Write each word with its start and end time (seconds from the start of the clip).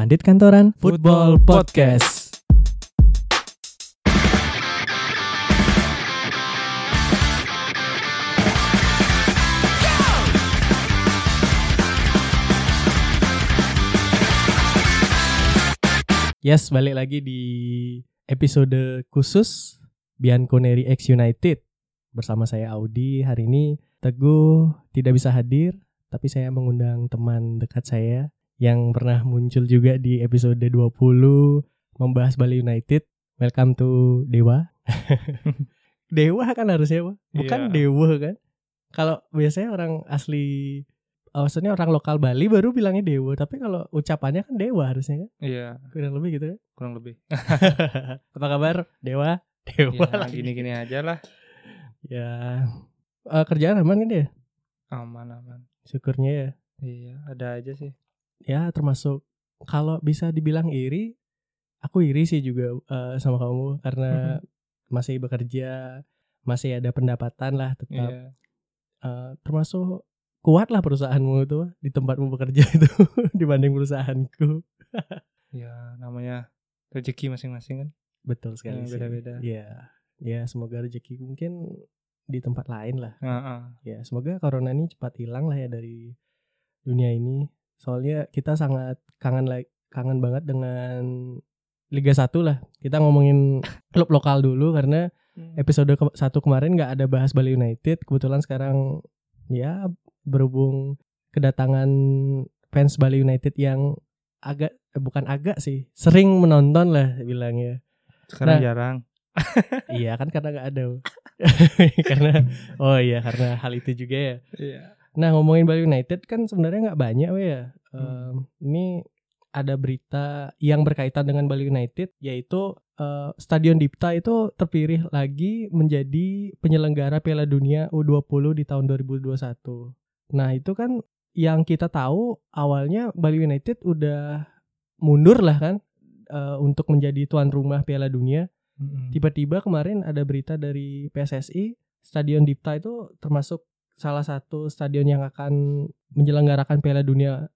Pandit 0.00 0.24
Kantoran 0.24 0.72
Football 0.80 1.36
Podcast. 1.44 2.40
Yes, 16.40 16.72
balik 16.72 16.96
lagi 16.96 17.20
di 17.20 17.42
episode 18.24 19.04
khusus 19.12 19.76
Bianconeri 20.16 20.88
X 20.88 21.12
United 21.12 21.60
bersama 22.16 22.48
saya 22.48 22.72
Audi. 22.72 23.20
Hari 23.20 23.44
ini 23.44 23.76
Teguh 24.00 24.72
tidak 24.96 25.20
bisa 25.20 25.28
hadir, 25.28 25.76
tapi 26.08 26.32
saya 26.32 26.48
mengundang 26.48 27.04
teman 27.12 27.60
dekat 27.60 27.84
saya 27.84 28.32
yang 28.60 28.92
pernah 28.92 29.24
muncul 29.24 29.64
juga 29.64 29.96
di 29.96 30.20
episode 30.20 30.60
20 30.60 30.92
membahas 31.96 32.36
Bali 32.36 32.60
United. 32.60 33.08
Welcome 33.40 33.72
to 33.74 33.88
Dewa. 34.28 34.68
Dewa 36.12 36.44
kan 36.52 36.68
harusnya, 36.68 37.00
Pak. 37.00 37.16
Bukan 37.32 37.60
Iya. 37.64 37.72
Dewa 37.72 38.10
kan? 38.20 38.34
Kalau 38.90 39.16
biasanya 39.30 39.70
orang 39.70 40.02
asli 40.10 40.82
oh, 41.30 41.46
maksudnya 41.46 41.72
orang 41.72 41.88
lokal 41.88 42.18
Bali 42.18 42.50
baru 42.50 42.74
bilangnya 42.74 43.00
Dewa, 43.06 43.32
tapi 43.32 43.56
kalau 43.56 43.88
ucapannya 43.90 44.44
kan 44.44 44.54
Dewa 44.58 44.84
harusnya 44.92 45.24
kan? 45.24 45.30
Iya, 45.40 45.66
Kurang 45.88 46.12
lebih 46.18 46.30
gitu 46.36 46.46
kan? 46.52 46.58
kurang 46.76 46.92
lebih. 46.96 47.14
Apa 48.36 48.46
kabar? 48.46 48.76
Dewa? 49.00 49.40
Dewa 49.64 50.04
Ya, 50.04 50.16
lagi. 50.20 50.36
gini-gini 50.36 50.72
aja 50.74 51.00
lah. 51.00 51.18
Ya. 52.04 52.64
Eh, 53.24 53.44
kerjaan 53.46 53.80
aman 53.80 54.04
kan 54.04 54.08
dia? 54.08 54.26
Aman 54.90 55.28
aman. 55.30 55.60
Syukurnya 55.84 56.32
ya. 56.32 56.48
Iya, 56.80 57.14
ada 57.24 57.46
aja 57.56 57.72
sih. 57.72 57.92
Ya 58.44 58.68
termasuk 58.72 59.24
kalau 59.68 60.00
bisa 60.00 60.32
dibilang 60.32 60.72
iri, 60.72 61.16
aku 61.84 62.04
iri 62.04 62.24
sih 62.24 62.40
juga 62.40 62.76
eh, 62.76 63.14
sama 63.20 63.36
kamu 63.40 63.84
karena 63.84 64.40
masih 64.90 65.20
bekerja, 65.22 66.02
masih 66.44 66.80
ada 66.80 66.90
pendapatan 66.90 67.54
lah 67.56 67.76
tetap. 67.76 68.10
Iya. 68.10 68.32
Eh, 69.00 69.30
termasuk 69.44 70.04
kuat 70.40 70.72
lah 70.72 70.80
perusahaanmu 70.80 71.44
itu 71.44 71.60
di 71.84 71.90
tempatmu 71.92 72.32
bekerja 72.32 72.64
itu 72.64 72.88
dibanding 73.40 73.72
perusahaanku. 73.72 74.60
Ya, 75.50 75.98
namanya 75.98 76.46
rezeki 76.94 77.34
masing-masing 77.34 77.82
kan. 77.82 77.88
Betul 78.22 78.54
sekali 78.54 78.86
Ya, 78.86 78.90
beda-beda. 78.94 79.34
Ya, 79.42 79.68
ya 80.22 80.40
semoga 80.46 80.78
rezeki 80.78 81.18
mungkin 81.18 81.74
di 82.30 82.38
tempat 82.38 82.70
lain 82.70 83.02
lah. 83.02 83.18
Heeh. 83.18 83.60
Ya, 83.82 83.98
semoga 84.06 84.38
corona 84.38 84.70
ini 84.70 84.86
cepat 84.86 85.18
hilang 85.18 85.50
lah 85.50 85.58
ya 85.58 85.66
dari 85.66 86.14
dunia 86.86 87.10
ini. 87.10 87.50
Soalnya 87.80 88.28
kita 88.28 88.54
sangat 88.60 89.00
kangen 89.16 89.48
like 89.48 89.72
kangen 89.88 90.20
banget 90.20 90.44
dengan 90.44 91.00
Liga 91.90 92.12
1 92.14 92.30
lah. 92.44 92.60
Kita 92.78 93.00
ngomongin 93.02 93.64
klub 93.96 94.12
lokal 94.12 94.44
dulu 94.44 94.76
karena 94.76 95.08
episode 95.56 95.88
ke 95.96 96.04
satu 96.12 96.44
kemarin 96.44 96.76
nggak 96.76 97.00
ada 97.00 97.04
bahas 97.08 97.32
Bali 97.32 97.56
United. 97.56 98.04
Kebetulan 98.04 98.44
sekarang 98.44 99.00
ya 99.48 99.88
berhubung 100.22 101.00
kedatangan 101.34 101.88
fans 102.70 103.00
Bali 103.00 103.24
United 103.24 103.56
yang 103.56 103.96
agak 104.44 104.76
eh, 104.92 105.00
bukan 105.00 105.24
agak 105.26 105.58
sih, 105.58 105.88
sering 105.96 106.38
menonton 106.38 106.92
lah 106.92 107.16
bilangnya. 107.24 107.80
Sekarang 108.28 108.60
Nah. 108.60 108.62
jarang. 108.62 108.96
iya 109.94 110.18
kan 110.20 110.28
karena 110.28 110.48
nggak 110.52 110.68
ada. 110.74 110.82
karena 112.10 112.44
oh 112.76 112.98
iya 113.00 113.24
karena 113.24 113.56
hal 113.56 113.72
itu 113.72 113.96
juga 113.96 114.16
ya. 114.18 114.36
Iya. 114.60 114.82
Nah 115.18 115.34
ngomongin 115.34 115.66
Bali 115.66 115.82
United 115.86 116.26
kan 116.26 116.46
sebenarnya 116.46 116.92
nggak 116.92 117.00
banyak 117.00 117.30
we 117.34 117.44
ya. 117.50 117.62
Hmm. 117.90 117.98
Em, 117.98 118.34
ini 118.62 118.86
ada 119.50 119.74
berita 119.74 120.54
yang 120.62 120.86
berkaitan 120.86 121.26
dengan 121.26 121.50
Bali 121.50 121.66
United 121.66 122.14
yaitu 122.22 122.78
eh, 122.98 123.30
Stadion 123.34 123.82
Dipta 123.82 124.14
itu 124.14 124.54
terpilih 124.54 125.10
lagi 125.10 125.66
menjadi 125.74 126.54
penyelenggara 126.62 127.18
Piala 127.18 127.46
Dunia 127.50 127.90
U20 127.90 128.62
di 128.62 128.64
tahun 128.66 128.86
2021. 128.86 129.34
Nah 130.38 130.54
itu 130.54 130.70
kan 130.78 131.02
yang 131.34 131.66
kita 131.66 131.90
tahu 131.90 132.38
awalnya 132.54 133.10
Bali 133.14 133.42
United 133.42 133.82
udah 133.82 134.46
mundur 135.02 135.42
lah 135.42 135.58
kan 135.58 135.74
eh, 136.30 136.56
untuk 136.62 136.86
menjadi 136.90 137.26
tuan 137.26 137.50
rumah 137.50 137.82
Piala 137.82 138.06
Dunia 138.06 138.46
Mm-mm. 138.80 139.12
tiba-tiba 139.12 139.60
kemarin 139.60 140.00
ada 140.00 140.24
berita 140.24 140.56
dari 140.56 141.12
PSSI 141.12 141.76
Stadion 142.00 142.48
Dipta 142.48 142.80
itu 142.80 143.12
termasuk 143.20 143.60
salah 144.00 144.24
satu 144.24 144.72
stadion 144.72 145.04
yang 145.04 145.20
akan 145.20 145.84
menyelenggarakan 146.16 146.80
Piala 146.80 147.04
Dunia 147.04 147.52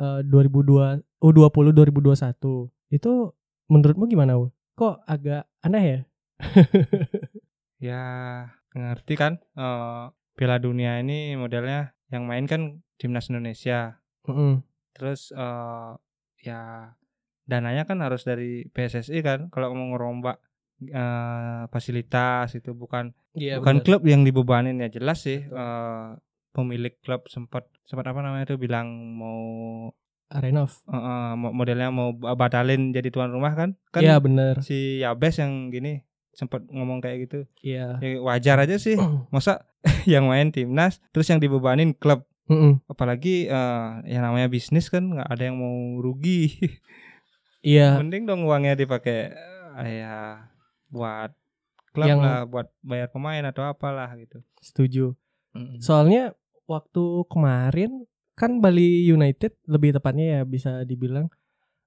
eh, 0.00 0.20
2002 0.24 1.20
U20 1.20 1.66
2021 1.76 2.96
itu 2.96 3.12
menurutmu 3.68 4.08
gimana 4.08 4.40
Wu? 4.40 4.48
kok 4.74 5.04
agak 5.04 5.44
aneh 5.60 5.84
ya 5.84 6.00
Ya, 7.84 8.04
ngerti 8.72 9.14
kan? 9.20 9.36
Eh, 9.52 10.04
Piala 10.34 10.56
Dunia 10.56 11.04
ini 11.04 11.36
modelnya 11.36 11.92
yang 12.08 12.24
main 12.24 12.48
kan 12.48 12.80
timnas 12.96 13.28
Indonesia. 13.28 14.00
Mm-mm. 14.24 14.64
Terus 14.96 15.34
eh 15.36 15.92
ya 16.44 16.60
dananya 17.44 17.84
kan 17.84 18.00
harus 18.00 18.24
dari 18.24 18.64
PSSI 18.72 19.20
kan 19.20 19.52
kalau 19.52 19.76
mau 19.76 19.92
ngerombak 19.92 20.40
eh, 20.86 21.62
fasilitas 21.68 22.52
itu 22.52 22.72
bukan 22.72 23.14
Iya, 23.32 23.58
bukan 23.58 23.78
benar. 23.78 23.84
klub 23.84 24.02
yang 24.04 24.22
dibebanin 24.22 24.78
ya 24.78 24.88
jelas 24.88 25.20
sih 25.20 25.42
eh, 25.42 26.06
pemilik 26.50 26.94
klub 27.00 27.26
sempat 27.26 27.66
sempat 27.82 28.06
apa 28.06 28.20
namanya 28.20 28.46
itu 28.46 28.56
bilang 28.56 28.86
mau 29.12 29.42
Arenov 30.28 30.70
eh, 30.86 31.32
mo- 31.34 31.52
modelnya 31.52 31.88
mau 31.88 32.10
batalin 32.14 32.90
jadi 32.90 33.08
tuan 33.08 33.28
rumah 33.28 33.52
kan? 33.52 33.76
Kan 33.88 34.02
Iya 34.02 34.18
bener 34.18 34.60
si 34.60 34.98
Yabes 34.98 35.38
yang 35.38 35.68
gini 35.68 36.02
sempat 36.34 36.66
ngomong 36.66 36.98
kayak 36.98 37.18
gitu. 37.24 37.40
Iya. 37.60 38.02
Ya, 38.02 38.18
wajar 38.18 38.58
aja 38.58 38.74
sih. 38.76 38.98
Masa 39.34 39.66
yang 40.10 40.26
main 40.26 40.50
timnas 40.50 40.98
terus 41.10 41.26
yang 41.26 41.38
dibebanin 41.38 41.92
klub. 41.92 42.26
Mm-mm. 42.44 42.76
apalagi 42.84 43.48
eh, 43.48 43.88
yang 44.04 44.20
namanya 44.20 44.52
bisnis 44.52 44.92
kan 44.92 45.00
nggak 45.08 45.24
ada 45.26 45.48
yang 45.48 45.56
mau 45.56 45.74
rugi. 45.96 46.52
Iya. 47.60 47.96
Mending 48.00 48.28
dong 48.28 48.44
uangnya 48.44 48.76
dipakai 48.76 49.32
ya 49.80 50.44
buat 50.94 51.34
klub 51.90 52.06
Yang- 52.06 52.22
lah 52.22 52.42
buat 52.46 52.66
bayar 52.80 53.10
pemain 53.10 53.42
atau 53.42 53.66
apalah 53.66 54.14
gitu 54.14 54.38
setuju 54.62 55.18
Soalnya 55.78 56.34
waktu 56.66 57.02
kemarin 57.30 58.10
kan 58.34 58.58
Bali 58.58 59.06
United 59.06 59.54
lebih 59.66 59.94
tepatnya 59.94 60.26
ya 60.26 60.40
bisa 60.42 60.82
dibilang 60.82 61.30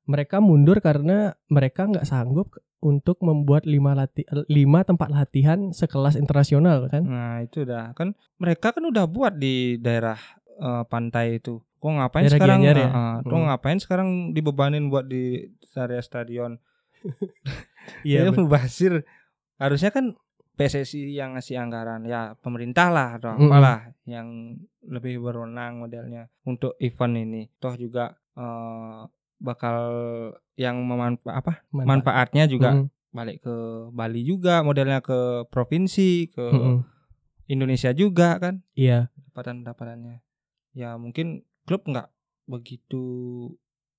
mereka 0.07 0.39
mundur 0.39 0.79
karena 0.79 1.35
mereka 1.47 1.83
nggak 1.83 2.07
sanggup 2.07 2.55
untuk 2.79 3.19
membuat 3.19 3.67
lima 3.67 3.91
lati 3.91 4.23
lima 4.47 4.87
tempat 4.87 5.11
latihan 5.11 5.75
sekelas 5.75 6.15
internasional 6.15 6.87
kan. 6.87 7.03
Nah 7.03 7.43
itu 7.43 7.67
udah 7.67 7.91
kan 7.91 8.15
mereka 8.39 8.71
kan 8.71 8.87
udah 8.87 9.03
buat 9.03 9.35
di 9.35 9.75
daerah 9.75 10.15
eh, 10.55 10.83
pantai 10.87 11.43
itu. 11.43 11.59
Kok 11.77 11.91
ngapain 11.91 12.23
Daerah 12.23 12.37
sekarang? 12.39 12.59
Ya? 12.63 12.71
eh, 12.71 12.87
eh, 12.87 13.15
kok 13.19 13.35
Hmm. 13.35 13.45
ngapain 13.51 13.79
sekarang 13.83 14.09
dibebanin 14.31 14.87
buat 14.87 15.11
di 15.11 15.43
area 15.75 15.99
stadion? 15.99 16.55
Iya. 18.03 18.27
ya 18.27 18.31
mubazir. 18.31 19.03
Harusnya 19.55 19.89
kan 19.89 20.13
PSSI 20.53 21.13
yang 21.13 21.37
ngasih 21.37 21.55
anggaran 21.55 22.01
ya 22.03 22.33
pemerintah 22.35 22.89
lah 22.89 23.09
atau 23.15 23.29
apalah 23.31 23.93
yang 24.03 24.57
lebih 24.81 25.19
berwenang 25.19 25.77
modelnya 25.79 26.29
untuk 26.43 26.73
event 26.77 27.15
ini. 27.15 27.41
Toh 27.57 27.73
juga 27.73 28.17
eh, 28.33 28.99
bakal 29.37 29.77
yang 30.55 30.81
memanfa 30.81 31.29
apa 31.31 31.61
manfaat. 31.69 31.85
manfaatnya 31.85 32.43
juga 32.45 32.73
Mm-mm. 32.73 32.89
balik 33.11 33.37
ke 33.39 33.55
Bali 33.93 34.25
juga 34.25 34.65
modelnya 34.65 34.97
ke 34.99 35.45
provinsi 35.47 36.33
ke 36.33 36.41
Mm-mm. 36.41 36.81
Indonesia 37.47 37.93
juga 37.93 38.41
kan 38.41 38.65
Iya. 38.73 39.13
pendapatan-pendapatannya. 39.29 40.25
Ya 40.73 40.97
mungkin 40.97 41.45
klub 41.63 41.85
nggak 41.85 42.09
begitu 42.47 43.05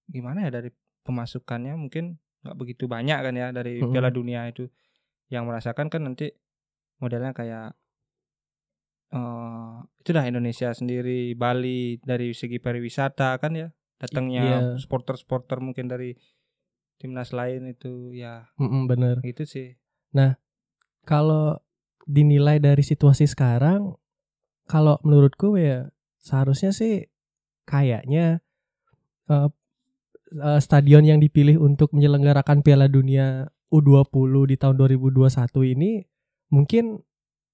gimana 0.07 0.43
ya 0.43 0.51
dari 0.51 0.75
pemasukannya 1.03 1.79
mungkin 1.79 2.19
nggak 2.45 2.57
begitu 2.57 2.85
banyak 2.87 3.19
kan 3.19 3.35
ya 3.35 3.49
dari 3.51 3.83
Mm-mm. 3.83 3.93
Piala 3.93 4.11
Dunia 4.11 4.47
itu. 4.49 4.69
Yang 5.29 5.45
merasakan 5.45 5.87
kan 5.93 6.03
nanti 6.07 6.33
modelnya 6.99 7.33
kayak 7.37 7.77
eh 9.09 9.75
itu 10.05 10.11
dah 10.13 10.25
Indonesia 10.29 10.73
sendiri, 10.73 11.33
Bali 11.35 11.99
dari 12.01 12.33
segi 12.33 12.61
pariwisata 12.61 13.37
kan 13.41 13.53
ya. 13.57 13.69
Datangnya 13.99 14.43
iya. 14.47 14.61
supporter-supporter 14.79 15.59
mungkin 15.59 15.91
dari 15.91 16.15
timnas 16.99 17.31
lain 17.35 17.71
itu 17.71 18.15
ya 18.15 18.47
Mm-mm, 18.59 18.91
bener. 18.91 19.19
itu 19.27 19.47
sih. 19.47 19.79
Kalau 21.09 21.57
dinilai 22.05 22.61
dari 22.61 22.85
situasi 22.85 23.25
sekarang, 23.25 23.97
kalau 24.69 25.01
menurutku 25.01 25.57
ya 25.57 25.89
seharusnya 26.21 26.73
sih 26.77 27.09
kayaknya 27.65 28.45
eh, 29.33 29.49
eh, 30.33 30.61
stadion 30.61 31.05
yang 31.05 31.19
dipilih 31.19 31.61
untuk 31.61 31.93
menyelenggarakan 31.97 32.61
Piala 32.61 32.87
Dunia 32.87 33.49
U20 33.69 34.49
di 34.49 34.57
tahun 34.57 34.77
2021 34.81 35.29
ini 35.77 36.05
mungkin 36.49 37.05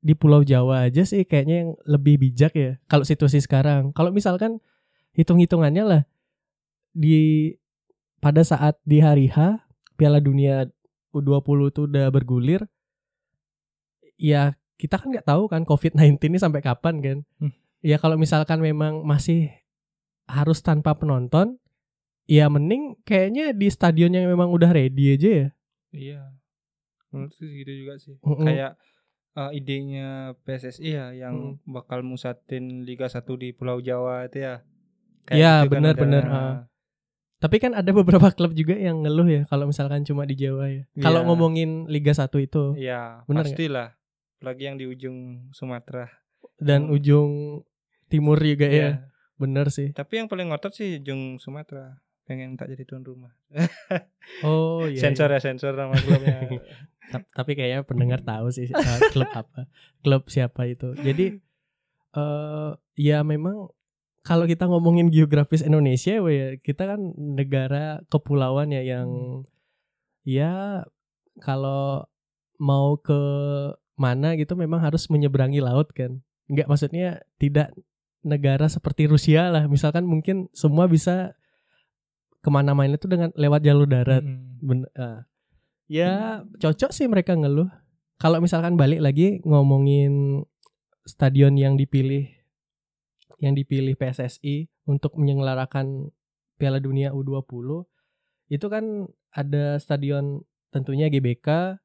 di 0.04 0.12
Pulau 0.12 0.44
Jawa 0.44 0.84
aja 0.84 1.02
sih 1.08 1.24
kayaknya 1.24 1.64
yang 1.64 1.70
lebih 1.88 2.20
bijak 2.20 2.52
ya 2.52 2.76
kalau 2.86 3.08
situasi 3.08 3.40
sekarang. 3.40 3.90
Kalau 3.96 4.12
misalkan 4.12 4.60
hitung-hitungannya 5.16 5.84
lah 5.84 6.02
di 6.92 7.50
pada 8.20 8.44
saat 8.44 8.76
di 8.84 9.00
hari 9.00 9.32
H 9.32 9.64
Piala 9.96 10.20
Dunia 10.20 10.68
U20 11.16 11.58
itu 11.72 11.80
udah 11.88 12.06
bergulir 12.12 12.68
ya 14.20 14.54
kita 14.76 15.00
kan 15.00 15.08
nggak 15.14 15.26
tahu 15.26 15.48
kan 15.48 15.62
COVID-19 15.64 16.20
ini 16.20 16.38
sampai 16.38 16.60
kapan 16.60 17.00
kan. 17.00 17.18
Hmm. 17.40 17.52
Ya 17.80 17.96
kalau 17.96 18.20
misalkan 18.20 18.60
memang 18.60 19.04
masih 19.08 19.52
harus 20.28 20.60
tanpa 20.60 20.96
penonton 20.96 21.60
ya 22.24 22.48
mending 22.48 22.96
kayaknya 23.02 23.52
di 23.52 23.68
stadion 23.68 24.10
yang 24.10 24.26
memang 24.26 24.48
udah 24.48 24.70
ready 24.70 25.12
aja 25.12 25.30
ya. 25.30 25.48
Iya. 25.90 26.20
Menurutku 27.08 27.44
gitu 27.44 27.72
juga 27.74 27.94
sih. 27.96 28.16
Mm-mm. 28.20 28.42
Kayak 28.42 28.72
eh, 29.34 29.50
idenya 29.52 30.08
PSSI 30.42 30.88
ya 30.88 31.06
yang 31.12 31.58
bakal 31.64 32.02
musatin 32.02 32.82
Liga 32.82 33.06
1 33.06 33.22
di 33.34 33.50
Pulau 33.50 33.78
Jawa 33.78 34.26
itu 34.26 34.40
ya. 34.40 34.64
Iya, 35.26 35.64
gitu 35.64 35.72
kan 35.72 35.80
benar, 35.80 35.94
ada. 35.94 36.02
benar. 36.02 36.24
Tapi 37.38 37.56
kan 37.58 37.72
ada 37.72 37.90
beberapa 37.90 38.32
klub 38.32 38.52
juga 38.52 38.72
yang 38.72 39.04
ngeluh 39.04 39.28
ya 39.28 39.42
kalau 39.44 39.68
misalkan 39.68 40.00
cuma 40.02 40.24
di 40.24 40.32
Jawa 40.34 40.64
ya. 40.66 40.82
Kalau 40.98 41.20
Iya. 41.22 41.28
ngomongin 41.28 41.70
Liga 41.86 42.12
1 42.12 42.40
itu 42.40 42.72
Iya, 42.74 43.20
nggak? 43.22 43.36
pastilah. 43.44 43.88
Apalagi 44.36 44.62
yang 44.64 44.76
di 44.76 44.84
ujung 44.84 45.48
Sumatera. 45.50 46.08
dan 46.54 46.86
Hmm. 46.86 46.94
ujung 46.94 47.30
timur 48.06 48.38
juga 48.38 48.64
ya. 48.64 48.72
Iya. 48.72 48.90
Bener 49.34 49.66
sih. 49.68 49.90
Tapi 49.90 50.22
yang 50.22 50.28
paling 50.30 50.48
ngotot 50.48 50.70
sih 50.70 51.02
ujung 51.02 51.36
Sumatera. 51.36 51.98
Pengen 52.24 52.56
tak 52.56 52.72
jadi 52.72 52.84
tuan 52.88 53.04
rumah. 53.04 53.32
Oh 54.40 54.88
iya. 54.88 55.00
sensor 55.00 55.28
iya. 55.28 55.38
ya 55.38 55.40
sensor 55.52 55.76
nama 55.76 55.92
klubnya. 55.96 56.48
Ta- 57.12 57.28
Tapi 57.36 57.52
kayaknya 57.52 57.84
pendengar 57.84 58.24
tahu 58.24 58.48
sih 58.48 58.72
uh, 58.72 59.00
klub 59.12 59.28
apa, 59.28 59.68
klub 60.00 60.24
siapa 60.32 60.64
itu. 60.64 60.96
Jadi 60.96 61.36
eh 62.14 62.70
ya 62.96 63.20
memang 63.20 63.68
kalau 64.24 64.48
kita 64.48 64.64
ngomongin 64.64 65.12
geografis 65.12 65.60
Indonesia, 65.60 66.16
we, 66.24 66.32
ya, 66.32 66.48
kita 66.56 66.96
kan 66.96 67.12
negara 67.12 68.00
kepulauan 68.08 68.72
ya 68.72 68.80
yang 68.80 69.44
ya 70.24 70.88
kalau 71.44 72.08
mau 72.56 72.96
ke 72.96 73.20
mana 74.00 74.32
gitu 74.40 74.56
memang 74.56 74.80
harus 74.80 75.12
menyeberangi 75.12 75.60
laut 75.60 75.92
kan. 75.92 76.24
Enggak 76.48 76.72
maksudnya 76.72 77.20
tidak 77.36 77.76
negara 78.24 78.66
seperti 78.72 79.04
Rusia 79.04 79.52
lah. 79.52 79.68
Misalkan 79.68 80.08
mungkin 80.08 80.48
semua 80.56 80.88
bisa 80.88 81.36
ke 82.44 82.48
mana-mana 82.52 83.00
itu 83.00 83.08
dengan 83.08 83.32
lewat 83.32 83.64
jalur 83.64 83.88
darat. 83.88 84.20
Mm. 84.20 84.60
Ben- 84.60 84.92
ah. 85.00 85.24
ya 85.88 86.44
cocok 86.60 86.92
sih 86.92 87.08
mereka 87.08 87.32
ngeluh. 87.32 87.72
Kalau 88.20 88.44
misalkan 88.44 88.76
balik 88.76 89.00
lagi 89.00 89.40
ngomongin 89.48 90.44
stadion 91.08 91.56
yang 91.56 91.80
dipilih 91.80 92.28
yang 93.40 93.56
dipilih 93.56 93.96
PSSI 93.96 94.68
untuk 94.84 95.16
menyelenggarakan 95.16 96.12
Piala 96.60 96.78
Dunia 96.78 97.10
U20 97.12 97.84
itu 98.52 98.66
kan 98.68 99.08
ada 99.34 99.80
stadion 99.80 100.44
tentunya 100.70 101.10
GBK, 101.10 101.80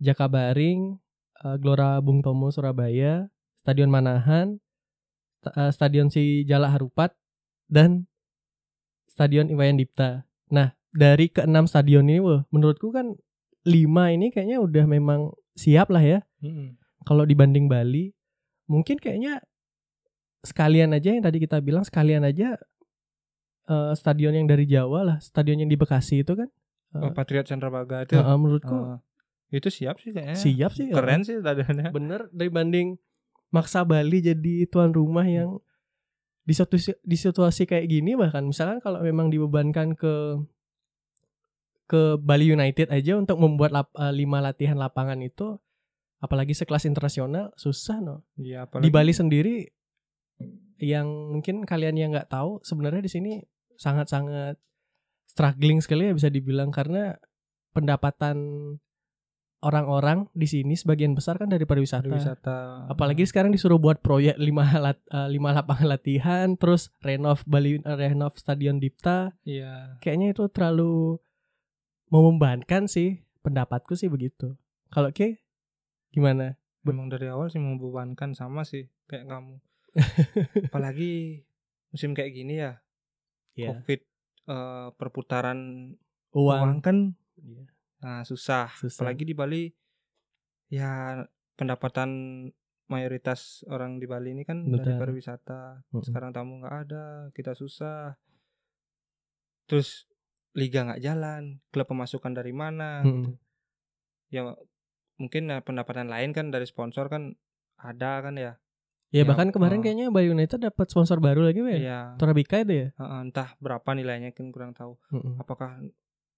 Jakabaring, 0.00 0.96
eh, 1.44 1.56
Gelora 1.60 1.98
Bung 2.00 2.24
Tomo 2.24 2.48
Surabaya, 2.48 3.28
Stadion 3.60 3.92
Manahan, 3.92 4.62
eh, 5.44 5.70
Stadion 5.74 6.08
Si 6.08 6.46
Jalak 6.48 6.78
Harupat 6.78 7.12
dan 7.68 8.08
Stadion 9.18 9.50
Iwayan 9.50 9.74
Dipta. 9.74 10.22
Nah, 10.54 10.78
dari 10.94 11.26
keenam 11.26 11.66
stadion 11.66 12.06
ini, 12.06 12.22
wah, 12.22 12.46
menurutku 12.54 12.94
kan 12.94 13.18
lima 13.66 14.14
ini 14.14 14.30
kayaknya 14.30 14.62
udah 14.62 14.86
memang 14.86 15.34
siap 15.58 15.90
lah 15.90 16.06
ya. 16.06 16.18
Mm-mm. 16.38 16.78
Kalau 17.02 17.26
dibanding 17.26 17.66
Bali, 17.66 18.14
mungkin 18.70 18.94
kayaknya 18.94 19.42
sekalian 20.46 20.94
aja 20.94 21.10
yang 21.10 21.26
tadi 21.26 21.42
kita 21.42 21.58
bilang 21.58 21.82
sekalian 21.82 22.22
aja 22.22 22.54
eh, 23.66 23.92
stadion 23.98 24.38
yang 24.38 24.46
dari 24.46 24.70
Jawa 24.70 25.02
lah, 25.02 25.18
stadion 25.18 25.58
yang 25.58 25.70
di 25.70 25.74
Bekasi 25.74 26.22
itu 26.22 26.38
kan. 26.38 26.46
Oh, 26.94 27.10
Patriot 27.10 27.44
Chandrabaga 27.44 28.06
itu. 28.06 28.14
eh, 28.14 28.38
menurutku 28.38 28.70
Oh, 28.72 28.96
itu 29.50 29.66
siap 29.66 29.98
sih 29.98 30.14
kayaknya. 30.14 30.38
siap 30.38 30.70
sih. 30.78 30.94
Keren 30.94 31.26
sih 31.26 31.42
stadionnya. 31.42 31.90
Bener 31.90 32.30
dibanding 32.30 32.96
maksa 33.50 33.82
Bali 33.82 34.22
jadi 34.22 34.62
tuan 34.70 34.94
rumah 34.94 35.26
yang 35.26 35.58
di 36.48 36.56
suatu 36.56 36.80
di 36.80 37.16
situasi 37.20 37.68
kayak 37.68 37.84
gini 37.92 38.16
bahkan 38.16 38.40
misalkan 38.40 38.80
kalau 38.80 39.04
memang 39.04 39.28
dibebankan 39.28 39.92
ke 39.92 40.40
ke 41.84 42.16
Bali 42.16 42.48
United 42.48 42.88
aja 42.88 43.20
untuk 43.20 43.36
membuat 43.36 43.76
lap- 43.76 43.96
eh, 43.96 44.12
lima 44.16 44.40
latihan 44.40 44.80
lapangan 44.80 45.20
itu 45.20 45.60
apalagi 46.24 46.56
sekelas 46.56 46.88
internasional 46.88 47.52
susah 47.60 48.00
no. 48.00 48.24
Iya, 48.40 48.64
di 48.80 48.88
Bali 48.88 49.12
sendiri 49.12 49.68
yang 50.80 51.36
mungkin 51.36 51.68
kalian 51.68 52.00
yang 52.00 52.10
nggak 52.16 52.32
tahu 52.32 52.64
sebenarnya 52.64 53.04
di 53.04 53.12
sini 53.12 53.32
sangat-sangat 53.76 54.56
struggling 55.28 55.84
sekali 55.84 56.08
ya 56.08 56.12
bisa 56.16 56.32
dibilang 56.32 56.72
karena 56.72 57.12
pendapatan 57.76 58.36
orang-orang 59.58 60.30
di 60.32 60.46
sini 60.46 60.78
sebagian 60.78 61.18
besar 61.18 61.34
kan 61.34 61.50
dari 61.50 61.66
pariwisata. 61.66 62.06
pariwisata. 62.06 62.58
Apalagi 62.86 63.26
sekarang 63.26 63.50
disuruh 63.50 63.76
buat 63.76 63.98
proyek 63.98 64.38
lima 64.38 64.62
lat, 64.78 64.98
eh, 65.10 65.28
lima 65.28 65.50
lapangan 65.50 65.98
latihan, 65.98 66.54
terus 66.54 66.94
renov 67.02 67.42
Bali 67.42 67.82
eh, 67.82 67.96
renov 67.98 68.38
Stadion 68.38 68.78
Dipta. 68.78 69.34
Iya. 69.42 69.98
Kayaknya 69.98 70.26
itu 70.34 70.44
terlalu 70.50 71.18
membebankan 72.08 72.86
sih, 72.86 73.26
pendapatku 73.42 73.98
sih 73.98 74.06
begitu. 74.06 74.54
Kalau 74.88 75.10
Ki 75.10 75.36
gimana? 76.14 76.56
Memang 76.86 77.10
dari 77.10 77.28
awal 77.28 77.50
sih 77.50 77.60
membebankan 77.60 78.32
sama 78.32 78.62
sih 78.64 78.88
kayak 79.10 79.26
kamu. 79.28 79.58
Apalagi 80.70 81.42
musim 81.90 82.14
kayak 82.14 82.32
gini 82.32 82.62
ya, 82.62 82.78
Ya, 83.58 83.74
Covid 83.74 84.00
eh, 84.46 84.88
perputaran 84.94 85.58
uang. 86.30 86.60
uang 86.62 86.78
kan 86.78 86.96
Iya. 87.38 87.66
Nah 87.98 88.22
susah. 88.22 88.70
Susah. 88.78 89.02
Apalagi 89.02 89.26
di 89.26 89.34
Bali 89.34 89.62
ya 90.68 91.24
pendapatan 91.58 92.10
mayoritas 92.88 93.62
orang 93.68 94.00
di 94.00 94.08
Bali 94.08 94.32
ini 94.32 94.42
kan 94.48 94.64
dari 94.64 94.96
Betul. 94.96 95.00
pariwisata. 95.00 95.84
Mm-mm. 95.92 96.04
Sekarang 96.08 96.32
tamu 96.32 96.64
nggak 96.64 96.76
ada, 96.88 97.06
kita 97.36 97.52
susah. 97.52 98.16
Terus 99.68 100.08
liga 100.56 100.88
nggak 100.88 101.04
jalan, 101.04 101.60
klub 101.68 101.86
pemasukan 101.86 102.32
dari 102.32 102.56
mana? 102.56 103.04
Mm-mm. 103.04 103.12
gitu. 103.12 103.30
Ya 104.32 104.42
mungkin 105.20 105.52
ya, 105.52 105.60
pendapatan 105.60 106.08
lain 106.08 106.32
kan 106.32 106.48
dari 106.48 106.64
sponsor 106.64 107.12
kan 107.12 107.36
ada 107.76 108.24
kan 108.24 108.34
ya. 108.40 108.56
Ya, 109.08 109.24
Ya, 109.24 109.24
bahkan 109.24 109.48
kemarin 109.48 109.80
eh. 109.80 109.88
kayaknya 109.88 110.06
Bali 110.12 110.28
United 110.28 110.60
dapat 110.60 110.86
sponsor 110.92 111.16
baru 111.16 111.40
lagi 111.40 111.64
ya. 111.64 111.78
Iya. 111.80 112.00
Torabika 112.20 112.60
itu 112.60 112.72
ya. 112.72 112.88
Heeh, 112.92 113.20
entah 113.24 113.56
berapa 113.56 113.88
nilainya 113.96 114.36
kan 114.36 114.52
kurang 114.52 114.76
tahu. 114.76 115.00
Mm-mm. 115.12 115.40
Apakah 115.40 115.80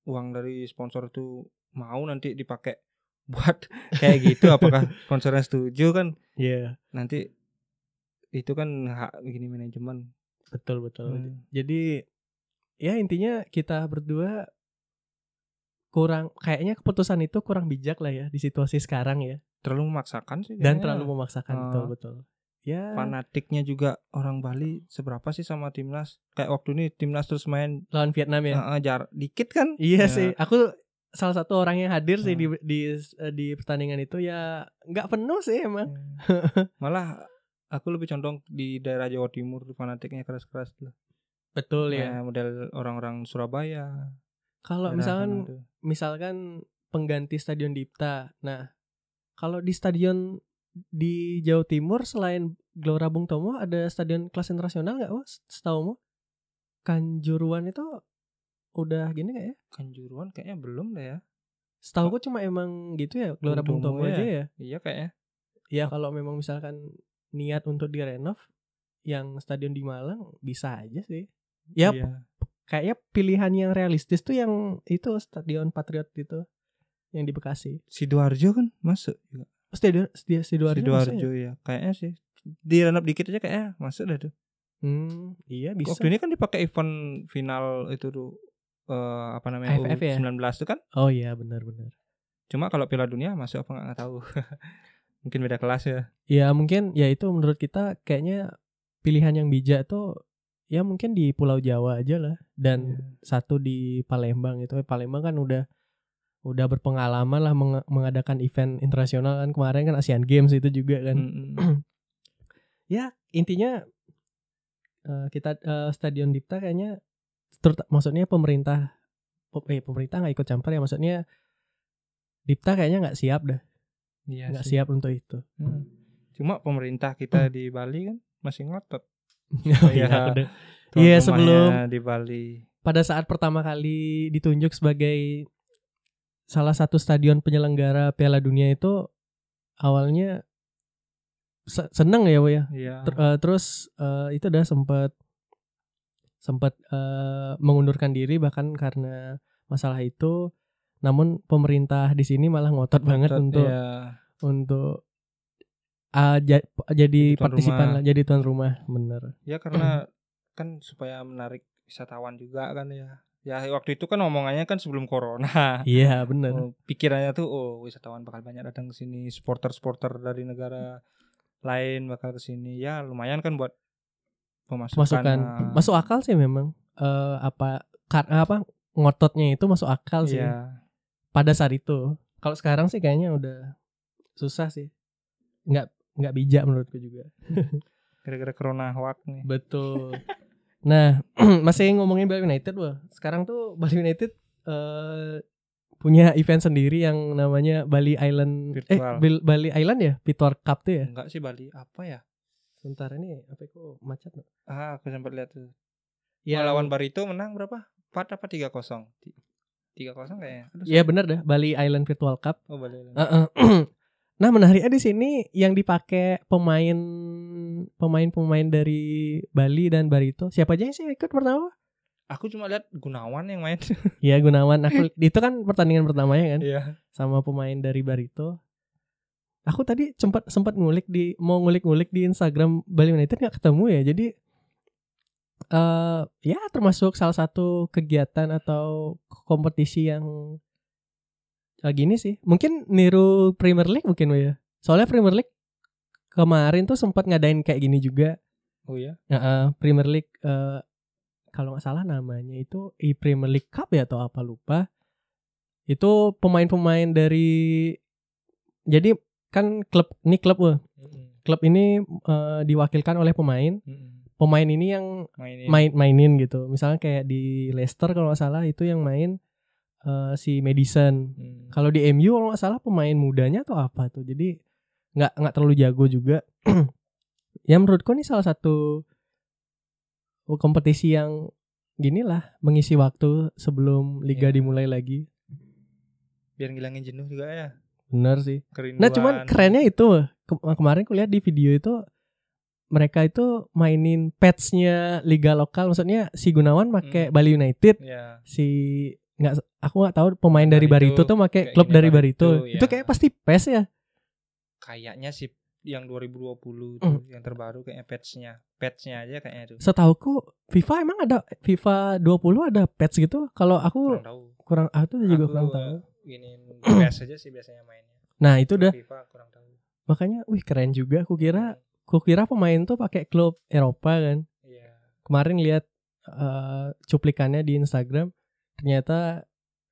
uang 0.03 0.27
dari 0.31 0.65
sponsor 0.65 1.07
itu 1.07 1.45
mau 1.73 2.01
nanti 2.03 2.33
dipakai 2.33 2.77
buat 3.33 3.67
kayak 3.95 4.19
gitu? 4.25 4.51
Apakah 4.51 4.89
sponsornya 5.05 5.41
setuju 5.41 5.93
kan? 5.93 6.09
Iya, 6.35 6.81
Nanti 6.91 7.31
itu 8.31 8.53
kan 8.53 8.67
hak 8.87 9.23
gini 9.23 9.47
manajemen. 9.47 10.11
betul 10.49 10.81
betul. 10.81 11.11
Hmm. 11.11 11.47
Jadi 11.49 12.03
ya 12.77 12.95
intinya 12.95 13.45
kita 13.45 13.83
berdua 13.85 14.51
kurang 15.91 16.31
kayaknya 16.37 16.75
keputusan 16.75 17.19
itu 17.21 17.39
kurang 17.41 17.67
bijak 17.67 17.99
lah 17.99 18.11
ya 18.11 18.27
di 18.27 18.39
situasi 18.39 18.79
sekarang 18.79 19.21
ya 19.21 19.37
Terlalu 19.61 19.91
memaksakan 19.91 20.41
sih. 20.41 20.55
dan 20.55 20.79
kayaknya. 20.79 20.83
terlalu 20.83 21.05
memaksakan 21.09 21.53
Ah. 21.53 21.63
betul 21.65 21.85
betul. 21.87 22.15
Ya 22.61 22.93
fanatiknya 22.93 23.63
juga 23.63 23.97
orang 24.11 24.41
Bali 24.41 24.85
seberapa 24.87 25.25
sih 25.31 25.41
sama 25.41 25.71
timnas? 25.71 26.21
Kayak 26.33 26.53
waktu 26.53 26.69
ini 26.73 26.85
timnas 26.91 27.25
terus 27.25 27.45
main 27.45 27.89
lawan 27.89 28.13
Vietnam 28.13 28.45
ya. 28.45 28.61
eh, 28.69 28.81
jar 28.81 29.09
dikit 29.11 29.49
kan? 29.49 29.75
Iya 29.75 30.05
Ya. 30.05 30.07
sih, 30.07 30.29
aku 30.35 30.77
salah 31.11 31.35
satu 31.35 31.57
orang 31.57 31.75
yang 31.77 31.91
hadir 31.91 32.21
sih 32.21 32.33
Ah. 32.33 32.39
di 32.39 32.47
di 32.61 32.79
di 33.33 33.47
pertandingan 33.55 33.99
itu 33.99 34.21
ya 34.21 34.63
nggak 34.85 35.09
penuh 35.09 35.41
sih 35.41 35.65
emang. 35.65 35.89
Malah 36.79 37.25
aku 37.69 37.91
lebih 37.91 38.07
condong 38.07 38.45
di 38.45 38.77
daerah 38.77 39.09
Jawa 39.09 39.27
Timur 39.27 39.65
fanatiknya 39.73 40.23
keras-keras 40.23 40.77
lah. 40.81 40.93
Betul 41.51 41.97
ya. 41.97 42.13
Kayak 42.13 42.23
model 42.23 42.49
orang-orang 42.71 43.25
Surabaya. 43.25 44.13
Kalau 44.61 44.93
misalkan 44.93 45.49
misalkan 45.81 46.37
pengganti 46.91 47.41
Stadion 47.41 47.73
Dipta. 47.73 48.37
Nah, 48.45 48.69
kalau 49.33 49.59
di 49.59 49.73
stadion 49.73 50.37
di 50.91 51.43
Jawa 51.43 51.67
Timur 51.67 52.07
selain 52.07 52.55
Gelora 52.75 53.11
Bung 53.11 53.27
Tomo 53.27 53.59
ada 53.59 53.91
stadion 53.91 54.31
kelas 54.31 54.55
internasional 54.55 54.97
nggak, 54.97 55.13
Mas? 55.13 55.43
Setahumu? 55.51 55.99
Kanjuruan 56.87 57.69
itu 57.69 57.83
udah 58.73 59.11
gini 59.13 59.35
nggak 59.35 59.47
ya? 59.51 59.55
Kanjuruan 59.75 60.31
kayaknya 60.31 60.57
belum 60.57 60.87
deh 60.95 61.07
ya. 61.17 61.19
Setahu 61.81 62.21
cuma 62.21 62.45
emang 62.45 62.95
gitu 63.01 63.19
ya, 63.19 63.31
Gelora 63.41 63.65
Bung 63.65 63.81
Bung 63.81 64.01
Tomo 64.01 64.05
Tomo 64.05 64.09
aja 64.09 64.23
ya? 64.23 64.25
ya. 64.25 64.45
Iya 64.61 64.79
kayaknya. 64.79 65.11
Ya 65.71 65.85
kalau 65.87 66.11
memang 66.11 66.39
misalkan 66.39 66.77
niat 67.31 67.63
untuk 67.67 67.91
direnov 67.91 68.39
yang 69.07 69.39
stadion 69.41 69.73
di 69.73 69.83
Malang 69.83 70.35
bisa 70.43 70.77
aja 70.77 71.01
sih. 71.07 71.27
Ya 71.73 71.95
Iya. 71.95 72.27
kayaknya 72.67 72.95
pilihan 73.15 73.53
yang 73.55 73.71
realistis 73.75 74.23
tuh 74.23 74.35
yang 74.39 74.83
itu 74.87 75.11
stadion 75.23 75.71
Patriot 75.75 76.11
itu 76.15 76.47
yang 77.11 77.27
di 77.27 77.33
Bekasi. 77.35 77.83
Sidoarjo 77.91 78.55
kan 78.55 78.67
masuk 78.83 79.19
juga. 79.31 79.47
Stadion 79.71 80.07
Sidoarjo. 80.13 80.45
Sidoarjo. 80.45 80.81
Sidoarjo 80.81 81.09
masuk 81.15 81.33
ya? 81.35 81.43
ya. 81.47 81.53
Kayaknya 81.63 81.93
sih. 81.95 82.13
Direnov 82.65 83.05
dikit 83.05 83.29
aja 83.29 83.39
kayaknya 83.39 83.67
masuk 83.77 84.05
dah 84.09 84.19
tuh. 84.29 84.33
Hmm, 84.81 85.37
iya 85.47 85.77
bisa. 85.77 85.93
Waktu 85.93 86.09
ini 86.09 86.17
kan 86.17 86.33
dipakai 86.33 86.65
event 86.65 86.93
final 87.29 87.93
itu 87.93 88.09
tuh 88.09 88.33
eh, 88.89 89.29
apa 89.37 89.47
namanya 89.53 89.77
AFF 89.77 90.01
ya? 90.01 90.15
U19 90.17 90.41
itu 90.41 90.65
kan. 90.67 90.79
Oh 90.97 91.13
iya 91.13 91.37
benar-benar. 91.37 91.93
Cuma 92.49 92.67
kalau 92.73 92.89
Piala 92.89 93.07
Dunia 93.07 93.37
masuk 93.37 93.63
apa 93.63 93.71
nggak 93.77 93.99
tahu. 94.01 94.25
Mungkin 95.23 95.41
beda 95.45 95.61
kelas 95.61 95.85
ya. 95.85 96.01
Ya 96.25 96.49
mungkin 96.57 96.97
ya 96.97 97.07
itu 97.13 97.29
menurut 97.29 97.61
kita 97.61 98.01
kayaknya 98.09 98.57
pilihan 99.05 99.37
yang 99.37 99.49
bijak 99.53 99.85
tuh 99.85 100.17
ya 100.71 100.81
mungkin 100.81 101.13
di 101.13 101.37
Pulau 101.37 101.61
Jawa 101.61 102.01
aja 102.01 102.17
lah 102.17 102.37
dan 102.57 102.97
Iya. 102.97 103.05
satu 103.21 103.61
di 103.61 104.01
Palembang 104.09 104.65
itu 104.65 104.81
Palembang 104.87 105.21
kan 105.29 105.37
udah 105.37 105.69
udah 106.43 106.67
berpengalaman 106.67 107.37
lah 107.39 107.53
meng- 107.53 107.85
mengadakan 107.87 108.39
event 108.39 108.81
internasional 108.81 109.39
kan 109.39 109.51
kemarin 109.51 109.85
kan 109.85 109.97
Asian 109.97 110.23
Games 110.23 110.51
itu 110.51 110.73
juga 110.73 111.01
kan 111.03 111.17
Mm-mm. 111.17 111.49
ya 112.89 113.13
intinya 113.31 113.85
eh, 115.03 115.27
kita 115.29 115.57
eh, 115.57 115.91
Stadion 115.91 116.31
Dipta 116.31 116.59
kayaknya 116.59 116.99
maksudnya 117.87 118.25
pemerintah 118.25 118.97
pe- 119.51 119.69
eh, 119.69 119.81
pemerintah 119.81 120.17
nggak 120.19 120.35
ikut 120.35 120.47
campur 120.47 120.71
ya 120.71 120.81
maksudnya 120.81 121.29
Dipta 122.43 122.73
kayaknya 122.73 122.99
nggak 123.03 123.19
siap 123.19 123.45
dah 123.45 123.61
Iya 124.25 124.49
nggak 124.49 124.65
sih. 124.65 124.77
siap 124.77 124.89
untuk 124.89 125.11
itu 125.11 125.39
Mm. 125.57 125.83
Cuma 126.33 126.57
pemerintah 126.57 127.13
kita 127.13 127.53
di 127.53 127.69
Bali 127.69 128.09
kan 128.09 128.17
masih 128.41 128.65
ngotot. 128.65 129.05
Oh, 129.85 129.93
iya, 129.93 130.33
Iya, 130.97 131.17
sebelum- 131.21 131.87
di 131.87 132.01
Bali. 132.01 132.65
pada 132.81 133.05
saat 133.05 133.29
pertama 133.29 133.61
kali 133.61 134.31
ditunjuk 134.31 134.73
sebagai 134.73 135.45
salah 136.51 136.75
satu 136.75 136.99
stadion 136.99 137.39
penyelenggara 137.39 138.11
Piala 138.11 138.43
Dunia 138.43 138.75
itu 138.75 139.07
awalnya 139.79 140.43
se- 141.63 141.87
seneng 141.95 142.27
ya, 142.27 142.43
Wo 142.43 142.51
ya. 142.51 142.67
Iya. 142.75 143.07
Ter- 143.07 143.19
eh, 143.23 143.37
terus 143.39 143.87
eh, 143.95 144.35
itu 144.35 144.51
udah 144.51 144.67
sempat 144.67 145.15
sempat 146.43 146.75
eh, 146.91 147.55
mengundurkan 147.63 148.11
diri 148.11 148.43
bahkan 148.43 148.75
karena 148.75 149.39
masalah 149.71 150.03
itu. 150.03 150.51
Namun 151.01 151.39
pemerintah 151.47 152.13
di 152.13 152.27
sini 152.27 152.51
malah 152.51 152.75
ngotot 152.75 153.01
banget 153.01 153.31
Ngotot, 153.31 153.45
untuk 153.47 153.69
iya. 153.71 153.87
untuk 154.43 154.95
ja- 156.45 156.67
jadi 156.91 157.39
tuan 157.39 157.45
partisipan 157.47 157.79
rumah. 157.87 157.95
lah, 157.95 158.03
jadi 158.03 158.21
tuan 158.27 158.43
rumah, 158.43 158.73
bener. 158.85 159.23
Ya 159.47 159.57
karena 159.63 160.11
kan 160.59 160.83
supaya 160.83 161.23
menarik 161.23 161.63
wisatawan 161.87 162.37
juga 162.37 162.75
kan 162.75 162.91
ya. 162.91 163.23
Ya 163.41 163.57
waktu 163.73 163.97
itu 163.97 164.05
kan 164.05 164.21
omongannya 164.21 164.69
kan 164.69 164.77
sebelum 164.77 165.09
corona. 165.09 165.81
Iya, 165.89 166.29
bener. 166.29 166.53
Oh, 166.53 166.71
pikirannya 166.85 167.33
tuh 167.33 167.49
oh 167.49 167.81
wisatawan 167.81 168.21
bakal 168.21 168.45
banyak 168.45 168.61
datang 168.63 168.89
ke 168.89 168.95
sini, 168.95 169.33
supporter-supporter 169.33 170.21
dari 170.21 170.45
negara 170.45 171.01
lain 171.61 172.05
bakal 172.07 172.37
ke 172.37 172.41
sini. 172.41 172.77
Ya 172.77 173.01
lumayan 173.01 173.41
kan 173.41 173.57
buat 173.57 173.73
pemasukan. 174.69 175.01
masukan 175.01 175.39
ah. 175.41 175.73
masuk 175.75 175.95
akal 175.97 176.23
sih 176.23 176.39
memang 176.39 176.71
eh 176.95 177.37
apa 177.43 177.83
karena 178.07 178.47
apa 178.47 178.63
ngototnya 178.95 179.59
itu 179.59 179.67
masuk 179.67 179.89
akal 179.89 180.31
sih 180.31 180.39
Iya. 180.39 180.79
pada 181.31 181.51
saat 181.51 181.75
itu 181.75 182.15
kalau 182.39 182.55
sekarang 182.55 182.87
sih 182.87 183.03
kayaknya 183.03 183.35
udah 183.35 183.75
susah 184.37 184.71
sih 184.71 184.95
nggak 185.67 185.91
nggak 186.17 186.35
bijak 186.35 186.63
menurutku 186.67 187.03
juga 187.03 187.27
Gara-gara 188.23 188.53
corona 188.55 188.93
hoax 188.95 189.19
nih. 189.27 189.43
betul 189.43 190.15
nah 190.81 191.21
masih 191.67 191.93
ngomongin 191.93 192.25
Bali 192.25 192.43
United 192.43 192.75
wah 192.75 192.97
sekarang 193.11 193.45
tuh 193.45 193.77
Bali 193.77 193.97
United 193.97 194.33
eh 194.65 195.45
punya 195.97 196.33
event 196.33 196.65
sendiri 196.65 197.05
yang 197.05 197.37
namanya 197.37 197.85
Bali 197.85 198.17
Island 198.17 198.73
Virtual. 198.73 199.21
eh 199.21 199.37
Bali 199.39 199.69
Island 199.71 200.01
ya 200.01 200.13
Pitwar 200.19 200.57
Cup 200.57 200.81
tuh 200.81 200.97
ya 200.97 201.05
Enggak 201.07 201.29
sih 201.29 201.39
Bali 201.39 201.69
apa 201.71 202.01
ya? 202.03 202.21
sebentar 202.73 203.13
ini 203.13 203.45
apa 203.45 203.61
kok 203.61 204.01
macet 204.01 204.33
no? 204.33 204.49
Ah, 204.65 204.97
aku 204.97 205.13
sempat 205.13 205.29
lihat 205.31 205.53
tuh. 205.53 205.69
ya 206.41 206.65
lawan 206.65 206.89
Barito 206.89 207.29
menang 207.29 207.53
berapa? 207.53 207.85
4 208.09 208.41
apa 208.41 208.47
3-0? 208.49 208.73
3-0 209.93 210.41
kayaknya. 210.41 210.65
Aduh, 210.73 210.85
ya 210.89 211.05
benar 211.05 211.25
dah 211.29 211.41
Bali 211.45 211.77
Island 211.77 212.09
Virtual 212.09 212.41
Cup 212.41 212.65
Oh, 212.65 212.81
Bali. 212.81 213.05
Heeh. 213.13 213.45
nah 214.41 214.49
menariknya 214.49 214.89
di 214.89 214.97
sini 214.97 215.31
yang 215.53 215.77
dipakai 215.77 216.41
pemain 216.49 216.97
pemain-pemain 217.97 218.67
dari 218.67 219.03
Bali 219.51 219.89
dan 219.89 220.07
Barito 220.07 220.49
siapa 220.49 220.75
aja 220.75 220.89
yang 220.89 220.95
sih 220.95 221.07
ikut 221.07 221.31
pertama? 221.31 221.71
Aku 222.31 222.47
cuma 222.47 222.71
lihat 222.71 222.87
Gunawan 222.95 223.43
yang 223.47 223.61
main. 223.61 223.79
Ya 224.23 224.39
Gunawan 224.39 224.87
aku 224.87 225.11
itu 225.19 225.39
kan 225.39 225.67
pertandingan 225.67 226.07
pertamanya 226.07 226.57
kan 226.57 226.61
Iya. 226.63 226.83
sama 227.11 227.43
pemain 227.43 227.75
dari 227.75 228.01
Barito. 228.01 228.63
Aku 229.67 229.83
tadi 229.83 230.15
sempat 230.17 230.47
sempat 230.49 230.73
ngulik 230.73 231.05
di 231.05 231.35
mau 231.37 231.59
ngulik-ngulik 231.61 232.09
di 232.09 232.25
Instagram 232.25 232.81
Bali 232.87 233.13
United 233.13 233.37
nggak 233.37 233.59
ketemu 233.59 233.85
ya. 233.93 234.01
Jadi 234.15 234.27
eh 235.71 236.21
ya 236.43 236.59
termasuk 236.73 237.15
salah 237.15 237.37
satu 237.37 237.87
kegiatan 237.93 238.49
atau 238.51 239.19
kompetisi 239.45 240.09
yang 240.09 240.57
eh, 241.83 241.93
gini 241.93 242.17
sih. 242.17 242.41
Mungkin 242.43 242.89
niru 242.89 243.53
Premier 243.55 243.91
League 243.91 244.07
mungkin 244.09 244.33
ya. 244.33 244.55
Soalnya 244.81 245.05
Premier 245.05 245.35
League 245.37 245.53
kemarin 246.35 246.87
tuh 246.87 246.99
sempat 246.99 247.27
ngadain 247.27 247.61
kayak 247.61 247.81
gini 247.83 247.99
juga. 247.99 248.39
Oh 248.87 248.97
iya. 248.97 249.19
Heeh, 249.31 249.75
Premier 249.79 250.07
League 250.07 250.33
eh, 250.43 250.81
kalau 251.51 251.75
nggak 251.75 251.85
salah 251.85 252.07
namanya 252.07 252.55
itu 252.55 252.95
i 253.03 253.13
Premier 253.13 253.51
League 253.51 253.71
Cup 253.71 253.91
ya 253.91 254.07
atau 254.07 254.23
apa 254.23 254.41
lupa. 254.41 254.87
Itu 255.91 256.39
pemain-pemain 256.39 257.11
dari 257.11 257.91
jadi 258.87 259.15
kan 259.51 259.83
klub 259.91 260.15
ini 260.23 260.39
klub 260.39 260.59
wah. 260.63 260.79
klub 261.43 261.61
ini 261.67 261.99
eh, 262.03 262.61
diwakilkan 262.67 263.19
oleh 263.19 263.35
pemain. 263.35 263.83
Pemain 264.41 264.65
ini 264.65 264.97
yang 264.97 265.29
Mainin. 265.37 265.69
main 265.69 265.91
mainin 265.93 266.33
gitu. 266.41 266.65
Misalnya 266.71 266.97
kayak 266.97 267.29
di 267.29 267.69
Leicester 267.77 268.09
kalau 268.17 268.33
nggak 268.33 268.41
salah 268.41 268.65
itu 268.65 268.89
yang 268.89 269.05
main 269.05 269.37
eh, 270.07 270.33
si 270.39 270.65
Madison. 270.65 271.35
Hmm. 271.37 271.69
Kalau 271.69 271.93
di 271.93 272.07
MU 272.15 272.39
kalau 272.39 272.47
nggak 272.55 272.63
salah 272.63 272.79
pemain 272.81 273.13
mudanya 273.13 273.67
atau 273.67 273.77
apa 273.77 274.09
tuh. 274.09 274.25
Jadi 274.25 274.57
nggak 275.13 275.33
nggak 275.35 275.53
terlalu 275.53 275.75
jago 275.75 276.05
juga. 276.07 276.39
ya 277.65 277.77
menurutku 277.77 278.13
ini 278.13 278.23
salah 278.23 278.43
satu 278.43 279.03
kompetisi 280.51 281.15
yang 281.15 281.51
gini 281.95 282.21
lah 282.21 282.57
mengisi 282.59 282.95
waktu 282.95 283.53
sebelum 283.55 284.21
liga 284.21 284.49
Iya. 284.49 284.57
dimulai 284.57 284.85
lagi. 284.85 285.29
Biar 286.55 286.71
ngilangin 286.71 287.05
jenuh 287.05 287.27
juga 287.27 287.47
ya. 287.47 287.69
Bener 288.07 288.41
sih. 288.41 288.65
Kerinduan. 288.71 288.99
Nah 288.99 289.09
cuman 289.09 289.35
kerennya 289.45 289.83
itu 289.83 290.07
ke- 290.43 290.75
kemarin 290.75 291.05
kulihat 291.05 291.29
di 291.29 291.39
video 291.39 291.71
itu 291.71 291.93
mereka 292.87 293.23
itu 293.23 293.71
mainin 293.71 294.35
patchnya 294.35 295.23
liga 295.23 295.55
lokal 295.55 295.87
maksudnya 295.87 296.27
si 296.33 296.51
Gunawan 296.51 296.91
pakai 296.91 297.31
Hmm. 297.31 297.33
Bali 297.33 297.51
United 297.55 298.03
Ya. 298.03 298.43
si 298.43 298.67
nggak 299.37 299.57
aku 299.79 299.97
nggak 300.01 300.13
tahu 300.13 300.27
pemain 300.37 300.67
Nah, 300.67 300.75
dari 300.75 300.85
Barito, 300.85 301.15
Barito 301.17 301.29
tuh 301.29 301.37
pakai 301.39 301.63
klub 301.71 301.87
dari 301.89 302.11
Barito, 302.11 302.49
Barito. 302.51 302.67
ya. 302.67 302.77
Itu 302.77 302.85
kayak 302.87 303.07
pasti 303.07 303.31
PES 303.31 303.65
ya. 303.71 303.83
Kayaknya 304.81 305.31
sih 305.31 305.49
yang 305.81 306.05
2020 306.05 306.61
itu 306.97 307.01
Hmm. 307.01 307.25
yang 307.27 307.41
terbaru 307.41 307.81
kayaknya 307.81 308.05
patch-nya. 308.05 308.53
Patch-nya 308.77 309.17
aja 309.23 309.37
kayaknya 309.39 309.63
itu. 309.67 309.75
Setahuku 309.79 310.41
FIFA 310.69 310.95
emang 310.99 311.19
ada 311.21 311.39
FIFA 311.59 311.97
20 312.19 312.65
ada 312.67 312.85
patch 312.85 313.17
gitu. 313.19 313.49
Kalau 313.51 313.77
aku 313.77 314.17
Kurang 314.19 314.25
tahu. 314.25 314.41
kurang 314.61 314.89
aku 314.91 315.15
juga 315.19 315.45
Aku, 315.47 315.51
kurang 315.51 315.69
tahu. 315.71 315.95
Giniin 316.23 316.61
PS 317.01 317.25
aja 317.25 317.37
sih 317.37 317.49
biasanya 317.49 317.81
mainnya. 317.83 318.13
Nah, 318.39 318.57
itu 318.57 318.77
udah 318.77 318.93
FIFA 318.93 319.19
kurang 319.29 319.49
tahu. 319.49 319.69
makanya 320.05 320.41
wih 320.45 320.61
keren 320.61 320.91
juga 320.91 321.23
aku 321.23 321.37
kira 321.37 321.79
aku 322.05 322.19
kira 322.21 322.43
pemain 322.45 322.83
tuh 322.83 322.97
pakai 322.97 323.25
klub 323.25 323.57
Eropa 323.67 324.17
kan. 324.17 324.39
Iya. 324.63 324.91
Kemarin 325.23 325.57
lihat 325.59 325.85
eh, 326.27 326.87
cuplikannya 327.07 327.63
di 327.63 327.79
Instagram 327.79 328.29
ternyata 328.75 329.49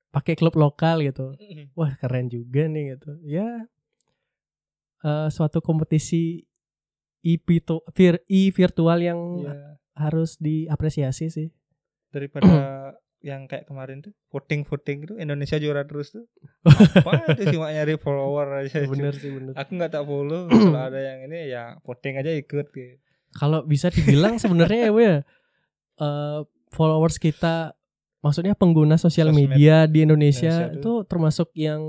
pakai 0.09 0.33
klub 0.33 0.53
lokal 0.53 1.01
gitu. 1.01 1.33
Wah, 1.73 1.93
keren 1.95 2.27
juga 2.27 2.65
nih 2.65 2.93
gitu. 2.93 3.17
Ya 3.23 3.65
eh, 5.01 5.27
suatu 5.29 5.59
kompetisi 5.59 6.43
e 7.19 7.33
virtu- 7.37 7.83
vir- 7.91 8.23
e 8.25 8.49
virtual 8.49 8.99
yang 8.99 9.19
Iya. 9.41 9.55
harus 9.97 10.37
diapresiasi 10.37 11.27
sih. 11.27 11.47
Daripada 12.09 12.47
yang 13.19 13.45
kayak 13.45 13.67
kemarin 13.67 13.99
tuh 13.99 14.15
voting 14.31 14.63
voting 14.63 15.03
itu 15.03 15.13
Indonesia 15.15 15.59
juara 15.59 15.83
terus 15.83 16.15
tuh. 16.15 16.23
Apa 17.03 17.35
itu 17.35 17.51
cuma 17.51 17.67
nyari 17.69 17.99
follower 17.99 18.63
aja. 18.63 18.87
bener 18.87 19.11
sih 19.13 19.27
bener. 19.29 19.51
Aku 19.53 19.75
nggak 19.75 19.91
tak 19.91 20.03
follow. 20.03 20.47
Kalau 20.51 20.79
ada 20.79 20.99
yang 20.99 21.27
ini 21.27 21.51
ya 21.51 21.75
voting 21.83 22.15
aja 22.15 22.31
ikut 22.31 22.71
gitu. 22.71 22.95
Kalau 23.29 23.61
bisa 23.61 23.91
dibilang 23.91 24.39
sebenarnya 24.39 24.87
ya, 24.87 24.91
ya 24.95 25.15
eh, 25.99 26.39
followers 26.71 27.19
kita 27.19 27.75
maksudnya 28.19 28.51
pengguna 28.51 28.95
sosial 28.95 29.31
media 29.31 29.83
di 29.85 30.01
Indonesia, 30.01 30.67
Indonesia 30.67 30.77
itu 30.77 30.91
termasuk 31.03 31.49
yang 31.53 31.81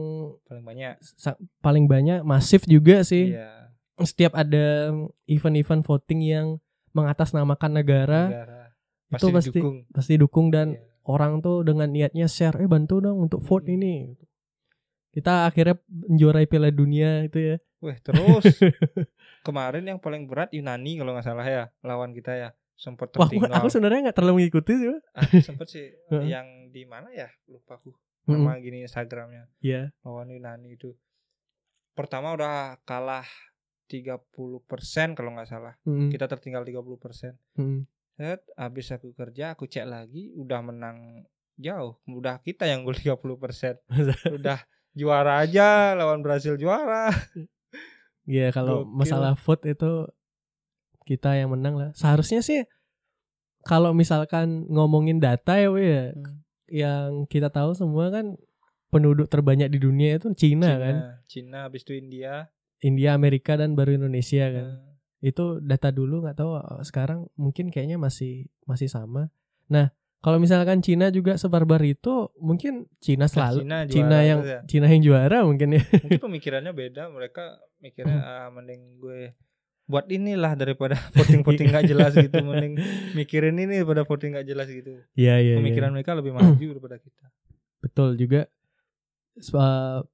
Paling 0.43 0.65
banyak. 0.65 0.93
sa- 1.13 1.35
paling 1.59 1.85
banyak 1.85 2.23
masif 2.23 2.65
juga 2.65 3.03
sih. 3.03 3.33
Iya. 3.33 3.75
Setiap 3.97 4.33
ada 4.33 4.95
event-event 5.27 5.83
voting 5.83 6.21
yang 6.23 6.47
mengatasnamakan 6.91 7.71
negara, 7.75 8.23
Negara. 8.27 8.61
itu 9.11 9.27
pasti 9.29 9.51
didukung. 9.53 9.77
pasti 9.91 10.15
dukung 10.17 10.47
dan 10.49 10.69
Iya. 10.73 10.83
orang 11.05 11.33
tuh 11.39 11.63
dengan 11.63 11.87
niatnya 11.87 12.27
share, 12.27 12.57
eh 12.57 12.67
bantu 12.67 12.99
dong 12.99 13.21
untuk 13.21 13.41
vote 13.41 13.65
Hmm. 13.65 13.77
ini. 13.77 13.95
Kita 15.11 15.45
akhirnya 15.45 15.75
menjuarai 15.87 16.47
Piala 16.47 16.71
Dunia 16.71 17.23
itu 17.23 17.39
ya. 17.41 17.57
Weh 17.81 17.97
terus 17.99 18.45
kemarin 19.41 19.83
yang 19.83 19.97
paling 19.97 20.25
berat 20.25 20.51
Yunani 20.51 20.97
kalau 20.97 21.13
nggak 21.13 21.25
salah 21.25 21.43
ya 21.43 21.63
lawan 21.81 22.13
kita 22.13 22.37
ya 22.37 22.49
sempat 22.81 23.13
Wah, 23.13 23.29
aku, 23.29 23.37
tertinggal. 23.37 23.53
aku 23.55 23.69
sebenarnya 23.69 24.01
nggak 24.03 24.17
terlalu 24.17 24.35
mengikuti 24.41 24.73
sih. 24.75 24.89
Ah, 25.13 25.29
sempet 25.39 25.69
sih 25.69 25.87
Heeh. 26.11 26.25
yang 26.27 26.47
di 26.69 26.83
mana 26.83 27.13
ya 27.13 27.29
lupa 27.47 27.77
aku 27.77 27.93
nama 28.25 28.57
gini 28.57 28.81
Instagramnya 28.81 29.53
Iya. 29.61 29.93
lawan 30.01 30.29
Yunani 30.29 30.73
itu 30.73 30.97
pertama 31.93 32.33
udah 32.33 32.81
kalah 32.83 33.27
30% 33.87 34.25
kalau 35.13 35.35
nggak 35.35 35.45
salah 35.47 35.75
Mm-mm. 35.83 36.09
kita 36.09 36.25
tertinggal 36.27 36.63
30% 36.63 37.37
Mm-mm. 37.55 37.85
Set, 38.13 38.45
habis 38.55 38.89
aku 38.89 39.13
kerja 39.13 39.53
aku 39.53 39.65
cek 39.65 39.85
lagi 39.85 40.31
udah 40.33 40.61
menang 40.63 41.25
jauh 41.57 41.99
udah 42.07 42.39
kita 42.39 42.65
yang 42.65 42.81
gol 42.81 42.95
30% 42.95 43.83
udah 44.31 44.59
juara 44.91 45.41
aja 45.41 45.93
lawan 45.93 46.21
Brasil 46.21 46.55
juara 46.55 47.11
Iya 48.23 48.49
kalau 48.51 48.85
Gokil. 48.85 48.95
masalah 48.95 49.35
vote 49.35 49.65
itu 49.67 50.07
kita 51.11 51.35
yang 51.35 51.51
menang 51.51 51.75
lah. 51.75 51.91
Seharusnya 51.99 52.39
sih 52.39 52.63
kalau 53.67 53.91
misalkan 53.91 54.71
ngomongin 54.71 55.19
data 55.19 55.59
ya, 55.59 55.69
Wi, 55.75 55.83
ya 55.83 56.05
yang 56.71 57.27
kita 57.27 57.51
tahu 57.51 57.75
semua 57.75 58.15
kan 58.15 58.39
penduduk 58.95 59.27
terbanyak 59.27 59.75
di 59.75 59.83
dunia 59.83 60.15
itu 60.23 60.31
Cina, 60.39 60.79
kan, 60.79 60.97
Cina 61.27 61.67
habis 61.67 61.83
itu 61.83 61.99
India 61.99 62.47
India, 62.81 63.13
Amerika 63.13 63.59
dan 63.59 63.77
baru 63.77 63.99
Indonesia 63.99 64.49
kan. 64.49 64.67
Eh, 65.21 65.35
Itu 65.35 65.61
data 65.61 65.93
dulu 65.93 66.25
nggak 66.25 66.37
tahu 66.39 66.57
sekarang 66.81 67.29
mungkin 67.37 67.69
kayaknya 67.69 68.01
masih 68.01 68.49
masih 68.65 68.89
sama. 68.89 69.29
Nah 69.69 69.93
kalau 70.21 70.41
misalkan 70.41 70.81
Cina 70.81 71.13
juga 71.13 71.37
sebarbar 71.37 71.81
itu 71.85 72.33
mungkin 72.41 72.89
Cina 73.05 73.29
selalu 73.29 73.65
Cina, 73.65 73.79
Cina 73.85 74.17
juara 74.17 74.21
yang 74.25 74.41
ya. 74.45 74.59
Cina 74.65 74.87
yang 74.89 75.03
juara 75.05 75.39
mungkin 75.45 75.69
ya. 75.77 75.83
mungkin 76.09 76.21
pemikirannya 76.25 76.73
beda 76.73 77.09
mereka 77.13 77.61
mikirnya 77.85 78.21
ah 78.45 78.49
mending 78.53 79.01
gue 79.01 79.33
buat 79.91 80.07
inilah 80.07 80.55
daripada 80.55 80.95
voting 81.19 81.43
voting 81.43 81.69
nggak 81.69 81.91
jelas 81.91 82.13
gitu 82.15 82.39
mending 82.47 82.79
mikirin 83.13 83.59
ini 83.59 83.83
daripada 83.83 84.07
voting 84.07 84.39
nggak 84.39 84.47
jelas 84.47 84.71
gitu 84.71 85.03
Iya 85.19 85.35
iya. 85.37 85.53
iya. 85.53 85.55
pemikiran 85.59 85.91
mereka 85.91 86.15
lebih 86.15 86.31
maju 86.37 86.55
daripada 86.57 86.97
kita 86.97 87.27
Betul 87.81 88.15
juga. 88.15 88.45
Uh, 89.51 90.05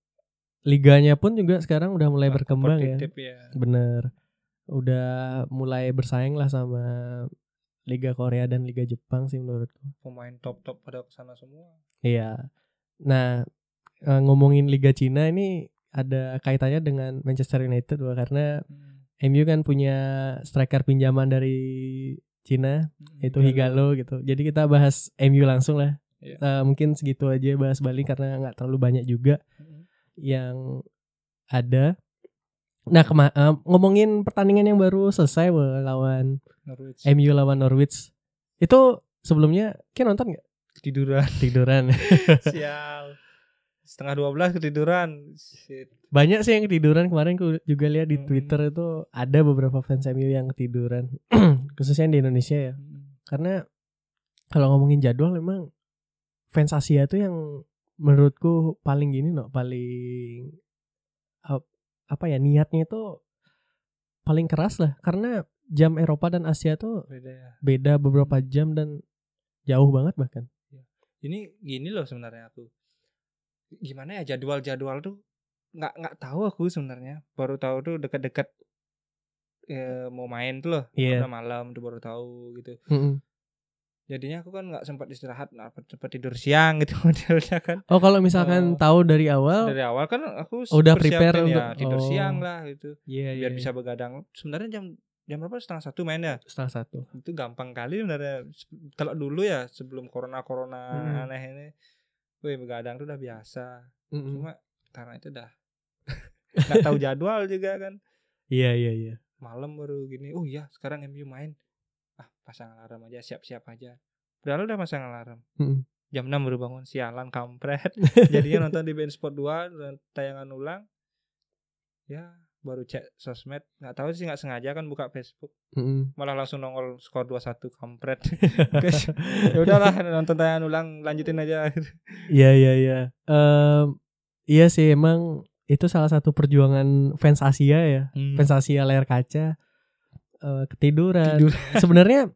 liganya 0.63 1.19
pun 1.19 1.35
juga 1.35 1.59
sekarang 1.59 1.91
udah 1.93 2.07
mulai 2.07 2.31
Nah, 2.31 2.35
berkembang 2.39 2.79
ya. 2.79 2.95
ya 2.99 3.39
Bener. 3.53 4.15
Udah 4.67 5.09
mulai 5.51 5.91
bersaing 5.91 6.35
lah 6.35 6.47
sama 6.47 6.83
Liga 7.83 8.15
Korea 8.15 8.47
dan 8.47 8.63
Liga 8.63 8.83
Jepang 8.83 9.27
sih 9.27 9.39
menurutku. 9.39 9.79
pemain 9.99 10.35
top 10.39 10.63
top 10.63 10.83
pada 10.83 11.03
ke 11.03 11.11
sana 11.11 11.35
semua 11.35 11.67
Iya. 12.03 12.51
Nah, 13.03 13.43
uh, 14.03 14.21
ngomongin 14.23 14.67
Liga 14.67 14.91
Cina 14.91 15.27
ini 15.27 15.67
ada 15.91 16.39
kaitannya 16.39 16.79
dengan 16.79 17.13
Manchester 17.23 17.63
United 17.63 17.99
Wak, 17.99 18.15
karena 18.21 18.63
MU 19.23 19.43
kan 19.49 19.65
punya 19.65 19.97
striker 20.45 20.85
pinjaman 20.85 21.33
dari 21.33 21.57
Cina 22.45 22.93
itu 23.19 23.41
Higalo 23.43 23.97
gitu. 23.97 24.21
Jadi 24.23 24.53
kita 24.53 24.69
bahas 24.69 25.09
MU 25.19 25.43
langsung 25.43 25.81
lah. 25.81 25.97
Iya. 26.21 26.37
Eh, 26.39 26.63
mungkin 26.63 26.93
segitu 26.95 27.27
aja 27.29 27.57
bahas 27.57 27.81
Bali 27.81 28.05
karena 28.05 28.39
nggak 28.39 28.57
terlalu 28.61 28.79
banyak 28.79 29.05
juga 29.05 29.41
yang 30.17 30.81
ada. 31.49 31.97
Nah, 32.87 33.03
kema- 33.03 33.35
eh, 33.35 33.55
ngomongin 33.67 34.23
pertandingan 34.23 34.71
yang 34.71 34.79
baru 34.79 35.11
selesai 35.11 35.51
Wak, 35.51 35.83
lawan 35.83 36.39
Norwich 36.63 37.03
MU 37.05 37.31
lawan 37.35 37.59
Norwich. 37.59 38.15
Itu 38.63 39.03
sebelumnya 39.27 39.75
kita 39.91 40.07
nonton 40.13 40.37
nggak? 40.37 40.47
tiduran 40.85 41.25
Tiduran. 41.41 41.85
sial 42.53 43.17
setengah 43.81 44.15
dua 44.19 44.29
belas 44.29 44.53
ketiduran 44.53 45.33
Shit. 45.41 45.89
Banyak 46.07 46.47
sih 46.47 46.55
yang 46.55 46.65
ketiduran 46.65 47.11
kemarin 47.11 47.35
aku 47.35 47.59
juga 47.67 47.87
lihat 47.91 48.07
di 48.07 48.19
Hmm. 48.19 48.27
Twitter 48.27 48.71
itu 48.71 48.87
ada 49.11 49.39
beberapa 49.43 49.83
fans 49.83 50.07
MU 50.07 50.31
yang 50.31 50.47
ketiduran. 50.55 51.11
Khususnya 51.77 52.07
di 52.09 52.23
Indonesia 52.23 52.55
ya. 52.55 52.75
Karena 53.27 53.63
kalau 54.49 54.71
ngomongin 54.75 55.03
jadwal 55.03 55.35
memang 55.35 55.75
fans 56.49 56.71
Asia 56.71 57.11
tuh 57.11 57.19
yang 57.21 57.35
menurutku 57.99 58.79
paling 58.81 59.11
gini 59.11 59.33
no, 59.33 59.49
paling 59.49 60.53
ap- 61.43 61.67
apa 62.07 62.25
ya 62.29 62.39
niatnya 62.39 62.87
itu 62.87 63.01
paling 64.23 64.47
keras 64.47 64.79
lah 64.79 64.95
karena 65.01 65.43
jam 65.67 65.99
Eropa 65.99 66.31
dan 66.31 66.47
Asia 66.47 66.79
tuh 66.79 67.03
beda 67.09 67.31
ya 67.33 67.51
beda 67.59 67.93
beberapa 67.99 68.39
jam 68.39 68.77
dan 68.77 69.03
jauh 69.65 69.91
banget 69.91 70.15
bahkan. 70.15 70.45
ini 71.19 71.51
gini 71.59 71.91
loh 71.91 72.07
sebenarnya 72.07 72.53
aku 72.53 72.69
gimana 73.81 74.23
ya 74.23 74.37
jadwal 74.37 74.63
jadwal 74.63 75.01
tuh 75.03 75.19
nggak 75.77 75.93
nggak 75.95 76.17
tahu 76.17 76.41
aku 76.45 76.67
sebenarnya 76.67 77.21
baru 77.33 77.57
tahu 77.57 77.77
tuh 77.83 77.95
dekat-dekat 77.99 78.49
eh, 79.67 80.07
mau 80.09 80.25
main 80.27 80.59
tuh 80.59 80.71
loh 80.73 80.85
Iya. 80.93 81.21
udah 81.21 81.31
malam 81.31 81.65
tuh 81.71 81.81
baru 81.81 81.99
tahu 81.99 82.29
gitu 82.57 82.79
Mm-mm. 82.87 83.19
jadinya 84.07 84.41
aku 84.41 84.51
kan 84.51 84.65
nggak 84.69 84.85
sempat 84.85 85.07
istirahat 85.09 85.51
nggak 85.51 85.75
sempat 85.85 86.09
tidur 86.09 86.35
siang 86.35 86.79
gitu 86.79 86.95
modelnya 87.03 87.59
kan 87.59 87.83
Oh 87.85 87.99
kalau 87.99 88.19
misalkan 88.21 88.73
Oh. 88.73 88.79
tahu 88.79 88.99
dari 89.03 89.27
awal, 89.29 89.67
dari 89.67 89.83
awal 89.83 90.07
kan 90.07 90.23
aku 90.23 90.63
Udah 90.71 90.95
prepare 90.95 91.35
ya 91.37 91.43
untuk- 91.43 91.77
tidur 91.77 91.99
oh. 91.99 92.05
siang 92.05 92.39
lah 92.39 92.63
gitu 92.65 92.95
iya 93.05 93.35
biar 93.37 93.53
bisa 93.53 93.71
begadang 93.71 94.23
sebenarnya 94.33 94.71
jam 94.73 94.85
jam 95.27 95.43
berapa 95.43 95.59
setengah 95.59 95.83
satu 95.83 96.01
main 96.03 96.23
ya 96.23 96.39
setengah 96.41 96.71
satu. 96.73 97.03
itu 97.13 97.31
gampang 97.33 97.75
kali 97.75 97.99
sebenarnya 97.99 98.47
kalau 98.95 99.11
dulu 99.13 99.43
ya 99.43 99.67
sebelum 99.67 100.07
corona 100.07 100.41
corona 100.41 100.83
Mm. 100.95 101.23
aneh 101.27 101.43
ini 101.45 101.69
wih 102.41 102.55
begadang 102.57 102.95
tuh 102.95 103.05
udah 103.05 103.19
biasa 103.19 103.91
Mm-mm. 104.15 104.39
cuma 104.39 104.55
karena 104.95 105.13
itu 105.13 105.29
dah 105.29 105.51
nggak 106.57 106.85
tahu 106.85 106.97
jadwal 106.97 107.45
juga 107.45 107.77
kan. 107.77 107.95
Iya 108.49 108.73
iya 108.75 108.93
iya. 108.95 109.15
malam 109.37 109.77
baru 109.77 110.09
gini 110.09 110.33
oh 110.33 110.49
iya 110.49 110.65
sekarang 110.73 111.05
MU 111.13 111.29
main. 111.29 111.53
Ah 112.17 112.25
pasang 112.49 112.73
alarm 112.73 113.05
aja 113.13 113.21
siap-siap 113.21 113.69
aja. 113.69 114.01
Padahal 114.41 114.65
udah 114.65 114.79
pasang 114.81 115.05
alarm. 115.05 115.45
Mm-mm. 115.61 115.85
jam 116.15 116.31
6 116.31 116.47
baru 116.47 116.57
bangun 116.57 116.85
sialan 116.87 117.29
kampret. 117.29 117.93
Jadinya 118.33 118.71
nonton 118.71 118.87
di 118.87 118.95
band 118.97 119.13
sport 119.13 119.35
2 119.37 119.77
dan 119.77 119.95
tayangan 120.17 120.49
ulang. 120.55 120.83
Ya 122.07 122.33
baru 122.63 122.83
cek 122.87 123.15
sosmed. 123.19 123.63
Nggak 123.83 123.95
tahu 123.95 124.09
sih 124.15 124.25
nggak 124.25 124.41
sengaja 124.41 124.71
kan 124.73 124.87
buka 124.89 125.11
Facebook. 125.13 125.53
Mm-mm. 125.77 126.17
malah 126.17 126.33
langsung 126.33 126.65
nongol 126.65 126.97
skor 126.97 127.29
2-1 127.29 127.61
kampret. 127.77 128.23
Ya 129.55 129.59
udahlah 129.61 129.93
nonton 130.01 130.39
tayangan 130.39 130.65
ulang 130.65 130.87
lanjutin 131.05 131.43
aja. 131.43 131.69
Iya 132.33 132.51
iya 132.57 132.73
iya. 132.79 132.99
Em, 133.29 134.01
iya 134.49 134.67
sih 134.73 134.95
emang 134.95 135.45
itu 135.67 135.87
salah 135.87 136.07
satu 136.07 136.31
perjuangan 136.31 137.15
fans 137.15 137.41
Asia 137.41 137.79
ya. 137.83 138.03
Fans 138.35 138.51
Asia 138.51 138.83
layar 138.83 139.03
kaca 139.03 139.59
eh, 140.39 140.65
ketiduran. 140.69 141.39
Tidur. 141.39 141.53
Sebenarnya 141.83 142.31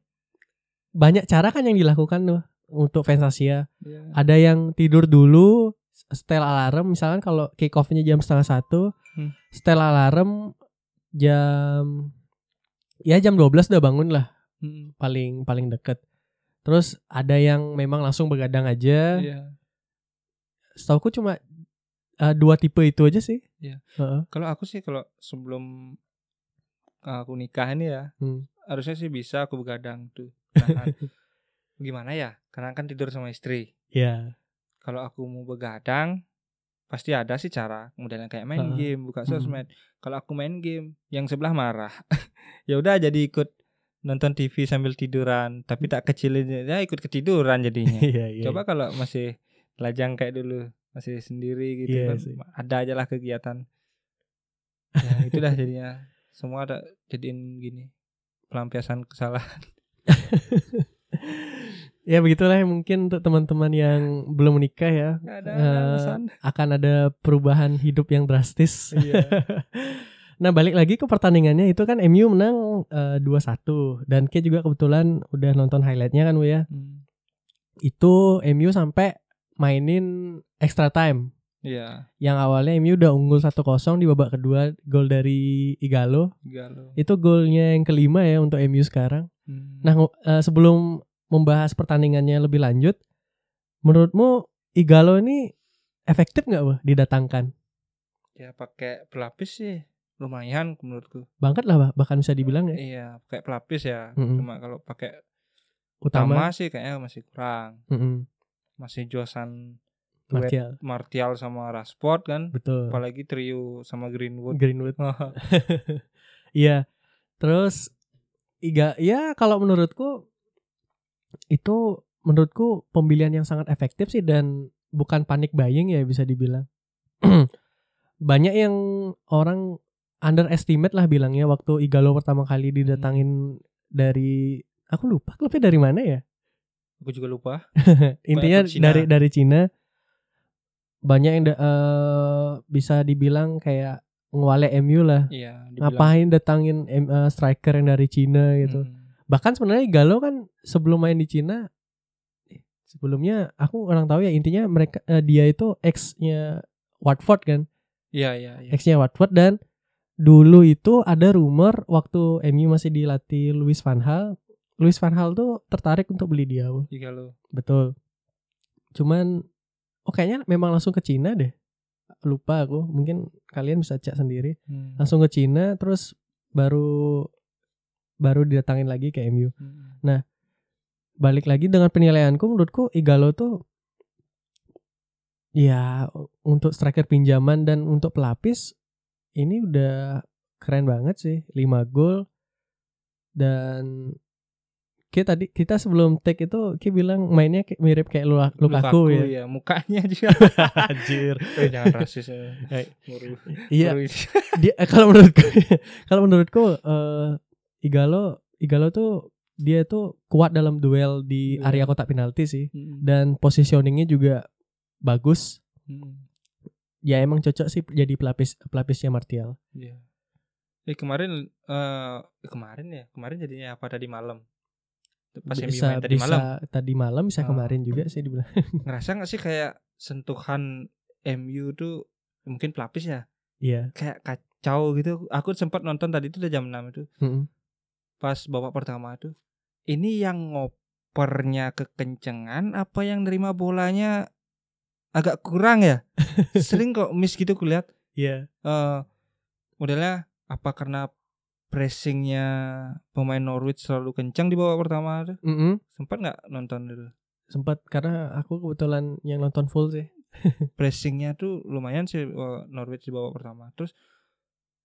banyak 0.90 1.24
cara 1.24 1.50
kan 1.50 1.62
yang 1.62 1.78
dilakukan 1.78 2.26
tuh 2.26 2.42
untuk 2.66 3.02
fans 3.02 3.22
Asia. 3.22 3.70
Iya. 3.80 4.00
Ada 4.12 4.34
yang 4.34 4.58
tidur 4.72 5.06
dulu 5.06 5.74
setel 6.10 6.40
alarm 6.40 6.90
misalkan 6.90 7.20
kalau 7.20 7.52
kick 7.54 7.70
off-nya 7.72 8.00
jam 8.00 8.18
setengah 8.18 8.46
satu 8.46 8.90
Hmm. 9.10 9.34
setel 9.50 9.74
alarm 9.76 10.54
jam 11.10 12.14
ya 13.00 13.18
jam 13.18 13.34
12 13.34 13.66
udah 13.68 13.82
bangun 13.82 14.08
lah 14.08 14.30
Mm. 14.60 14.94
paling 14.94 15.42
paling 15.42 15.66
deket 15.66 15.98
terus 16.62 16.94
ada 17.08 17.34
yang 17.34 17.74
memang 17.74 17.98
langsung 18.00 18.28
begadang 18.28 18.68
aja 18.68 19.18
Iya. 19.18 19.50
setauku 20.74 21.10
cuma 21.10 21.42
uh, 22.20 22.32
dua 22.32 22.54
tipe 22.54 22.80
itu 22.80 23.02
aja 23.02 23.18
sih 23.18 23.40
Iya. 23.58 23.80
Heeh. 23.96 24.24
Kalau 24.28 24.46
aku 24.46 24.64
sih 24.64 24.80
kalau 24.80 25.04
sebelum 25.18 25.92
aku 27.00 27.32
nikah 27.32 27.68
ini 27.70 27.88
ya, 27.88 28.12
Hmm. 28.16 28.48
harusnya 28.64 28.92
sih 28.94 29.08
bisa 29.08 29.44
aku 29.44 29.56
begadang 29.56 30.08
tuh. 30.12 30.32
Nahan. 30.54 30.92
Gimana 31.76 32.12
ya? 32.12 32.36
Karena 32.48 32.72
kan 32.72 32.84
tidur 32.84 33.08
sama 33.08 33.28
istri. 33.28 33.76
ya 33.88 34.36
Kalau 34.78 35.04
aku 35.04 35.24
mau 35.24 35.44
begadang, 35.44 36.24
pasti 36.86 37.12
ada 37.12 37.36
sih 37.36 37.48
cara. 37.48 37.92
Modelnya 37.96 38.28
kayak 38.28 38.48
main 38.48 38.72
Heeh. 38.72 38.96
game, 38.96 39.04
buka 39.04 39.24
Hmm. 39.24 39.36
sosmed. 39.36 39.68
Kalau 39.98 40.16
aku 40.16 40.32
main 40.32 40.60
game, 40.60 40.96
yang 41.08 41.28
sebelah 41.28 41.52
marah. 41.52 41.92
ya 42.68 42.76
udah 42.76 42.96
jadi 42.96 43.20
ikut 43.20 43.52
nonton 44.00 44.32
TV 44.32 44.64
sambil 44.64 44.96
tiduran, 44.96 45.60
tapi 45.64 45.84
tak 45.84 46.08
kecilin 46.08 46.48
ya 46.48 46.80
ikut 46.80 46.96
ketiduran 46.96 47.60
jadinya. 47.60 48.00
iya 48.08 48.32
iya 48.32 48.44
Coba 48.48 48.64
kalau 48.64 48.88
masih 48.96 49.36
lajang 49.76 50.16
kayak 50.16 50.32
dulu, 50.32 50.72
masih 50.90 51.18
sendiri 51.18 51.68
gitu 51.80 51.94
Iya 51.94 52.04
kan, 52.08 52.18
sih. 52.18 52.34
ada 52.34 52.74
aja 52.78 52.94
lah 52.94 53.06
kegiatan. 53.06 53.56
Ya 54.96 55.22
itulah 55.22 55.54
jadinya 55.54 56.02
semua 56.30 56.66
ada 56.66 56.82
jadiin 57.06 57.38
gini 57.56 57.94
pelampiasan 58.48 59.06
kesalahan. 59.06 59.62
ya 62.02 62.18
begitulah 62.18 62.56
ya 62.56 62.66
mungkin 62.66 63.06
untuk 63.06 63.20
teman-teman 63.20 63.70
yang 63.70 64.00
belum 64.28 64.58
menikah 64.58 64.90
ya 64.90 65.10
Nggak 65.20 65.36
ada 65.38 65.50
Eh, 65.52 66.16
akan 66.42 66.68
ada 66.74 66.94
perubahan 67.14 67.76
hidup 67.76 68.10
yang 68.10 68.24
drastis 68.24 68.90
Iya. 68.92 69.26
nah 70.42 70.50
balik 70.50 70.72
lagi 70.72 70.96
ke 70.96 71.04
pertandingannya 71.04 71.68
itu 71.68 71.84
kan 71.84 72.00
MU 72.00 72.32
menang 72.32 72.56
eh, 72.88 73.20
2-1 73.20 74.08
dan 74.08 74.24
K 74.24 74.40
juga 74.40 74.64
kebetulan 74.64 75.20
udah 75.28 75.52
nonton 75.52 75.84
highlightnya 75.84 76.24
kan 76.24 76.34
Wu 76.34 76.44
ya 76.44 76.64
Hmm. 76.66 77.04
itu 77.78 78.14
MU 78.50 78.70
sampai 78.70 79.14
mainin 79.60 80.04
extra 80.56 80.88
time 80.88 81.36
Iya. 81.60 82.08
Yang 82.16 82.36
awalnya 82.40 82.72
MU 82.80 82.96
udah 82.96 83.12
unggul 83.12 83.36
1-0 83.36 84.00
di 84.00 84.08
babak 84.08 84.32
kedua 84.32 84.72
gol 84.88 85.12
dari 85.12 85.76
Igalo. 85.76 86.32
Galo. 86.40 86.96
Itu 86.96 87.20
golnya 87.20 87.76
yang 87.76 87.84
kelima 87.84 88.24
ya 88.24 88.40
untuk 88.40 88.56
MU 88.64 88.80
sekarang. 88.80 89.28
Hmm. 89.44 89.84
Nah, 89.84 89.92
eh, 90.24 90.40
sebelum 90.40 91.04
membahas 91.28 91.76
pertandingannya 91.76 92.40
lebih 92.40 92.64
lanjut, 92.64 92.96
menurutmu 93.84 94.48
Igalo 94.72 95.20
ini 95.20 95.52
efektif 96.08 96.48
nggak 96.48 96.64
wah 96.64 96.78
didatangkan? 96.80 97.52
ya 98.40 98.56
pakai 98.56 99.04
pelapis 99.12 99.60
sih 99.60 99.84
lumayan 100.16 100.72
menurutku. 100.80 101.28
Banget 101.36 101.68
lah 101.68 101.76
bah- 101.76 101.92
bahkan 101.92 102.24
bisa 102.24 102.32
dibilang 102.32 102.72
ya. 102.72 102.76
Iya, 102.80 103.06
pakai 103.28 103.44
pelapis 103.44 103.84
ya. 103.84 104.16
Mm-mm. 104.16 104.40
Cuma 104.40 104.56
kalau 104.56 104.80
pakai 104.80 105.20
Utama, 106.00 106.32
utama 106.32 106.44
sih 106.48 106.72
kayaknya 106.72 106.96
masih 106.96 107.20
kurang. 107.28 107.84
Mm-mm, 107.92 108.24
Masih 108.80 109.04
Josan 109.04 109.76
Martial. 110.32 110.80
Martial 110.80 111.30
sama 111.36 111.68
Rashford 111.68 112.22
kan. 112.24 112.42
Betul. 112.54 112.88
Apalagi 112.88 113.28
trio 113.28 113.84
sama 113.84 114.08
Greenwood. 114.08 114.56
Greenwood. 114.56 114.96
Iya. 116.50 116.90
Terus 117.38 117.92
Iga 118.60 118.92
ya 119.00 119.32
kalau 119.38 119.56
menurutku 119.56 120.28
itu 121.48 122.04
menurutku 122.20 122.84
pembelian 122.92 123.32
yang 123.32 123.48
sangat 123.48 123.72
efektif 123.72 124.12
sih 124.12 124.20
dan 124.20 124.68
bukan 124.92 125.24
panik 125.24 125.54
buying 125.56 125.88
ya 125.88 126.04
bisa 126.04 126.28
dibilang. 126.28 126.68
Banyak 128.30 128.52
yang 128.52 128.74
orang 129.32 129.80
underestimate 130.20 130.92
lah 130.92 131.08
bilangnya 131.08 131.48
waktu 131.48 131.88
Igalo 131.88 132.12
pertama 132.12 132.44
kali 132.44 132.68
didatangin 132.68 133.56
dari 133.88 134.60
aku 134.92 135.08
lupa 135.08 135.38
klubnya 135.40 135.72
dari 135.72 135.78
mana 135.80 136.00
ya. 136.04 136.20
Aku 137.00 137.10
juga 137.10 137.26
lupa. 137.26 137.54
Intinya 138.32 138.60
dari 138.62 139.02
dari 139.06 139.28
Cina 139.28 139.60
banyak 141.00 141.32
yang 141.32 141.44
da- 141.46 141.56
eh, 141.58 142.50
bisa 142.68 143.00
dibilang 143.00 143.56
kayak 143.56 144.04
ngewale 144.30 144.68
MU 144.78 145.00
lah. 145.02 145.24
Iya, 145.26 145.64
dibilang- 145.66 145.96
Ngapain 145.96 146.26
datangin 146.28 146.76
eh, 146.86 147.28
striker 147.28 147.72
yang 147.74 147.88
dari 147.88 148.06
Cina 148.06 148.52
gitu. 148.58 148.84
Mm. 148.84 149.24
Bahkan 149.26 149.52
sebenarnya 149.56 149.84
Galo 149.88 150.20
kan 150.20 150.34
sebelum 150.60 151.00
main 151.00 151.16
di 151.16 151.24
Cina 151.24 151.66
sebelumnya 152.84 153.54
aku 153.54 153.86
orang 153.86 154.10
tahu 154.10 154.20
ya 154.20 154.34
intinya 154.34 154.66
mereka 154.66 154.98
eh, 155.06 155.22
dia 155.22 155.46
itu 155.46 155.78
ex-nya 155.80 156.60
Watford 156.98 157.42
kan. 157.42 157.60
Iya, 158.10 158.34
iya, 158.34 158.52
iya. 158.60 158.70
Ex-nya 158.74 158.98
Watford 158.98 159.30
dan 159.30 159.52
dulu 160.20 160.60
itu 160.60 161.00
ada 161.00 161.32
rumor 161.32 161.86
waktu 161.86 162.44
MU 162.50 162.68
masih 162.68 162.92
dilatih 162.92 163.56
Louis 163.56 163.78
van 163.80 164.02
Gaal, 164.02 164.36
Louis 164.80 164.96
van 164.96 165.12
Gaal 165.12 165.36
tuh 165.36 165.60
tertarik 165.68 166.08
untuk 166.08 166.32
beli 166.32 166.48
dia. 166.48 166.72
Jika 166.88 167.12
lo. 167.12 167.36
Betul. 167.52 167.92
Cuman 168.96 169.44
oh 170.08 170.12
kayaknya 170.12 170.40
memang 170.48 170.72
langsung 170.72 170.96
ke 170.96 171.04
Cina 171.04 171.36
deh. 171.36 171.52
Lupa 172.24 172.64
aku, 172.64 172.88
mungkin 172.88 173.28
kalian 173.52 173.84
bisa 173.84 174.00
cek 174.00 174.16
sendiri. 174.16 174.56
Hmm. 174.64 174.96
Langsung 174.96 175.20
ke 175.20 175.28
Cina 175.28 175.76
terus 175.76 176.16
baru 176.56 177.28
baru 178.16 178.48
didatangin 178.48 178.88
lagi 178.88 179.12
ke 179.12 179.20
MU. 179.28 179.52
Hmm. 179.60 180.24
Balik 181.20 181.44
lagi 181.44 181.68
dengan 181.68 181.92
penilaianku 181.92 182.40
menurutku 182.40 182.88
Igalo 182.96 183.36
tuh 183.36 183.68
ya 185.52 186.08
untuk 186.40 186.72
striker 186.72 187.04
pinjaman 187.04 187.68
dan 187.68 187.84
untuk 187.84 188.16
pelapis 188.16 188.72
ini 189.36 189.60
udah 189.60 190.24
keren 190.56 190.88
banget 190.88 191.16
sih. 191.20 191.36
5 191.52 191.84
gol 191.92 192.24
dan 193.36 194.16
kita 195.10 195.34
tadi 195.34 195.46
kita 195.46 195.74
sebelum 195.74 196.16
take 196.16 196.46
itu 196.46 196.78
Ki 196.78 196.88
bilang 196.88 197.26
mainnya 197.28 197.60
kayak- 197.60 197.78
mirip 197.78 198.06
kayak 198.06 198.24
Lu- 198.24 198.38
Lukaku, 198.56 199.10
ya. 199.10 199.42
mukanya 199.44 200.00
juga. 200.02 200.30
Anjir. 200.86 201.34
Eh, 201.56 201.66
jangan 201.68 201.94
rasis 201.96 202.26
ya. 202.26 202.54
Iya, 203.68 203.90
dia 204.62 204.72
kalau 204.86 205.10
menurutku 205.10 205.42
kalau 206.08 206.20
menurutku 206.24 206.62
eh, 206.76 207.28
Igalo 207.80 208.38
Igalo 208.56 208.88
tuh 208.88 209.10
dia 209.56 209.82
tuh 209.82 210.16
kuat 210.26 210.50
dalam 210.50 210.78
duel 210.78 211.20
di 211.20 211.56
Duel. 211.56 211.66
area 211.66 211.84
kotak 211.84 212.06
penalti 212.06 212.44
sih 212.44 212.64
Hmm. 212.70 213.00
dan 213.00 213.24
positioningnya 213.34 214.06
juga 214.06 214.46
bagus. 214.96 215.58
Hmm. 215.84 216.22
Ya 217.00 217.18
emang 217.18 217.40
cocok 217.40 217.66
sih 217.66 217.82
jadi 217.84 218.14
pelapis 218.14 218.60
pelapisnya 218.66 219.08
Martial. 219.08 219.56
Iya. 219.72 219.96
Eh 220.84 220.94
kemarin 220.94 221.48
eh 221.66 222.16
kemarin 222.44 222.88
ya, 222.90 223.04
kemarin 223.10 223.36
jadinya 223.38 223.68
apa 223.74 223.88
tadi 223.88 224.04
malam? 224.04 224.44
Pas 225.30 225.54
bisa 225.56 225.84
main 225.88 226.00
tadi 226.00 226.14
bisa 226.14 226.26
malam. 226.26 226.40
tadi 226.66 226.92
malam 226.92 227.24
bisa 227.26 227.42
Oh. 227.42 227.48
kemarin 227.48 227.80
juga 227.80 228.02
sih 228.06 228.20
dibilang. 228.20 228.46
Ngerasa 228.82 229.14
gak 229.14 229.26
sih 229.26 229.38
kayak 229.38 229.78
sentuhan 229.94 230.90
MU 231.22 231.70
tuh 231.72 232.10
mungkin 232.42 232.70
pelapis 232.70 233.06
ya? 233.06 233.20
Iya. 233.58 233.92
Kayak 233.92 234.22
kacau 234.22 234.92
gitu. 234.94 235.28
Aku 235.28 235.52
sempat 235.52 235.80
nonton 235.80 236.08
tadi 236.08 236.28
itu 236.28 236.38
udah 236.38 236.48
jam 236.48 236.66
6 236.66 236.90
itu. 236.90 237.02
Mm-mm. 237.20 237.46
Pas 238.16 238.36
babak 238.46 238.72
pertama 238.72 239.14
tuh. 239.14 239.36
Ini 239.84 240.20
yang 240.20 240.50
ngopernya 240.50 241.70
kekencengan 241.70 242.72
apa 242.72 243.00
yang 243.02 243.22
nerima 243.22 243.52
bolanya 243.52 244.28
agak 245.10 245.40
kurang 245.40 245.82
ya? 245.82 246.02
Sering 246.58 246.90
kok 246.90 247.12
miss 247.12 247.34
gitu 247.34 247.54
kulihat. 247.54 247.86
Iya. 248.12 248.50
eh 248.60 248.98
modelnya 249.76 250.26
apa 250.44 250.74
karena 250.74 251.08
pressingnya 251.70 252.46
pemain 253.10 253.38
Norwich 253.38 253.80
selalu 253.80 254.10
kencang 254.12 254.46
di 254.46 254.54
babak 254.54 254.82
pertama 254.82 255.22
tuh 255.24 255.38
Mm-mm. 255.40 255.78
sempat 255.88 256.18
nggak 256.18 256.38
nonton 256.46 256.80
dulu 256.84 257.08
Sempat 257.46 257.82
karena 257.84 258.30
aku 258.32 258.58
kebetulan 258.60 259.18
yang 259.20 259.38
nonton 259.40 259.66
full 259.66 259.90
sih. 259.90 260.06
pressingnya 260.78 261.34
tuh 261.34 261.58
lumayan 261.64 262.04
sih 262.04 262.22
eh, 262.22 262.60
Norwich 262.68 263.02
di 263.02 263.10
babak 263.10 263.34
pertama 263.34 263.70
terus 263.72 263.94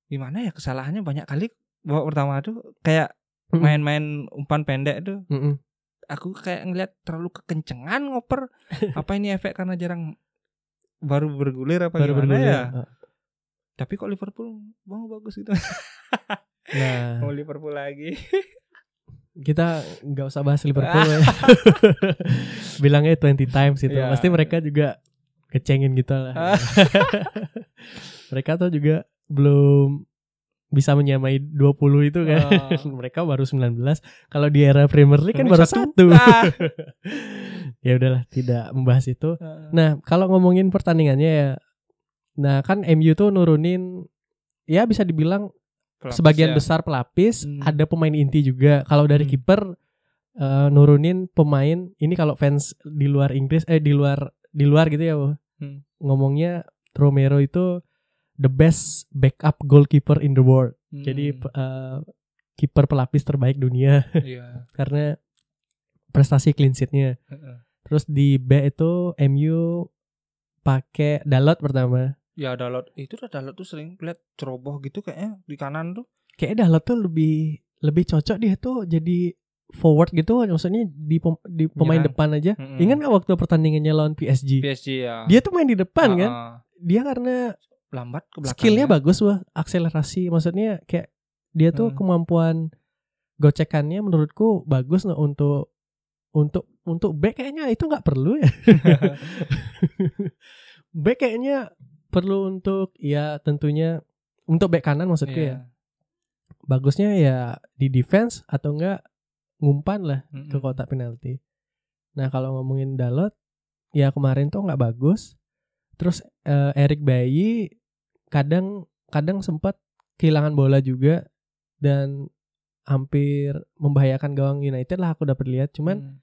gimana 0.06 0.42
ya 0.42 0.50
kesalahannya 0.50 1.02
banyak 1.02 1.26
kali 1.26 1.50
babak 1.82 2.06
pertama 2.08 2.34
tuh 2.40 2.56
kayak 2.80 3.14
main-main 3.52 4.26
umpan 4.32 4.62
pendek 4.62 5.02
tuh 5.02 5.22
Mm-mm. 5.28 5.62
aku 6.06 6.34
kayak 6.34 6.66
ngeliat 6.66 6.92
terlalu 7.02 7.30
kekencengan 7.32 8.02
ngoper 8.08 8.50
apa 8.98 9.12
ini 9.14 9.30
efek 9.32 9.54
karena 9.54 9.74
jarang 9.74 10.18
baru 10.98 11.30
bergulir 11.32 11.82
apa 11.84 11.98
Baru 11.98 12.14
gimana 12.14 12.26
bergulir. 12.34 12.46
ya 12.48 12.62
Ah. 12.76 12.90
tapi 13.76 13.94
kok 13.94 14.08
Liverpool 14.08 14.58
mau 14.84 15.06
bagus 15.06 15.38
gitu 15.38 15.54
Nah, 16.74 17.22
mau 17.22 17.30
Liverpool 17.30 17.76
lagi 17.76 18.18
kita 19.36 19.84
nggak 20.00 20.28
usah 20.32 20.48
bahas 20.48 20.64
Liverpool 20.64 21.04
ya. 21.04 21.20
Bilangnya 22.84 23.20
20 23.20 23.52
times 23.52 23.84
itu. 23.84 24.00
Iya. 24.00 24.08
Pasti 24.08 24.28
mereka 24.32 24.64
juga 24.64 25.04
kecengin 25.52 25.92
gitu 26.00 26.16
lah. 26.16 26.56
mereka 28.32 28.56
tuh 28.56 28.72
juga 28.72 29.04
belum 29.28 30.08
bisa 30.72 30.96
menyamai 30.96 31.44
20 31.44 32.10
itu 32.12 32.20
kan. 32.24 32.48
Oh. 32.48 32.96
mereka 33.00 33.28
baru 33.28 33.44
19. 33.44 33.76
Kalau 34.32 34.48
di 34.48 34.60
era 34.64 34.88
Premier 34.88 35.20
League 35.20 35.36
kan 35.36 35.52
baru 35.52 35.68
satu. 35.68 36.16
Ah. 36.16 36.48
ya 37.84 38.00
udahlah, 38.00 38.24
tidak 38.32 38.72
membahas 38.72 39.12
itu. 39.12 39.36
Nah, 39.76 40.00
kalau 40.08 40.32
ngomongin 40.32 40.72
pertandingannya 40.72 41.32
ya. 41.32 41.50
Nah, 42.40 42.64
kan 42.64 42.88
MU 42.88 43.12
tuh 43.16 43.36
nurunin 43.36 44.08
ya 44.64 44.88
bisa 44.88 45.04
dibilang 45.04 45.52
Pelapis 46.06 46.16
sebagian 46.16 46.50
ya. 46.50 46.56
besar 46.56 46.80
pelapis, 46.82 47.36
Hmm. 47.42 47.62
ada 47.62 47.84
pemain 47.84 48.12
inti 48.12 48.40
juga. 48.42 48.82
Kalau 48.84 49.06
dari 49.06 49.24
Hmm. 49.24 49.32
kiper 49.32 49.62
eh, 50.36 50.68
nurunin 50.68 51.26
pemain 51.28 51.88
ini 51.96 52.14
kalau 52.14 52.36
fans 52.36 52.76
di 52.84 53.08
luar 53.08 53.32
Inggris 53.32 53.64
eh 53.66 53.80
di 53.80 53.90
luar 53.90 54.20
di 54.46 54.64
luar 54.64 54.88
gitu 54.88 55.02
ya. 55.02 55.16
Hmm. 55.56 55.80
ngomongnya 55.98 56.68
Romero 56.92 57.40
itu 57.40 57.80
the 58.34 58.46
best 58.46 59.08
backup 59.10 59.56
goalkeeper 59.62 60.20
in 60.20 60.32
the 60.32 60.42
world. 60.42 60.76
Hmm. 60.90 61.02
Jadi 61.02 61.32
p- 61.34 61.48
eh, 61.50 61.98
kiper 62.54 62.84
pelapis 62.86 63.24
terbaik 63.24 63.56
dunia 63.56 64.04
iya. 64.22 64.68
karena 64.72 65.16
prestasi 66.10 66.52
clean 66.52 66.72
sheet-nya. 66.72 67.16
Heeh. 67.26 67.58
Terus 67.82 68.04
di 68.04 68.36
B 68.36 68.66
itu 68.66 69.12
MU 69.18 69.88
pakai 70.62 71.22
Dalot 71.22 71.60
pertama. 71.60 72.16
Ya 72.36 72.54
Dalot 72.54 72.92
itu 72.94 73.16
tuh 73.16 73.26
Dalot 73.26 73.52
tuh 73.52 73.64
sering 73.64 73.96
lihat 73.98 74.20
ceroboh 74.36 74.78
gitu 74.80 75.00
kayaknya 75.00 75.40
di 75.42 75.56
kanan 75.56 75.92
tuh. 75.94 76.06
Kayaknya 76.36 76.68
Dalot 76.68 76.84
tuh 76.84 76.98
lebih 77.00 77.36
lebih 77.80 78.04
cocok 78.06 78.38
dia 78.38 78.56
tuh 78.56 78.84
jadi 78.84 79.32
forward 79.72 80.12
gitu 80.12 80.44
maksudnya 80.44 80.84
di 80.86 81.18
pem- 81.18 81.42
di 81.44 81.66
pemain 81.68 81.98
Nyerang. 81.98 82.08
depan 82.12 82.28
aja. 82.32 82.52
Mm-mm. 82.54 82.78
Ingat 82.78 82.98
gak 83.00 83.14
waktu 83.14 83.32
pertandingannya 83.34 83.92
lawan 83.92 84.14
PSG? 84.14 84.60
PSG 84.60 84.88
ya. 85.02 85.24
Dia 85.26 85.40
tuh 85.40 85.52
main 85.52 85.66
di 85.66 85.74
depan 85.74 86.10
kan. 86.14 86.28
Ah, 86.28 86.36
ah. 86.36 86.54
Dia 86.76 87.02
karena 87.02 87.56
lambat 87.90 88.28
ke 88.28 88.38
belakang. 88.40 88.56
skillnya 88.58 88.86
bagus 88.86 89.18
wah, 89.20 89.40
akselerasi 89.54 90.28
maksudnya 90.28 90.84
kayak 90.84 91.08
dia 91.50 91.72
tuh 91.72 91.90
Hmm. 91.90 91.98
kemampuan 91.98 92.56
gocekannya 93.36 94.00
menurutku 94.02 94.64
bagus 94.66 95.04
nah, 95.04 95.16
untuk 95.16 95.72
untuk 96.30 96.68
untuk 96.84 97.16
back 97.16 97.40
kayaknya 97.40 97.68
itu 97.68 97.84
nggak 97.84 98.04
perlu 98.04 98.36
ya. 98.36 98.48
back 100.94 101.18
kayaknya 101.18 101.72
perlu 102.16 102.48
untuk 102.48 102.96
ya 102.96 103.36
tentunya 103.40 104.00
untuk 104.48 104.72
back 104.72 104.88
kanan 104.88 105.06
maksudku 105.06 105.36
Iya. 105.36 105.52
ya. 105.52 105.58
Bagusnya 106.66 107.10
ya 107.14 107.38
di 107.76 107.88
defense 107.90 108.42
atau 108.48 108.74
enggak 108.74 109.04
ngumpan 109.60 110.02
lah 110.02 110.20
Mm-mm. 110.30 110.50
ke 110.50 110.58
kotak 110.58 110.88
penalti. 110.88 111.38
Nah 112.16 112.30
kalau 112.30 112.56
ngomongin 112.56 112.96
Dalot, 112.96 113.34
ya 113.92 114.10
kemarin 114.10 114.50
tuh 114.50 114.64
nggak 114.64 114.80
bagus. 114.80 115.36
Terus 115.96 116.24
eh, 116.44 116.72
Eric 116.76 117.02
Bayi 117.02 117.70
kadang 118.30 118.86
kadang 119.10 119.40
sempat 119.40 119.78
kehilangan 120.18 120.54
bola 120.54 120.80
juga 120.80 121.28
dan 121.78 122.28
hampir 122.84 123.54
membahayakan 123.76 124.32
gawang 124.34 124.60
United 124.62 124.98
lah 124.98 125.14
aku 125.14 125.26
dapat 125.26 125.46
lihat. 125.46 125.70
Cuman 125.72 125.98
Hmm. 126.02 126.18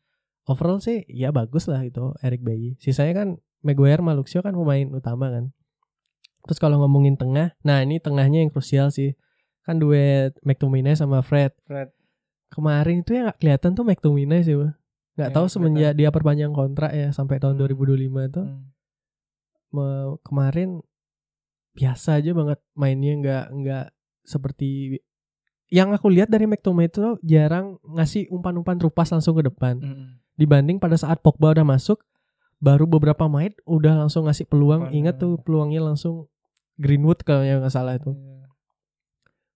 overall 0.45 0.79
sih 0.79 1.03
ya 1.07 1.31
bagus 1.31 1.67
lah 1.67 1.83
itu 1.83 2.15
Eric 2.21 2.43
Bayi. 2.43 2.75
Sisanya 2.79 3.15
kan 3.17 3.29
Maguire 3.63 4.03
sama 4.03 4.13
Luxio 4.13 4.43
kan 4.43 4.55
pemain 4.55 4.91
utama 4.91 5.31
kan. 5.31 5.55
Terus 6.43 6.59
kalau 6.59 6.83
ngomongin 6.83 7.15
tengah, 7.15 7.55
nah 7.63 7.79
ini 7.81 7.99
tengahnya 7.99 8.43
yang 8.43 8.51
krusial 8.51 8.91
sih. 8.91 9.15
Kan 9.63 9.79
duet 9.79 10.35
McTominay 10.43 10.95
sama 10.95 11.23
Fred. 11.23 11.55
Fred. 11.63 11.95
Kemarin 12.51 13.01
itu 13.01 13.15
ya 13.15 13.31
nggak 13.31 13.39
kelihatan 13.39 13.71
tuh 13.73 13.85
McTominay 13.87 14.43
sih. 14.43 14.59
Nggak 15.13 15.31
Ya, 15.31 15.35
tahu 15.35 15.47
semenjak 15.47 15.93
dia 15.95 16.09
perpanjang 16.11 16.51
kontrak 16.51 16.91
ya 16.91 17.13
sampai 17.13 17.39
tahun 17.39 17.55
Hmm. 17.57 17.63
2025 17.63 18.27
itu 18.27 18.43
Hmm. 18.43 20.19
kemarin 20.21 20.83
biasa 21.73 22.21
aja 22.21 22.37
banget 22.37 22.61
mainnya 22.75 23.13
nggak 23.17 23.45
nggak 23.51 23.87
seperti 24.23 25.01
yang 25.73 25.97
aku 25.97 26.13
lihat 26.13 26.29
dari 26.29 26.45
McTominay 26.45 26.93
itu 26.93 27.17
jarang 27.25 27.81
ngasih 27.83 28.29
umpan-umpan 28.29 28.77
terupas 28.77 29.09
langsung 29.09 29.33
ke 29.33 29.49
depan 29.49 29.81
Hmm. 29.81 30.21
dibanding 30.37 30.77
pada 30.77 31.01
saat 31.01 31.25
Pogba 31.25 31.57
udah 31.57 31.65
masuk 31.65 32.05
baru 32.63 32.87
beberapa 32.87 33.27
menit 33.27 33.59
udah 33.65 33.99
langsung 33.99 34.25
ngasih 34.25 34.47
peluang 34.47 34.87
Peluang. 34.87 34.95
ingat 34.97 35.19
tuh 35.19 35.35
peluangnya 35.37 35.83
langsung 35.83 36.31
Greenwood 36.79 37.21
kalau 37.21 37.43
yang 37.43 37.59
nggak 37.59 37.75
salah 37.75 37.99
itu 37.99 38.15
Iya. 38.15 38.47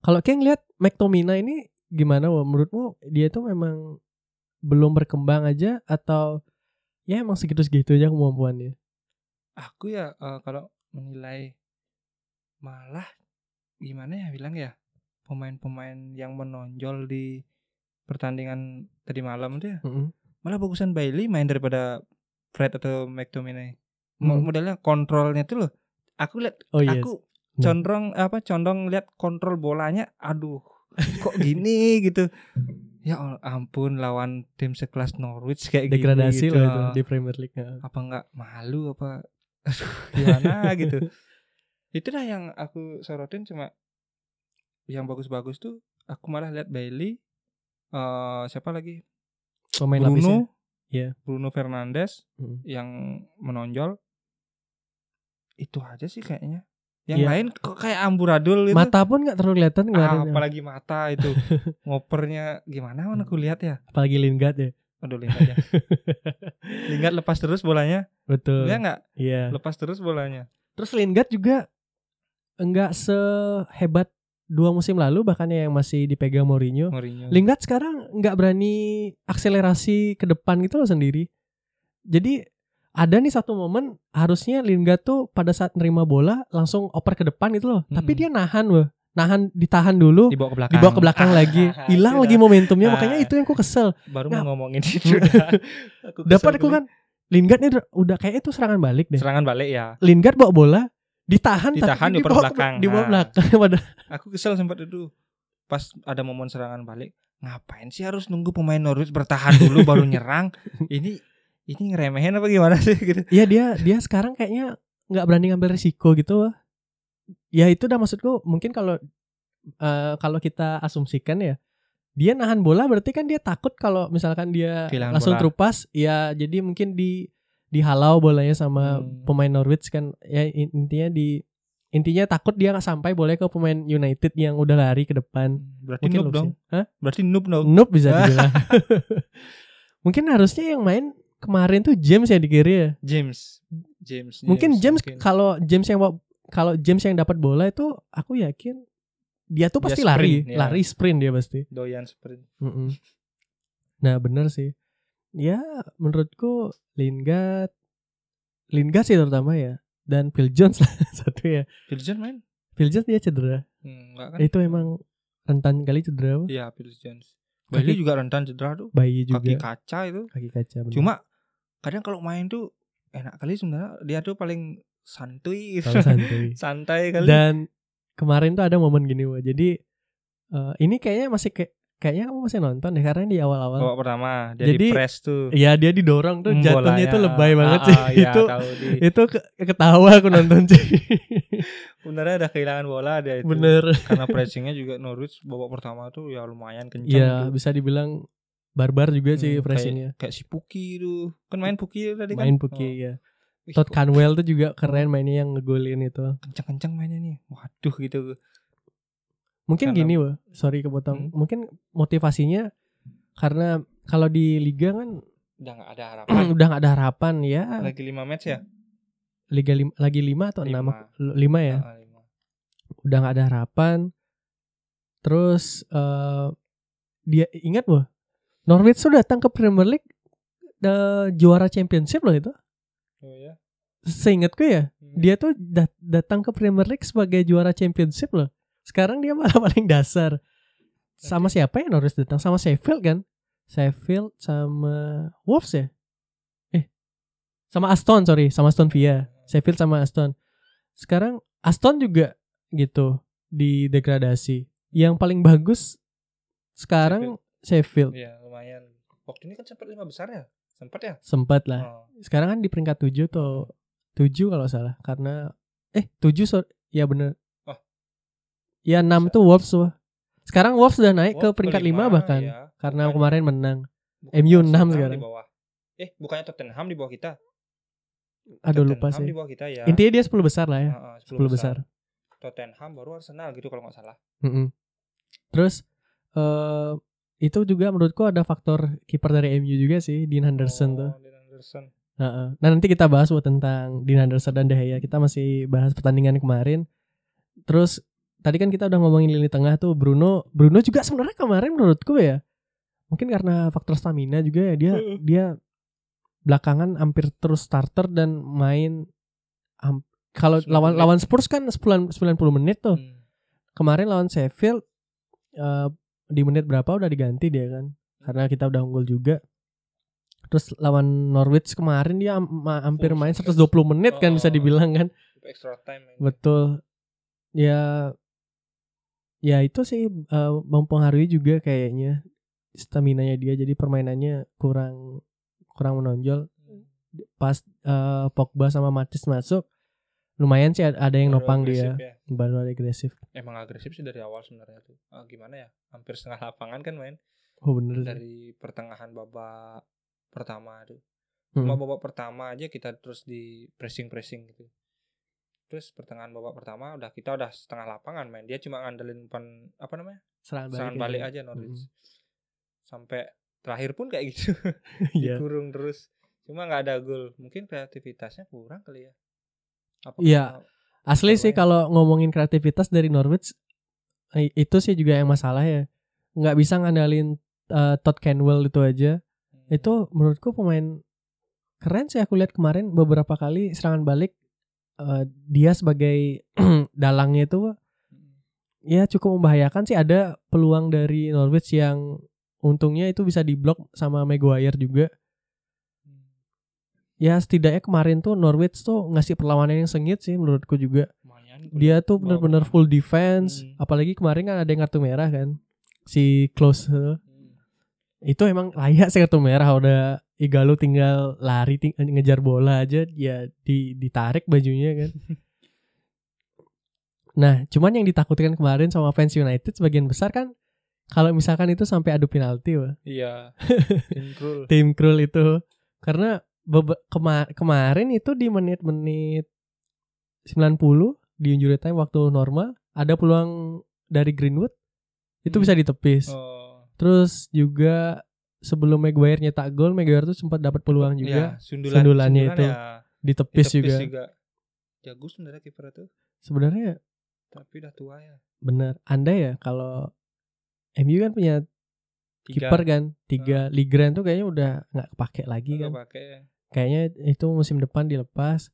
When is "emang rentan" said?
164.58-165.84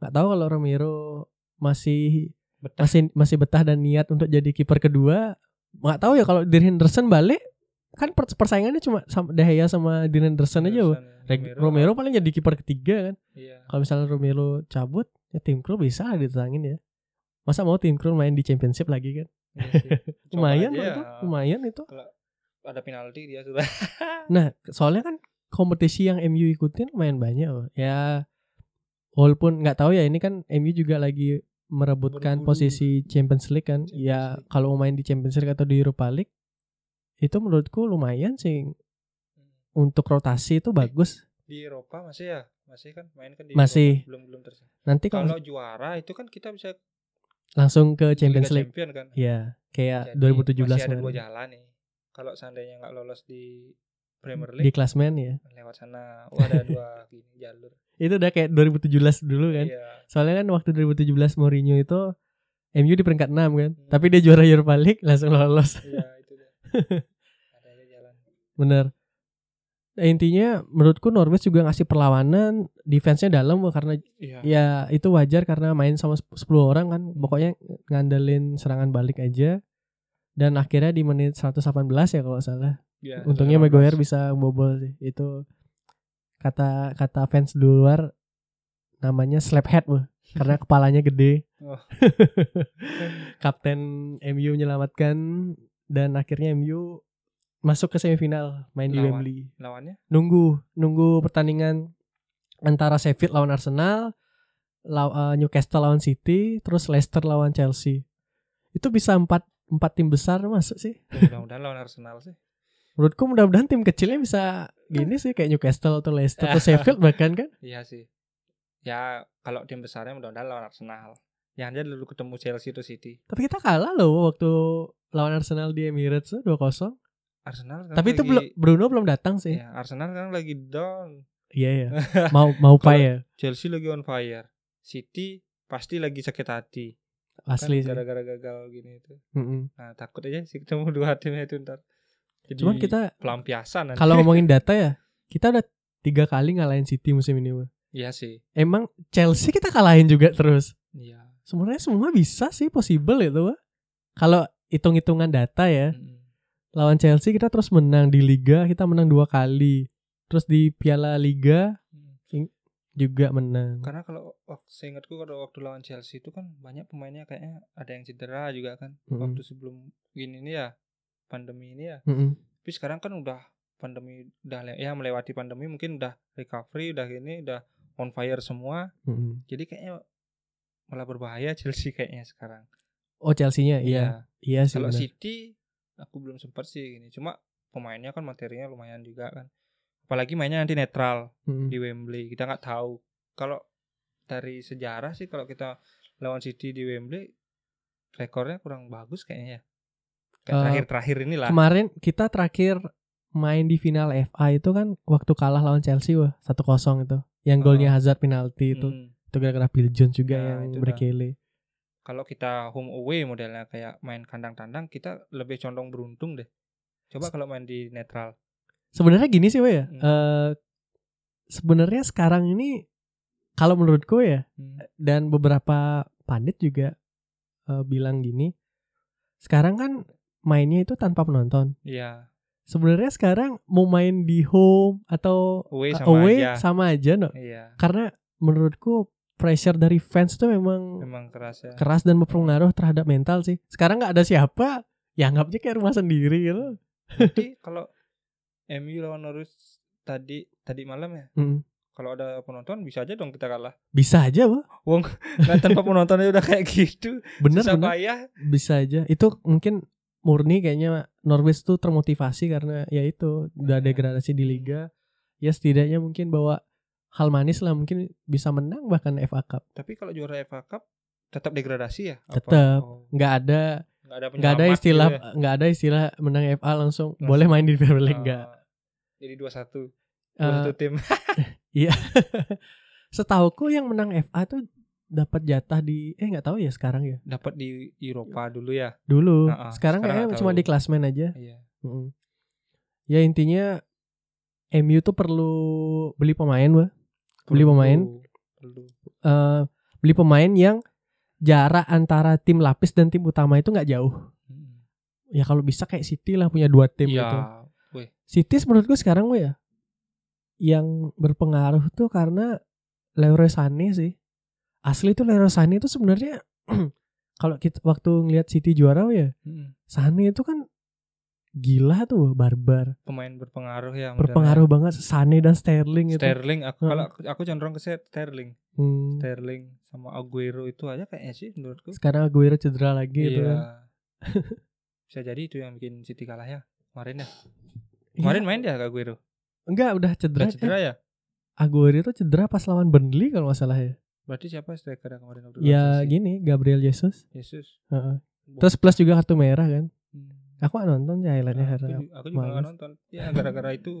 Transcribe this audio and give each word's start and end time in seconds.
Nggak 0.00 0.12
tahu 0.12 0.26
kalau 0.30 0.46
Romero 0.48 0.96
masih 1.56 2.32
Betah. 2.58 2.88
masih 2.88 3.12
masih 3.12 3.36
betah 3.36 3.62
dan 3.62 3.76
niat 3.78 4.08
untuk 4.08 4.24
jadi 4.24 4.48
kiper 4.50 4.80
kedua 4.80 5.36
nggak 5.74 6.00
tahu 6.00 6.16
ya 6.16 6.24
kalau 6.24 6.42
Dean 6.42 6.64
Henderson 6.64 7.06
balik 7.06 7.40
kan 7.94 8.10
per- 8.10 8.26
persaingannya 8.28 8.78
cuma 8.78 9.00
sama 9.06 9.30
De 9.30 9.42
Gea 9.42 9.66
sama 9.66 10.06
Dean 10.06 10.26
Henderson 10.26 10.66
aja 10.66 10.82
Wak. 10.82 10.98
Henderson, 10.98 11.24
Reg- 11.24 11.54
Romero, 11.56 11.90
paling 11.94 12.12
jadi 12.12 12.30
kiper 12.30 12.54
ketiga 12.58 12.96
kan 13.08 13.14
Iya. 13.32 13.64
kalau 13.64 13.80
misalnya 13.80 14.06
Romero 14.06 14.48
cabut 14.66 15.06
ya 15.30 15.38
tim 15.38 15.58
Krul 15.58 15.78
bisa 15.78 16.04
lah 16.04 16.14
ditentangin 16.14 16.62
ya 16.64 16.76
masa 17.42 17.62
mau 17.62 17.76
tim 17.76 17.94
Krul 17.94 18.12
main 18.12 18.32
di 18.32 18.42
championship 18.42 18.86
lagi 18.86 19.22
kan 19.22 19.28
iya 19.54 19.98
lumayan 20.34 20.70
loh 20.70 20.82
ya. 20.82 20.90
itu 20.90 21.02
lumayan 21.22 21.60
itu 21.62 21.82
Ada 22.62 22.80
penalti 22.80 23.28
dia 23.28 23.40
sudah. 23.40 23.60
nah 24.34 24.48
soalnya 24.66 25.04
kan 25.04 25.16
kompetisi 25.48 26.08
yang 26.08 26.16
MU 26.24 26.48
ikutin 26.50 26.90
lumayan 26.90 27.16
banyak 27.16 27.46
Wak. 27.46 27.68
ya 27.72 28.24
walaupun 29.12 29.62
nggak 29.62 29.78
tahu 29.78 29.92
ya 29.92 30.02
ini 30.02 30.18
kan 30.18 30.42
MU 30.44 30.70
juga 30.70 30.98
lagi 30.98 31.38
merebutkan 31.68 32.42
posisi 32.42 33.02
Champions 33.04 33.48
League 33.48 33.64
kan 33.64 33.84
Champions 33.84 33.94
ya 33.96 34.20
League. 34.34 34.46
kalau 34.48 34.72
mau 34.72 34.80
main 34.80 34.92
di 34.92 35.02
Champions 35.02 35.36
League 35.36 35.50
atau 35.50 35.64
di 35.64 35.78
Europa 35.78 36.10
League 36.10 36.30
itu 37.16 37.36
menurutku 37.36 37.82
lumayan 37.82 38.34
sih 38.34 38.66
untuk 39.72 40.04
rotasi 40.04 40.58
itu 40.58 40.70
bagus 40.70 41.26
di 41.42 41.60
Eropa 41.60 42.00
masih 42.02 42.26
ya, 42.26 42.40
masih 42.64 42.90
kan 42.92 43.06
main 43.12 43.32
kan 43.32 43.44
di 43.44 43.52
Masih. 43.52 44.00
Eropa. 44.00 44.06
belum 44.08 44.22
belum 44.24 44.40
terus. 44.42 44.58
nanti 44.82 45.06
kalau 45.08 45.28
Kalau 45.28 45.38
juara 45.38 45.90
itu 45.94 46.10
kan 46.10 46.24
kita 46.26 46.48
bisa 46.50 46.72
langsung 47.52 47.92
ke 47.92 48.14
Champions 48.14 48.48
Liga 48.48 48.56
League 48.56 48.70
Champion 48.70 48.90
kan. 48.90 49.06
ya 49.12 49.36
kayak 49.70 50.16
Jadi 50.16 50.56
2017 50.56 50.64
masih 50.64 50.86
ada 50.86 50.96
dua 50.96 51.12
jalan 51.12 51.46
nih. 51.50 51.64
Kalau 52.10 52.32
seandainya 52.32 52.74
nggak 52.78 52.92
lolos 52.92 53.20
di 53.22 53.74
Premier 54.16 54.48
di 54.48 54.56
League 54.62 54.72
klasmen 54.72 55.12
ya 55.14 55.34
lewat 55.52 55.74
sana, 55.76 56.24
oh 56.26 56.38
ada 56.40 56.64
dua 56.64 56.86
gini 57.12 57.36
jalur. 57.36 57.74
itu 57.94 58.10
udah 58.12 58.30
kayak 58.30 58.48
2017 58.48 58.90
dulu 59.22 59.52
kan 59.52 59.66
Iya. 59.68 59.84
soalnya 60.06 60.40
kan 60.40 60.46
waktu 60.48 60.70
2017 60.72 61.12
Mourinho 61.36 61.76
itu 61.76 62.00
MU 62.74 62.90
di 62.90 63.02
peringkat 63.02 63.28
6 63.28 63.36
kan 63.52 63.70
Hmm. 63.70 63.86
tapi 63.86 64.08
dia 64.08 64.18
juara 64.18 64.42
Europa 64.42 64.74
League 64.74 64.98
langsung 65.00 65.30
lolos 65.30 65.76
Iya. 65.78 66.02
Ada 66.74 67.68
aja 67.70 67.84
jalan. 67.88 68.14
bener 68.54 68.86
Nah, 69.94 70.10
intinya 70.10 70.66
menurutku 70.74 71.14
Norwich 71.14 71.46
juga 71.46 71.62
ngasih 71.62 71.86
perlawanan 71.86 72.66
defense-nya 72.82 73.30
dalam 73.30 73.62
karena 73.70 73.94
Iya. 74.18 74.38
ya 74.42 74.64
itu 74.90 75.06
wajar 75.14 75.46
karena 75.46 75.70
main 75.70 75.94
sama 75.94 76.18
10 76.18 76.34
orang 76.66 76.90
kan 76.90 77.02
pokoknya 77.14 77.54
ngandelin 77.86 78.58
serangan 78.58 78.90
balik 78.90 79.22
aja 79.22 79.62
dan 80.34 80.58
akhirnya 80.58 80.90
di 80.90 81.06
menit 81.06 81.38
118 81.38 82.10
ya 82.10 82.26
kalau 82.26 82.42
salah 82.42 82.82
Iya, 82.98 83.22
untungnya 83.22 83.62
18. 83.62 83.70
Maguire 83.70 83.94
bisa 83.94 84.34
bobol 84.34 84.82
sih 84.82 84.98
itu 84.98 85.46
kata 86.42 86.98
kata 86.98 87.30
fans 87.30 87.54
di 87.54 87.62
luar 87.62 88.10
namanya 88.98 89.38
Slaphead 89.38 89.86
wah 89.86 90.10
karena 90.34 90.58
kepalanya 90.58 91.06
gede. 91.06 91.46
Oh. 91.62 91.78
Kapten 93.44 93.78
MU 94.18 94.50
menyelamatkan 94.58 95.16
dan 95.86 96.14
akhirnya 96.14 96.52
MU 96.52 97.00
masuk 97.60 97.92
ke 97.92 97.98
semifinal 97.98 98.68
main 98.72 98.88
di 98.88 98.98
Lawan. 98.98 99.20
Wembley. 99.20 99.48
Lawannya 99.56 99.94
Nunggu 100.06 100.60
nunggu 100.74 101.20
pertandingan 101.20 101.92
antara 102.60 102.96
Sheffield 102.96 103.32
lawan 103.32 103.48
Arsenal, 103.48 104.12
law- 104.82 105.12
eh, 105.12 105.34
Newcastle 105.36 105.80
lawan 105.80 105.98
City, 105.98 106.60
terus 106.60 106.88
Leicester 106.88 107.20
lawan 107.20 107.52
Chelsea. 107.52 108.04
Itu 108.70 108.88
bisa 108.88 109.14
empat 109.14 109.44
empat 109.64 109.96
tim 109.96 110.08
besar 110.08 110.44
masuk 110.44 110.76
sih. 110.76 111.00
ya 111.08 111.24
mudah-mudahan 111.40 111.60
lawan 111.60 111.78
Arsenal 111.78 112.20
sih. 112.20 112.36
Menurutku 112.94 113.24
mudah-mudahan 113.26 113.66
tim 113.66 113.82
kecilnya 113.82 114.18
bisa 114.18 114.42
gini 114.86 115.16
sih 115.16 115.32
kayak 115.32 115.50
Newcastle 115.50 115.98
atau 115.98 116.12
Leicester 116.12 116.46
atau 116.46 116.60
Sheffield 116.60 117.00
bahkan 117.00 117.32
kan. 117.32 117.48
Iya 117.64 117.82
sih. 117.82 118.06
Ya 118.84 119.24
kalau 119.40 119.64
tim 119.64 119.80
besarnya 119.80 120.12
mudah-mudahan 120.12 120.44
lawan 120.46 120.68
Arsenal. 120.68 121.16
Jangan 121.54 121.70
aja 121.72 121.82
dulu 121.86 122.04
ketemu 122.04 122.34
Chelsea 122.36 122.70
atau 122.70 122.82
City. 122.82 123.24
Tapi 123.24 123.46
kita 123.46 123.56
kalah 123.56 123.94
loh 123.94 124.28
waktu 124.28 124.50
lawan 125.14 125.38
Arsenal 125.38 125.70
di 125.70 125.86
Emirates 125.86 126.34
tuh 126.34 126.42
2-0. 126.42 126.98
Arsenal 127.44 127.86
Tapi 127.92 128.08
itu 128.16 128.22
lagi, 128.24 128.28
belum 128.28 128.44
Bruno 128.56 128.84
belum 128.90 129.04
datang 129.06 129.36
sih. 129.38 129.60
Ya, 129.60 129.70
Arsenal 129.76 130.10
sekarang 130.10 130.32
lagi 130.34 130.54
down. 130.58 131.22
Iya 131.54 131.70
ya. 131.70 131.88
Mau 132.34 132.50
mau 132.58 132.76
ya. 132.90 133.22
Chelsea 133.38 133.70
lagi 133.70 133.86
on 133.86 134.02
fire. 134.02 134.50
City 134.82 135.38
pasti 135.70 136.02
lagi 136.02 136.18
sakit 136.24 136.46
hati. 136.50 136.86
Asli 137.44 137.84
kan 137.84 137.84
sih. 137.84 137.88
gara-gara 137.92 138.22
gagal 138.24 138.56
gini 138.72 138.90
itu. 138.98 139.14
Mm-mm. 139.36 139.68
Nah, 139.76 139.92
takut 139.94 140.24
aja 140.24 140.40
sih 140.48 140.64
ketemu 140.64 140.88
dua 140.96 141.14
tim 141.20 141.36
itu 141.36 141.60
ntar. 141.60 141.84
Jadi 142.48 142.60
Cuman 142.60 142.76
kita 142.80 143.12
pelampiasan 143.20 143.92
nanti. 143.92 143.98
kalau 144.00 144.20
ngomongin 144.20 144.48
data 144.56 144.72
ya, 144.72 144.90
kita 145.28 145.52
udah 145.52 145.64
tiga 146.00 146.24
kali 146.24 146.56
ngalahin 146.56 146.88
City 146.88 147.12
musim 147.12 147.36
ini. 147.38 147.52
Wah. 147.52 147.68
Iya 147.94 148.10
sih. 148.10 148.40
Emang 148.56 148.90
Chelsea 149.12 149.52
kita 149.52 149.70
kalahin 149.70 150.08
juga 150.08 150.32
terus. 150.32 150.74
Iya. 150.96 151.20
Sebenarnya 151.44 151.80
semua 151.84 152.08
bisa 152.10 152.48
sih 152.50 152.72
possible 152.72 153.20
itu. 153.20 153.52
Kalau 154.16 154.48
hitung-hitungan 154.72 155.30
data 155.30 155.68
ya, 155.68 155.92
Mm-mm. 155.92 156.20
lawan 156.74 156.98
Chelsea 156.98 157.32
kita 157.32 157.48
terus 157.48 157.68
menang 157.68 158.08
di 158.08 158.20
Liga, 158.24 158.64
kita 158.68 158.84
menang 158.84 159.08
dua 159.08 159.24
kali. 159.28 159.88
Terus 160.28 160.44
di 160.48 160.72
Piala 160.72 161.14
Liga 161.20 161.76
Mm. 162.34 162.50
juga 162.94 163.30
menang. 163.30 163.78
Karena 163.82 164.02
kalau 164.02 164.34
waktu 164.46 164.70
seingatku 164.70 165.14
kalau 165.18 165.46
waktu 165.46 165.58
lawan 165.62 165.82
Chelsea 165.82 166.18
itu 166.18 166.30
kan 166.34 166.46
banyak 166.58 166.86
pemainnya 166.90 167.26
kayaknya 167.26 167.62
ada 167.74 167.90
yang 167.94 168.02
cedera 168.06 168.50
juga 168.50 168.74
kan. 168.78 168.98
Mm-mm. 169.06 169.20
Waktu 169.22 169.40
sebelum 169.46 169.90
gini 170.14 170.42
ini 170.42 170.58
ya 170.58 170.74
pandemi 171.30 171.74
ini 171.74 171.90
ya. 171.90 171.98
Mm-mm. 172.06 172.34
Tapi 172.34 172.70
sekarang 172.74 172.98
kan 172.98 173.14
udah 173.14 173.42
pandemi 173.78 174.26
udah 174.46 174.78
ya 174.78 174.94
melewati 174.94 175.34
pandemi 175.36 175.66
mungkin 175.68 175.98
udah 176.00 176.14
recovery 176.38 176.94
udah 176.94 177.06
gini 177.06 177.42
udah 177.42 177.60
on 177.98 178.10
fire 178.10 178.40
semua. 178.42 178.90
Mm-mm. 179.06 179.42
Jadi 179.46 179.70
kayaknya 179.70 180.02
malah 180.90 181.06
berbahaya 181.06 181.54
Chelsea 181.58 181.90
kayaknya 181.94 182.26
sekarang. 182.26 182.64
Oh 183.24 183.32
Chelsea-nya, 183.32 183.80
iya, 183.80 184.28
iya 184.38 184.68
sih. 184.68 184.76
Kalau. 184.76 184.92
City 184.92 185.56
aku 185.96 186.20
belum 186.20 186.36
sempat 186.36 186.68
sih 186.68 187.00
gini. 187.00 187.08
Cuma 187.08 187.40
pemainnya 187.72 188.12
kan 188.12 188.20
materinya 188.20 188.68
lumayan 188.68 189.00
juga 189.00 189.32
kan. 189.32 189.46
Apalagi 190.04 190.36
mainnya 190.36 190.60
nanti 190.60 190.76
netral 190.76 191.32
Mm-mm. 191.48 191.72
di 191.72 191.80
Wembley. 191.80 192.28
Kita 192.28 192.44
nggak 192.44 192.60
tahu. 192.62 193.00
Kalau 193.32 193.58
dari 194.24 194.60
sejarah 194.60 195.16
sih 195.16 195.24
kalau 195.24 195.44
kita 195.44 195.80
lawan 196.20 196.38
City 196.38 196.70
di 196.70 196.84
Wembley 196.84 197.32
rekornya 198.14 198.60
kurang 198.60 198.86
bagus 198.86 199.24
kayaknya 199.24 199.58
ya. 199.58 199.60
Kayak 200.44 200.52
Eh, 200.52 200.60
terakhir-terakhir 200.60 201.16
inilah. 201.24 201.48
Kemarin 201.48 201.86
kita 201.98 202.28
terakhir 202.28 202.76
main 203.34 203.64
di 203.66 203.80
final 203.80 204.12
FA 204.12 204.52
itu 204.52 204.70
kan 204.70 204.94
waktu 205.02 205.32
kalah 205.34 205.64
lawan 205.64 205.80
Chelsea 205.80 206.14
wah 206.14 206.36
1-0 206.44 207.02
itu. 207.02 207.18
Yang 207.44 207.58
golnya 207.60 207.88
Oh. 207.90 207.94
Hazard 207.96 208.20
penalti 208.20 208.76
itu. 208.76 208.88
Hmm. 208.88 209.08
Itu 209.26 209.36
gara-gara 209.42 209.66
Phil 209.66 209.88
Jones 209.90 210.14
juga 210.14 210.36
Nah, 210.38 210.68
yang 210.68 210.78
dah. 210.78 210.96
Kalau 212.04 212.22
kita 212.22 212.68
home 212.70 212.92
away 212.92 213.24
modelnya 213.24 213.64
kayak 213.64 213.96
main 214.04 214.22
kandang 214.22 214.52
tandang 214.52 214.86
kita 214.86 215.24
lebih 215.32 215.56
condong 215.56 215.88
beruntung 215.88 216.36
deh. 216.36 216.44
Coba 217.08 217.32
kalau 217.32 217.48
main 217.48 217.64
di 217.64 217.88
netral. 217.88 218.36
Sebenarnya 218.92 219.26
gini 219.26 219.48
sih 219.48 219.58
wah 219.58 219.72
ya. 219.72 219.84
Hmm. 219.88 220.00
eh, 220.00 220.50
sebenarnya 221.48 222.02
sekarang 222.04 222.48
ini 222.48 222.84
kalau 223.54 223.78
menurutku 223.78 224.20
ya 224.20 224.44
Hmm. 224.54 224.84
dan 225.00 225.32
beberapa 225.32 226.04
pandit 226.24 226.60
juga 226.60 226.92
eh, 227.64 227.82
bilang 227.82 228.20
gini. 228.20 228.52
Sekarang 229.40 229.80
kan 229.80 230.04
mainnya 230.44 230.84
itu 230.84 230.92
tanpa 230.94 231.24
penonton. 231.24 231.72
Iya. 231.80 232.28
Sebenarnya 232.64 233.08
sekarang 233.12 233.60
mau 233.64 233.84
main 233.84 234.24
di 234.24 234.44
home 234.44 235.00
atau 235.04 235.64
Away 235.72 235.92
eh, 235.92 235.96
sama 235.96 236.08
away 236.12 236.36
aja. 236.40 236.52
sama 236.56 236.82
aja 236.92 237.12
no. 237.16 237.28
Iya. 237.32 237.72
Karena 237.76 238.12
menurutku 238.40 239.08
pressure 239.44 239.76
dari 239.76 239.98
fans 239.98 240.34
tuh 240.34 240.48
memang 240.48 240.98
Memang 240.98 241.28
keras 241.28 241.60
ya. 241.60 241.72
keras 241.74 242.00
dan 242.00 242.16
berpengaruh 242.16 242.72
terhadap 242.72 243.04
mental 243.04 243.40
sih. 243.40 243.60
Sekarang 243.66 244.00
nggak 244.00 244.16
ada 244.16 244.24
siapa, 244.24 244.80
ya 245.12 245.28
anggapnya 245.28 245.60
kayak 245.60 245.76
rumah 245.76 245.92
sendiri 245.92 246.38
gitu. 246.42 246.64
Nanti 247.14 247.44
kalau 247.64 247.84
MU 248.66 248.96
lawan 248.98 249.20
Norwich 249.20 249.52
tadi 250.02 250.48
tadi 250.60 250.82
malam 250.82 251.12
ya. 251.12 251.26
Mm. 251.34 251.60
Kalau 251.92 252.10
ada 252.10 252.42
penonton 252.42 252.82
bisa 252.82 253.06
aja 253.06 253.14
dong 253.14 253.30
kita 253.30 253.46
kalah. 253.46 253.70
Bisa 253.88 254.24
aja, 254.24 254.50
Wah. 254.50 254.66
Nggak 255.38 255.62
tanpa 255.62 255.80
penontonnya 255.80 256.26
udah 256.28 256.42
kayak 256.42 256.66
gitu. 256.66 257.22
Bener 257.38 257.62
Susah 257.62 257.78
bener. 257.78 257.86
payah. 257.86 258.18
Bisa 258.42 258.72
aja. 258.80 259.06
Itu 259.06 259.38
mungkin 259.42 259.86
murni 260.18 260.58
kayaknya 260.58 261.06
Norwich 261.22 261.62
tuh 261.62 261.76
termotivasi 261.76 262.50
karena 262.50 262.82
ya 262.88 263.04
itu 263.04 263.46
udah 263.54 263.78
Hmm. 263.78 263.86
degradasi 263.86 264.32
di 264.32 264.42
liga. 264.42 264.90
Ya 265.38 265.52
setidaknya 265.52 266.00
mungkin 266.00 266.34
bawa 266.34 266.64
hal 267.14 267.28
manis 267.30 267.62
lah 267.62 267.72
mungkin 267.72 268.10
bisa 268.26 268.50
menang 268.50 268.90
bahkan 268.90 269.14
FA 269.22 269.42
Cup. 269.46 269.62
Tapi 269.70 269.94
kalau 269.94 270.10
juara 270.10 270.42
FA 270.42 270.66
Cup 270.66 270.82
tetap 271.30 271.54
degradasi 271.54 272.02
ya? 272.14 272.16
Tetap. 272.30 272.82
Oh, 272.82 273.06
Nggak 273.14 273.32
ada 273.42 273.62
nggak 274.04 274.18
ada 274.20 274.26
nggak 274.36 274.52
ada 274.52 274.64
penyelamat 274.64 274.76
istilah 274.76 275.08
gitu 275.08 275.16
ya? 275.16 275.32
nggak 275.32 275.52
ada 275.56 275.66
istilah 275.66 276.04
menang 276.20 276.44
FA 276.60 276.72
langsung 276.76 277.08
Langsung. 277.16 277.24
boleh 277.24 277.46
main 277.48 277.64
di 277.64 277.74
Premier 277.78 278.04
League 278.04 278.22
nggak. 278.22 278.44
Oh, 278.44 278.60
Jadi 279.22 279.34
2-1. 279.40 279.48
Eh, 280.34 280.44
Satu 280.44 280.72
tim. 280.76 280.92
Setauku 283.16 283.70
yang 283.70 283.86
menang 283.86 284.10
FA 284.28 284.42
tuh 284.44 284.66
dapat 285.06 285.46
jatah 285.46 285.78
di 285.78 286.18
eh 286.18 286.26
nggak 286.26 286.44
tahu 286.50 286.58
ya 286.58 286.70
sekarang 286.74 287.06
ya. 287.06 287.16
Dapat 287.22 287.54
di 287.54 287.94
Eropa 288.02 288.50
dulu 288.50 288.74
ya. 288.74 288.98
Dulu. 289.06 289.48
Nah, 289.48 289.70
ah, 289.70 289.72
sekarang, 289.72 290.02
sekarang 290.02 290.26
kayaknya 290.26 290.38
cuma 290.42 290.50
tahu. 290.50 290.58
di 290.58 290.62
klasmen 290.66 291.02
aja. 291.06 291.28
Iya. 291.38 291.56
Mm. 291.86 292.06
Ya 293.04 293.20
intinya 293.22 293.64
MU 294.74 294.98
tuh 295.04 295.14
perlu 295.14 295.54
beli 296.18 296.34
pemain, 296.34 296.70
Wah. 296.74 296.90
Beli 297.46 297.64
pemain. 297.64 297.98
Eh, 299.24 299.60
beli 300.00 300.12
pemain 300.12 300.50
yang 300.50 300.76
jarak 301.38 301.84
antara 301.86 302.36
tim 302.36 302.60
lapis 302.60 302.92
dan 302.92 303.08
tim 303.08 303.20
utama 303.20 303.56
itu 303.56 303.68
nggak 303.68 303.88
jauh. 303.88 304.12
Hmm. 304.48 304.80
Ya 305.28 305.44
kalau 305.44 305.60
bisa 305.60 305.84
kayak 305.84 306.04
City 306.04 306.36
lah 306.36 306.48
punya 306.48 306.68
dua 306.68 306.88
tim 306.88 307.08
Iya. 307.08 307.20
gitu. 307.20 307.38
Weh. 307.94 308.08
City 308.24 308.56
menurutku 308.64 308.96
sekarang 308.96 309.28
Wah 309.28 309.36
ya 309.36 309.52
yang 310.56 311.10
berpengaruh 311.18 311.90
tuh 311.92 312.08
karena 312.08 312.62
Leroy 313.18 313.50
Sané 313.50 313.92
sih. 313.92 314.12
Asli 314.80 315.12
tuh 315.12 315.24
Leroy 315.24 315.50
Sané 315.50 315.76
itu 315.76 315.88
sebenarnya 315.88 316.40
kalau 317.42 317.56
kita 317.58 317.80
waktu 317.82 318.10
ngelihat 318.24 318.46
City 318.48 318.72
juara 318.72 319.04
ya, 319.10 319.32
Hmm. 319.44 319.76
Sané 319.84 320.32
itu 320.32 320.40
kan 320.40 320.64
gila 321.54 322.02
tuh 322.04 322.34
barbar. 322.34 322.98
Pemain 323.06 323.30
berpengaruh 323.30 323.94
ya. 323.94 324.10
Berpengaruh 324.18 324.66
banget 324.66 324.98
Sané 324.98 325.38
dan 325.38 325.54
Sterling 325.54 326.14
itu. 326.14 326.20
Sterling. 326.20 326.66
Aku, 326.66 326.82
Heeh. 326.82 326.90
kalau 326.90 327.04
aku, 327.06 327.18
aku 327.22 327.40
cenderung 327.46 327.72
ke 327.72 327.80
Sterling. 327.80 328.58
Hmm. 328.74 329.22
Sterling 329.22 329.70
sama 329.86 330.10
Aguero 330.18 330.66
itu 330.66 330.90
aja 330.90 331.06
kayaknya 331.06 331.32
sih 331.32 331.54
menurutku. 331.54 331.94
Sekarang 331.94 332.26
Aguero 332.26 332.58
cedera 332.58 332.90
lagi 332.90 333.22
itu 333.22 333.40
Iya. 333.40 333.46
kan. 333.46 333.58
Bisa 335.08 335.20
jadi 335.22 335.40
itu 335.46 335.62
yang 335.62 335.78
bikin 335.78 336.02
City 336.02 336.26
kalah 336.26 336.44
ya. 336.44 336.60
Kemarin 336.90 337.22
ya. 337.22 337.28
Iya. 337.30 338.18
Kemarin 338.18 338.42
main 338.42 338.60
dia 338.60 338.74
Aguero. 338.74 339.22
Enggak 339.64 339.94
udah 339.94 340.12
cedera. 340.18 340.44
Udah 340.44 340.52
cedera 340.52 340.76
ya? 340.82 340.92
Aguero 341.54 342.02
itu 342.02 342.10
cedera 342.10 342.50
pas 342.50 342.66
lawan 342.66 342.90
Burnley 342.90 343.30
kalau 343.30 343.46
nggak 343.46 343.58
salah 343.62 343.78
ya. 343.78 343.94
Berarti 344.26 344.50
siapa 344.50 344.74
striker 344.74 345.14
yang 345.14 345.22
kemarin 345.22 345.42
Ya 345.62 346.02
gini 346.02 346.42
Gabriel 346.42 346.82
Jesus. 346.82 347.30
Yesus. 347.30 347.78
Heeh. 347.94 348.18
Terus 348.58 348.74
plus 348.74 348.96
juga 348.98 349.22
kartu 349.22 349.38
merah 349.38 349.70
kan. 349.70 349.86
Aku 350.60 350.72
nggak 350.74 350.88
nonton 350.88 351.16
ya 351.20 351.32
highlightnya 351.34 351.64
aku, 351.64 351.72
karena 351.74 351.88
ju- 351.96 352.10
aku 352.12 352.26
juga 352.28 352.38
males. 352.46 352.64
nonton. 352.64 352.90
Ya 353.10 353.22
gara-gara 353.30 353.70
itu 353.72 353.92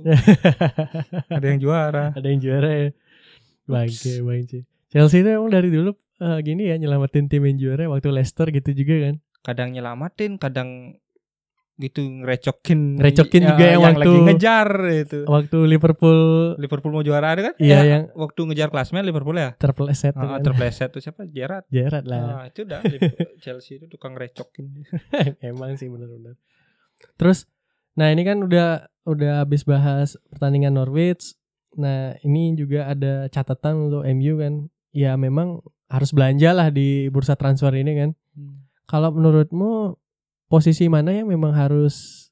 ada 1.36 1.46
yang 1.46 1.60
juara. 1.60 2.04
ada 2.12 2.26
yang 2.26 2.40
juara 2.40 2.70
ya. 2.70 2.88
Bangke, 3.64 4.20
bangke. 4.20 4.58
Chelsea 4.88 5.20
itu 5.20 5.28
emang 5.28 5.50
dari 5.50 5.68
dulu 5.68 5.90
eh, 6.20 6.38
gini 6.40 6.70
ya 6.70 6.76
nyelamatin 6.76 7.26
tim 7.26 7.42
yang 7.42 7.58
juara 7.58 7.88
waktu 7.88 8.08
Leicester 8.10 8.46
gitu 8.48 8.70
juga 8.72 9.10
kan. 9.10 9.14
Kadang 9.42 9.68
nyelamatin, 9.72 10.38
kadang 10.38 10.96
gitu 11.76 12.00
ngerecokin 12.00 12.96
Ngerecokin 12.96 13.40
ya, 13.40 13.48
juga 13.50 13.64
yang 13.66 13.82
waktu- 13.82 13.98
lagi 14.00 14.18
ngejar 14.24 14.68
itu. 14.94 15.18
Waktu 15.26 15.58
Liverpool 15.66 16.20
Liverpool 16.54 16.92
mau 16.92 17.02
juara 17.02 17.34
ada 17.34 17.50
kan? 17.50 17.54
Iya, 17.58 17.76
Eh, 17.76 17.84
yang- 17.88 18.08
waktu 18.14 18.40
ngejar 18.44 18.68
klasmen 18.68 19.02
Liverpool 19.02 19.34
ya. 19.34 19.52
terpleset 19.54 20.14
Ah, 20.14 20.38
kan. 20.38 20.40
terpleset 20.40 20.88
tuh 20.88 20.98
siapa? 20.98 21.26
Gerrard. 21.26 21.66
Gerrard 21.66 22.06
lah. 22.06 22.20
Ah, 22.22 22.44
itu 22.46 22.62
udah 22.62 22.78
Chelsea 23.42 23.76
itu 23.76 23.86
tukang 23.86 24.14
recokin. 24.14 24.70
Emang 25.42 25.74
sih 25.74 25.86
bener-bener. 25.86 26.38
Terus, 27.16 27.50
nah 27.92 28.08
ini 28.08 28.22
kan 28.22 28.38
udah 28.38 28.86
udah 29.04 29.42
habis 29.42 29.62
bahas 29.62 30.14
pertandingan 30.28 30.72
Norwich. 30.72 31.34
Nah 31.74 32.14
ini 32.20 32.54
juga 32.54 32.86
ada 32.86 33.26
catatan 33.28 33.90
untuk 33.90 34.06
MU 34.06 34.38
kan 34.38 34.54
ya 34.88 35.18
memang 35.18 35.58
harus 35.86 36.14
belanja 36.14 36.54
lah 36.54 36.70
di 36.70 37.10
bursa 37.10 37.34
transfer 37.34 37.74
ini 37.74 37.92
kan. 37.94 38.10
Hmm. 38.32 38.62
Kalau 38.84 39.10
menurutmu 39.10 39.98
posisi 40.54 40.86
mana 40.86 41.10
yang 41.10 41.26
memang 41.26 41.50
harus 41.50 42.30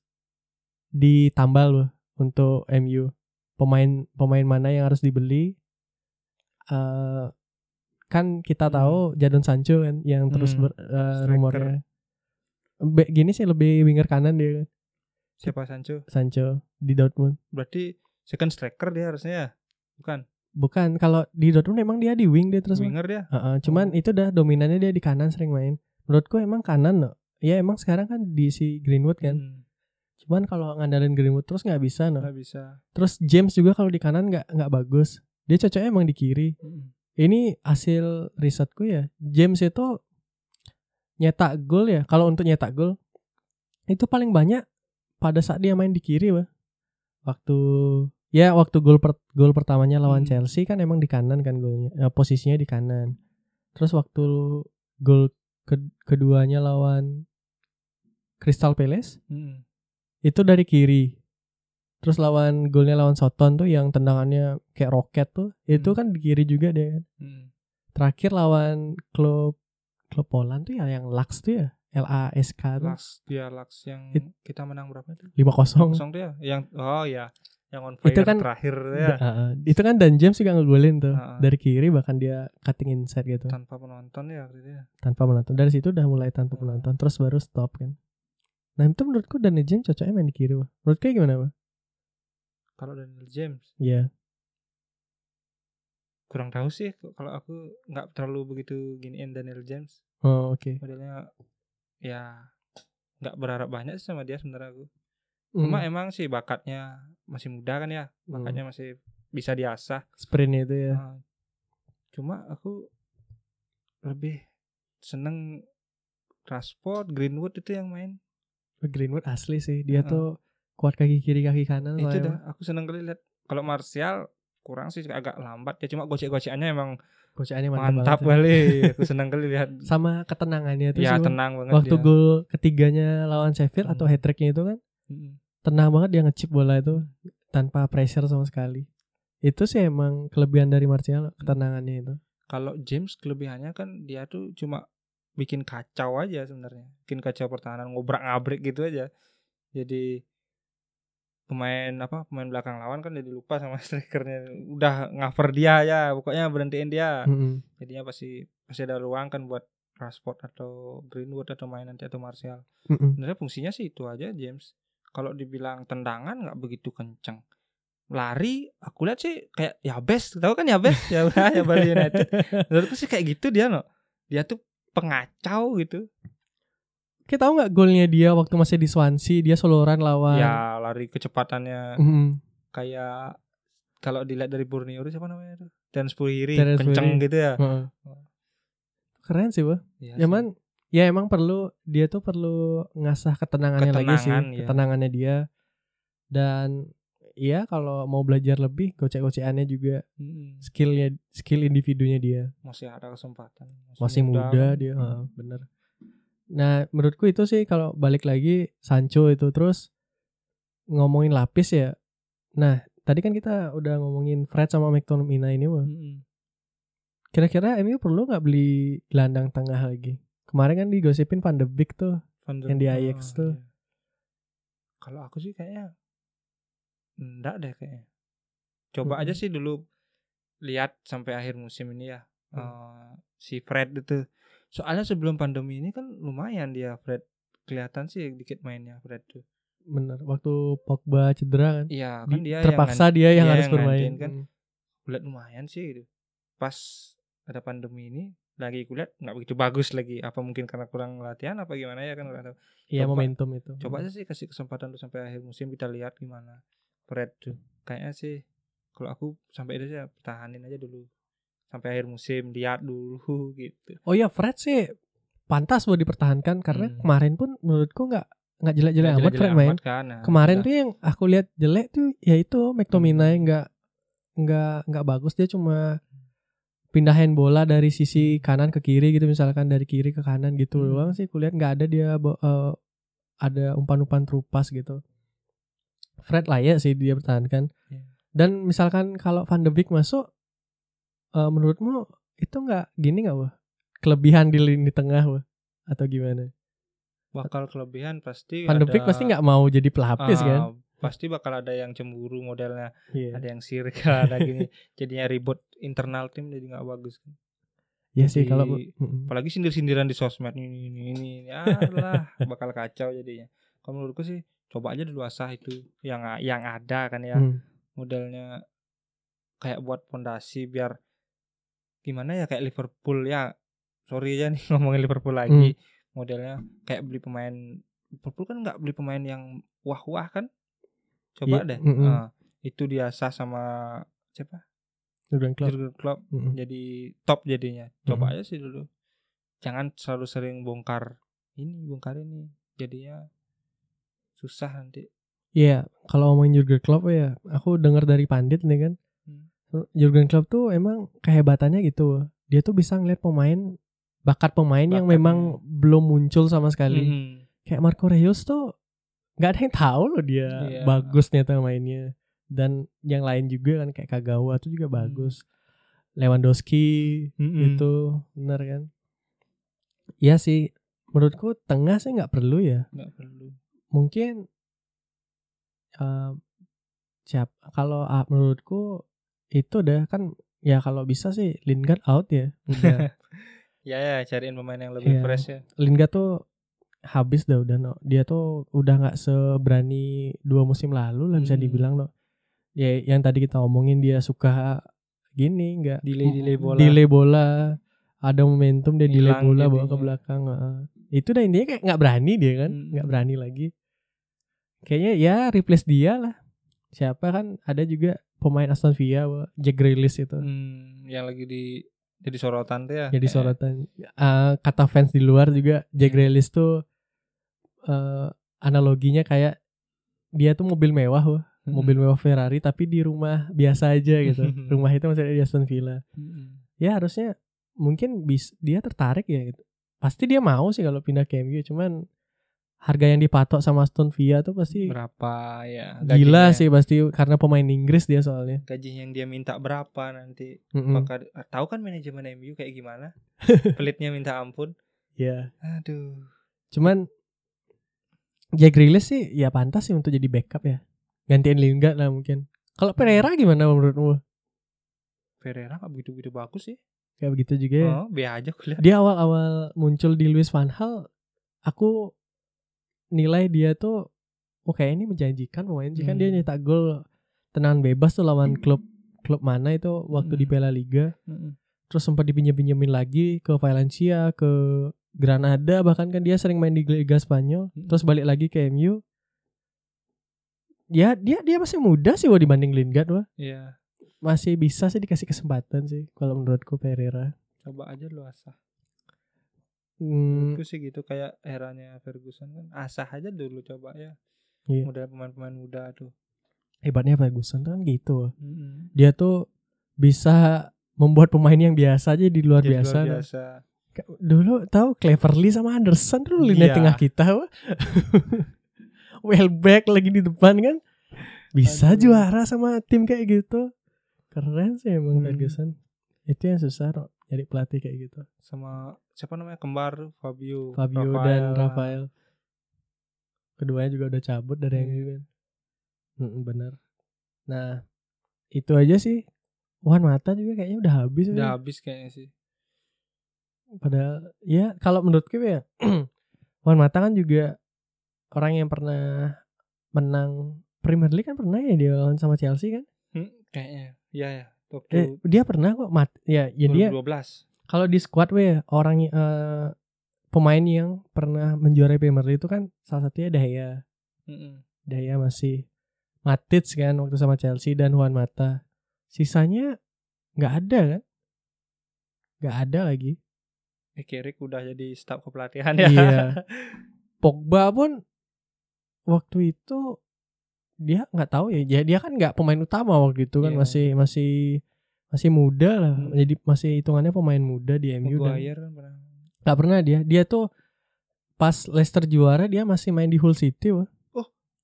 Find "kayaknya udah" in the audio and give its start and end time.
530.57-530.95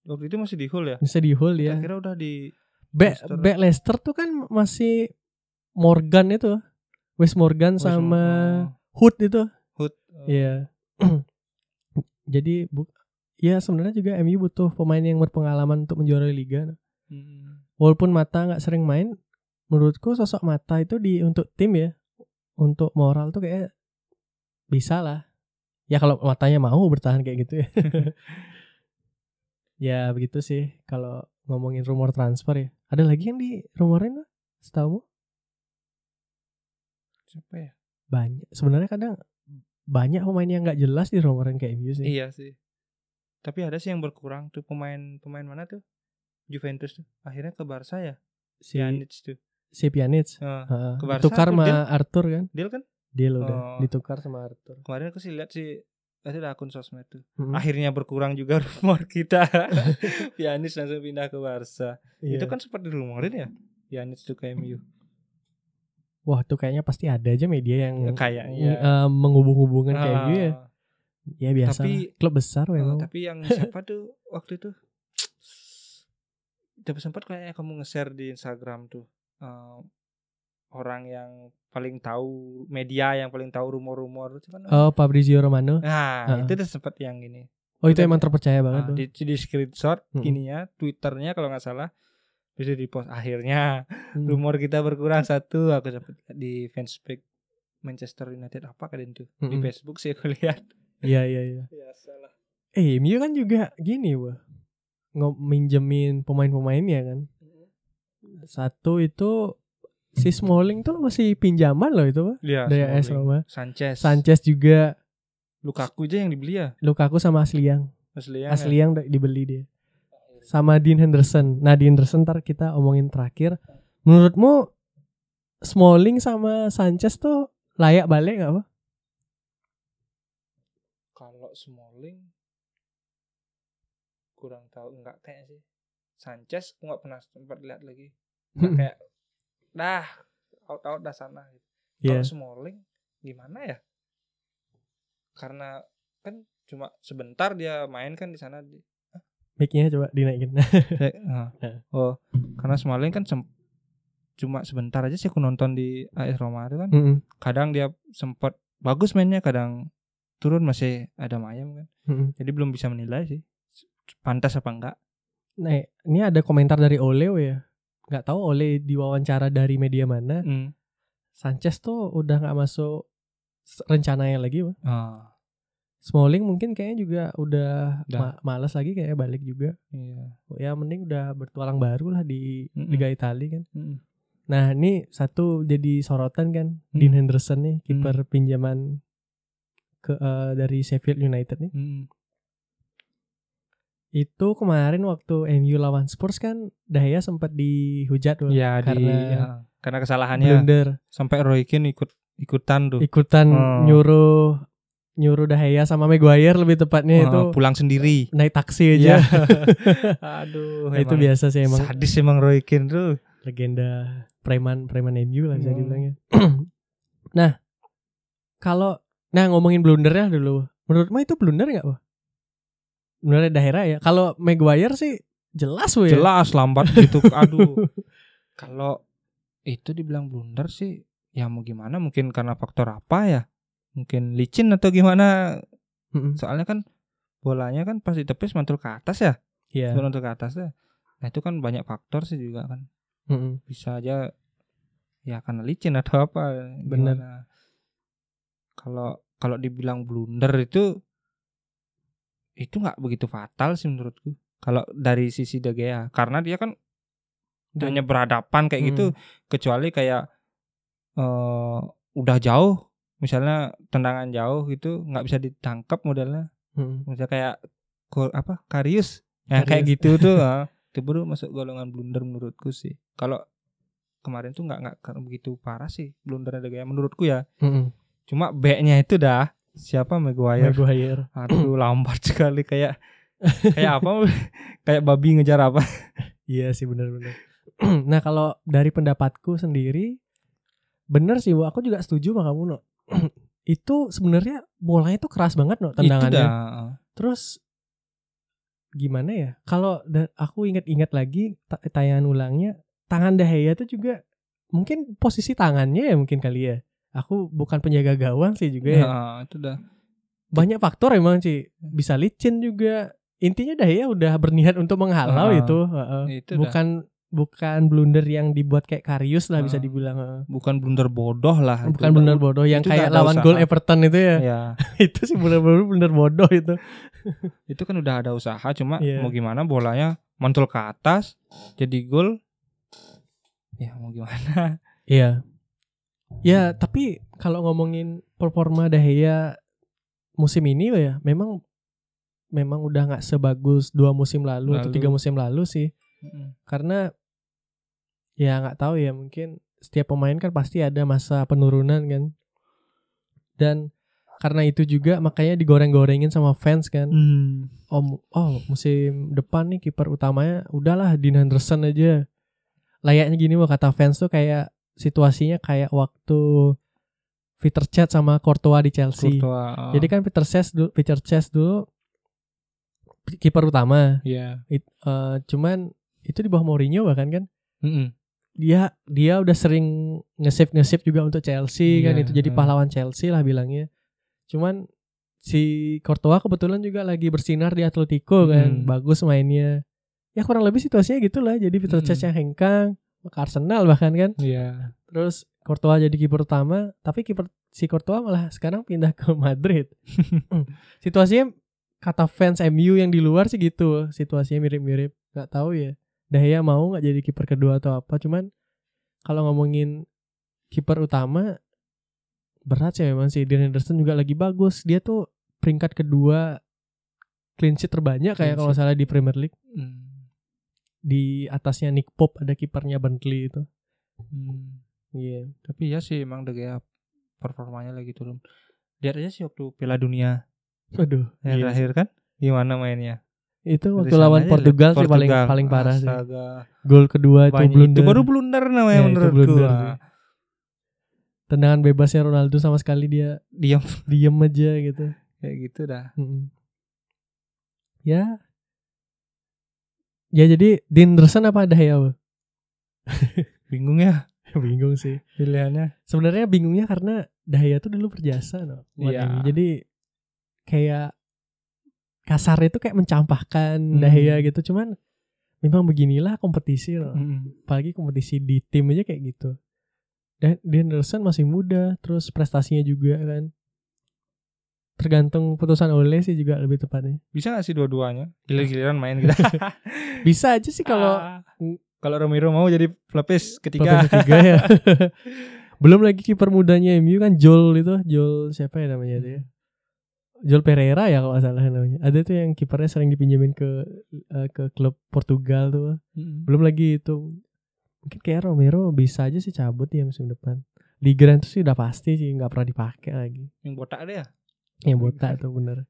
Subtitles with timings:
[0.08, 1.76] waktu itu masih di Hull ya Bisa di Hull dia.
[1.76, 2.48] kira udah di
[2.88, 3.36] Back Leicester.
[3.36, 5.12] back Leicester tuh kan masih
[5.76, 6.56] Morgan itu.
[7.20, 8.72] Wes Morgan Wes sama Morgan.
[8.96, 9.42] Hood itu.
[9.76, 9.94] Hood.
[10.24, 10.72] Iya.
[12.34, 12.88] Jadi bu
[13.38, 16.72] ya sebenarnya juga MU butuh pemain yang berpengalaman untuk menjuarai liga.
[17.12, 17.62] Hmm.
[17.78, 19.14] Walaupun Mata nggak sering main,
[19.68, 21.92] menurutku sosok Mata itu di untuk tim ya,
[22.56, 23.72] untuk moral tuh kayak
[24.68, 25.28] bisa lah.
[25.88, 27.68] Ya kalau matanya mau bertahan kayak gitu ya.
[29.88, 32.68] ya begitu sih kalau ngomongin rumor transfer ya.
[32.92, 34.28] Ada lagi yang di rumorin lah,
[34.60, 35.00] setahu
[37.28, 37.70] Siapa ya?
[38.08, 38.48] banyak.
[38.56, 39.20] Sebenarnya kadang
[39.84, 42.04] banyak pemain yang nggak jelas di rumorin kayak MU sih.
[42.08, 42.56] Iya sih.
[43.44, 45.84] Tapi ada sih yang berkurang tuh pemain pemain mana tuh?
[46.48, 47.04] Juventus tuh.
[47.24, 48.16] Akhirnya ke Barca ya.
[48.60, 49.36] Si Pjanic tuh.
[49.70, 50.94] Nah, Heeh.
[51.14, 52.44] Ditukar tuh sama dia- Arthur kan?
[52.50, 52.82] deal kan?
[53.10, 53.78] Deal udah Oh.
[53.78, 54.80] ditukar sama Arthur.
[54.80, 55.80] Kemarin aku sih lihat sih
[56.20, 57.22] itu ada akun sosmed tuh.
[57.34, 57.52] Mm-mm.
[57.52, 59.48] Akhirnya berkurang juga rumor kita.
[60.36, 61.96] Pjanic langsung pindah ke Barca.
[62.18, 62.36] Iya.
[62.36, 63.48] Itu kan sempat dirumorin ya.
[63.86, 64.76] Pjanic tuh ke MU.
[66.22, 68.70] Wah tuh kayaknya pasti ada aja media yang Ya, kayaknya.
[68.70, 70.52] ng- eh, menghubung-hubungkan kayak Ah, gitu ya.
[71.38, 71.80] Ya biasa.
[71.82, 72.98] Tapi- Klub besar eh, memang.
[72.98, 73.38] tapi yang
[73.72, 74.70] siapa tuh waktu itu
[76.78, 79.04] Udah sempat kayaknya kamu nge-share di Instagram tuh
[79.38, 79.78] eh,
[80.70, 81.30] orang yang
[81.68, 82.28] paling tahu
[82.66, 85.78] media yang paling tahu rumor-rumor itu kan Oh Fabrizio Romano.
[85.78, 86.44] Nah, Heeh.
[86.44, 87.48] itu udah sempat yang gini.
[87.78, 88.94] Oh itu udah- emang terpercaya banget tuh.
[88.94, 90.24] di, di screenshot Mm-mm.
[90.24, 91.88] ininya Twitternya kalau nggak salah
[92.52, 94.26] bisa di post akhirnya Hmm.
[94.26, 97.22] rumor kita berkurang satu aku dapat di fanspage
[97.78, 99.62] Manchester United apa kan itu di Mm-mm.
[99.62, 100.58] Facebook sih aku lihat
[100.98, 101.64] Iya iya iya.
[101.70, 102.34] biasalah
[102.74, 104.42] Eh MU kan juga gini wah.
[105.10, 107.18] Nggak minjemin pemain-pemainnya kan.
[108.44, 109.54] Satu itu
[110.12, 112.36] si Smalling tuh masih pinjaman loh itu Pak.
[112.42, 113.08] Iya, Dari AS.
[113.12, 113.44] Roma.
[113.46, 114.96] Sanchez Sanchez juga
[115.62, 117.90] Lukaku aja yang dibeli ya Lukaku sama Asliang.
[118.14, 119.62] asli ya Asli yang dibeli dia.
[120.42, 121.60] Sama Dean Henderson.
[121.60, 123.58] Nah, Dean Henderson ntar kita omongin terakhir.
[124.06, 124.70] Menurutmu
[125.60, 128.66] Smalling sama Sanchez tuh layak balik gak, Pak?
[131.14, 132.30] kalau Smalling
[134.38, 135.58] kurang tahu enggak kayak sih
[136.18, 138.10] Sanchez aku nggak pernah sempat lihat lagi
[138.52, 138.96] Nggak kayak
[139.72, 140.04] dah
[140.66, 141.46] out out dah sana
[141.98, 142.20] Iya.
[142.20, 142.78] Kalau Smalling
[143.18, 143.78] gimana ya?
[145.32, 145.82] Karena
[146.20, 148.60] kan cuma sebentar dia main kan di sana.
[148.60, 148.82] di-
[149.58, 150.54] Mic-nya coba dinaikin.
[151.26, 151.50] Nah.
[151.58, 151.82] Heeh.
[151.94, 152.22] Oh,
[152.54, 153.50] karena Smalling kan sem-
[154.38, 156.90] cuma sebentar aja sih aku nonton di AS Roma itu kan.
[156.90, 157.16] Mm-mm.
[157.38, 159.90] Kadang dia sempat bagus mainnya, kadang
[160.38, 161.86] turun masih ada mayam kan.
[162.06, 162.26] Mm-mm.
[162.38, 163.40] Jadi belum bisa menilai sih
[164.22, 164.94] pantas apa enggak.
[165.58, 167.58] Nah, ini ada komentar dari Oleo ya.
[168.06, 170.40] Nggak tahu Ole diwawancara dari media mana.
[170.40, 170.72] Hmm.
[171.30, 173.04] Sanchez tuh udah nggak masuk
[173.84, 174.76] rencananya lagi, Pak.
[174.80, 175.34] Ah,
[175.98, 178.20] Smalling mungkin kayaknya juga udah Udah.
[178.22, 179.74] ma- males lagi kayak balik juga.
[179.90, 180.30] iya.
[180.56, 182.88] Ya mending udah bertualang baru lah di Mm-mm.
[182.88, 183.62] Liga Italia kan.
[183.74, 183.96] Mm-mm.
[184.46, 186.96] Nah ini satu jadi sorotan kan Hmm.
[186.96, 189.02] Dean Henderson nih kiper pinjaman
[190.00, 191.72] ke eh, dari Sheffield United nih.
[191.74, 192.02] Mm-mm.
[194.10, 199.42] Itu kemarin waktu MU lawan Spurs kan Dahya sempat dihujat loh Ya di karena ya,
[199.78, 203.00] karena kesalahannya blunder sampai Roy Keane ikut ikutan tuh.
[203.00, 203.84] ikutan Oh.
[203.84, 204.64] nyuruh
[205.14, 208.30] nyuruh Dahya sama Maguire lebih tepatnya Ah, itu pulang sendiri.
[208.30, 209.18] naik taksi aja.
[209.18, 209.18] Iya.
[210.40, 213.10] Aduh, itu emang biasa sih emang sadis emang Roy Keane tuh.
[213.40, 215.76] legenda preman preman MU lah bisa Hmm.
[215.76, 216.12] dibilangnya.
[217.34, 217.58] nah,
[218.56, 218.98] kalau
[219.28, 220.64] nah ngomongin blundernya dulu.
[220.86, 221.98] Menurutmu itu blunder nggak, Wah?
[223.18, 223.98] Blunder daerah ya.
[223.98, 225.18] Kalau Maguire sih
[225.54, 226.10] jelas woy.
[226.12, 226.18] ya.
[226.18, 227.18] Jelas lambat gitu.
[227.34, 227.88] Aduh.
[228.54, 229.02] Kalau
[229.66, 231.04] itu dibilang blunder sih
[231.36, 233.42] ya mau gimana mungkin karena faktor apa ya?
[233.94, 235.58] Mungkin licin atau gimana?
[236.14, 236.38] Mm-mm.
[236.38, 236.86] Soalnya kan
[237.42, 239.34] bolanya kan pas ditepis mantul ke atas ya.
[239.74, 239.94] Iya.
[239.98, 240.70] Mantul ke atas ya.
[241.18, 242.86] Nah, itu kan banyak faktor sih juga kan.
[243.28, 243.66] Mm-mm.
[243.66, 244.30] Bisa aja
[245.26, 246.54] ya karena licin atau apa.
[246.86, 247.18] Bener.
[248.78, 251.02] Kalau kalau dibilang blunder itu
[252.58, 254.34] itu nggak begitu fatal sih menurutku.
[254.58, 256.74] Kalau dari sisi De Gea karena dia kan
[257.70, 258.90] Dan- hanya berhadapan kayak Hmm.
[258.90, 259.04] gitu
[259.46, 260.26] kecuali kayak
[261.14, 261.78] eh
[262.12, 263.56] udah jauh misalnya
[263.88, 267.02] tendangan jauh gitu nggak bisa ditangkap modelnya Mm-mm.
[267.04, 267.54] misalnya kayak
[268.08, 270.66] gol apa Karius ya kayak gitu tuh ah.
[270.88, 273.42] itu baru masuk golongan blunder menurutku sih kalau
[274.20, 277.90] kemarin tuh nggak nggak begitu parah sih blundernya De Gea menurutku ya Mm-mm.
[278.24, 281.30] cuma backnya itu dah siapa Maguire Maguire.
[281.32, 282.98] aduh lambat sekali kayak
[283.72, 284.26] kayak apa
[284.86, 285.78] kayak babi ngejar apa
[286.48, 287.36] Iya sih benar-benar.
[288.10, 290.16] nah kalau dari pendapatku sendiri,
[291.04, 291.68] bener sih, Wo.
[291.68, 292.78] aku juga setuju sama kamu, no.
[293.68, 296.46] itu sebenarnya bolanya tuh keras banget, no, itu tendangannya.
[297.12, 297.60] Terus
[298.96, 299.50] gimana ya?
[299.68, 300.00] Kalau
[300.40, 302.80] aku ingat-ingat lagi ta- tayangan ulangnya,
[303.12, 304.24] tangan Dahaya tuh juga
[304.72, 306.76] mungkin posisi tangannya ya mungkin kali ya
[307.18, 309.02] aku bukan penjaga gawang sih juga ya.
[309.02, 309.76] Nah, itu dah.
[310.48, 311.66] Banyak faktor emang sih.
[311.76, 313.10] Bisa licin juga.
[313.38, 315.78] Intinya dah ya udah berniat untuk menghalau Ah, itu.
[315.84, 316.24] heeh.
[316.38, 316.58] itu dah.
[316.58, 316.86] bukan
[317.28, 319.82] bukan blunder yang dibuat kayak Karius lah bisa Ah.
[319.84, 320.16] dibilang.
[320.16, 320.40] heeh.
[320.48, 321.84] Bukan blunder bodoh lah.
[321.84, 321.92] itu.
[321.92, 323.44] Bukan blunder bodoh yang itu kayak lawan usaha.
[323.44, 324.36] gol Everton itu ya.
[324.40, 324.60] Ya,
[325.06, 326.74] itu sih bener-bener blunder bodoh itu.
[327.70, 329.20] itu kan udah ada usaha cuma Iya.
[329.20, 331.36] mau gimana bolanya mantul ke atas
[331.74, 332.40] jadi gol.
[333.76, 334.82] Ya mau gimana?
[335.04, 335.44] Iya.
[336.44, 339.58] Ya, tapi kalau ngomongin performa Dahlia
[340.38, 341.60] musim ini ya, memang
[342.48, 344.96] memang udah nggak sebagus dua musim lalu, atau Lalu.
[344.96, 345.88] tiga musim lalu sih.
[346.64, 347.12] Karena
[348.38, 352.24] ya nggak tahu ya, mungkin setiap pemain kan pasti ada masa penurunan kan.
[353.58, 353.90] Dan
[354.38, 357.10] karena itu juga makanya digoreng-gorengin sama fans kan.
[357.10, 357.66] Hmm.
[357.90, 362.30] Oh, oh musim depan nih kiper utamanya udahlah Dean Henderson aja.
[363.02, 366.74] Layaknya gini loh kata fans tuh kayak situasinya kayak waktu
[367.58, 369.38] Peter Cech sama Courtois di Chelsea.
[369.38, 369.90] Courtois, oh.
[369.94, 371.86] Jadi kan Peter Cech dulu, Peter Cech dulu
[373.38, 374.20] kiper utama.
[374.24, 374.64] Iya.
[374.66, 375.92] It- eh, cuman
[376.24, 377.44] itu di bawah Mourinho bahkan kan
[377.80, 378.12] Mm-mm.
[378.52, 382.56] dia dia udah sering nge-save nge-save juga untuk Chelsea kan Iya, itu jadi iya.
[382.56, 383.86] pahlawan Chelsea lah bilangnya.
[384.46, 384.88] Cuman
[385.38, 385.62] si
[386.02, 388.86] Courtois kebetulan juga lagi bersinar di Atletico kan, Hmm.
[388.86, 389.86] bagus mainnya.
[390.34, 391.54] Ya kurang lebih situasinya gitulah.
[391.54, 392.26] Jadi Peter Cech Hmm.
[392.30, 392.86] yang hengkang
[393.26, 394.30] Arsenal bahkan kan.
[394.38, 394.94] Iya.
[395.10, 399.90] Terus Courtois jadi kiper utama, tapi kiper si Courtois malah sekarang pindah ke Madrid.
[400.48, 400.64] Hmm.
[401.04, 401.52] Situasinya
[402.00, 405.12] kata fans MU yang di luar sih gitu, situasinya mirip-mirip.
[405.36, 405.92] Gak tahu ya.
[406.28, 408.16] Dahya mau nggak jadi kiper kedua atau apa?
[408.16, 408.48] Cuman
[409.24, 410.08] kalau ngomongin
[410.72, 411.60] kiper utama
[412.64, 413.44] berat sih memang sih.
[413.48, 414.84] Dean Henderson juga lagi bagus.
[414.84, 415.28] Dia tuh
[415.60, 416.60] peringkat kedua
[417.58, 419.56] clean sheet terbanyak kayak kalau salah di Premier League.
[419.72, 420.07] Hmm.
[420.98, 423.62] Di atasnya Nick Pope ada kipernya Bentley itu.
[424.18, 424.82] Hmm.
[425.10, 425.48] Iya.
[425.62, 426.82] Tapi ya sih emang De Gea
[427.38, 428.42] performanya lagi turun.
[428.98, 430.42] Lihat aja sih waktu Piala Dunia
[430.92, 431.30] Aduh.
[431.40, 431.62] yang iya.
[431.64, 433.22] terakhir kan gimana mainnya.
[433.62, 435.46] Itu waktu sana lawan Portugal lihat sih paling Portugal.
[435.46, 436.08] paling parah sih.
[436.08, 436.46] Astaga.
[436.82, 437.96] Gol kedua itu Banyak- blunder.
[437.96, 439.34] Itu baru blunder namanya Ya, menurutku.
[439.34, 439.92] blunder Ah, sih.
[441.48, 445.06] Tendangan bebasnya Ronaldo sama sekali dia Diam diem aja gitu.
[445.38, 446.10] kayak gitu dah.
[446.18, 446.50] Mm-mm.
[448.02, 448.42] Ya.
[450.28, 451.96] Ya jadi Dinderson apa Dahya?
[451.98, 452.12] Bro?
[453.72, 454.28] Bingung ya
[454.64, 455.20] Bingung sih.
[455.36, 455.96] pilihannya.
[456.04, 458.84] Sebenarnya bingungnya karena Dahya tuh dulu berjasa no.
[458.92, 459.44] buat Iya.
[459.44, 459.84] Jadi
[460.64, 461.16] kayak
[462.24, 464.00] kasar itu kayak mencampakkan Hmm.
[464.00, 464.72] Dahya gitu.
[464.72, 464.96] Cuman
[465.58, 467.16] memang beginilah kompetisi loh.
[467.18, 467.66] Mm.
[467.66, 469.58] apalagi kompetisi di tim aja kayak gitu
[470.38, 473.50] dan Henderson masih muda terus prestasinya juga kan
[474.98, 478.28] tergantung putusan oleh sih juga lebih tepatnya Bisa gak sih dua-duanya?
[478.44, 479.30] Giliran-giliran main gitu.
[480.26, 481.40] bisa aja sih kalau Ah.
[481.98, 484.02] kalau Romero mau jadi pelapis Ketiga.
[484.02, 484.10] ketiga.
[484.10, 484.58] ketiga ya
[485.82, 489.42] belum lagi kiper mudanya MU kan Joel itu Joel siapa ya namanya itu ya
[490.40, 493.86] Joel Pereira ya kalau salah namanya ada tuh yang kipernya sering dipinjemin ke
[494.28, 496.42] eh, ke klub Portugal tuh Mm.
[496.44, 497.30] belum lagi itu
[498.00, 500.62] mungkin kayak Romero bisa aja sih cabut ya musim depan
[500.96, 504.18] di Grand tuh sih udah pasti sih nggak pernah dipakai lagi Yang botak deh
[504.82, 504.94] ya.
[504.94, 505.84] yang botak tuh bener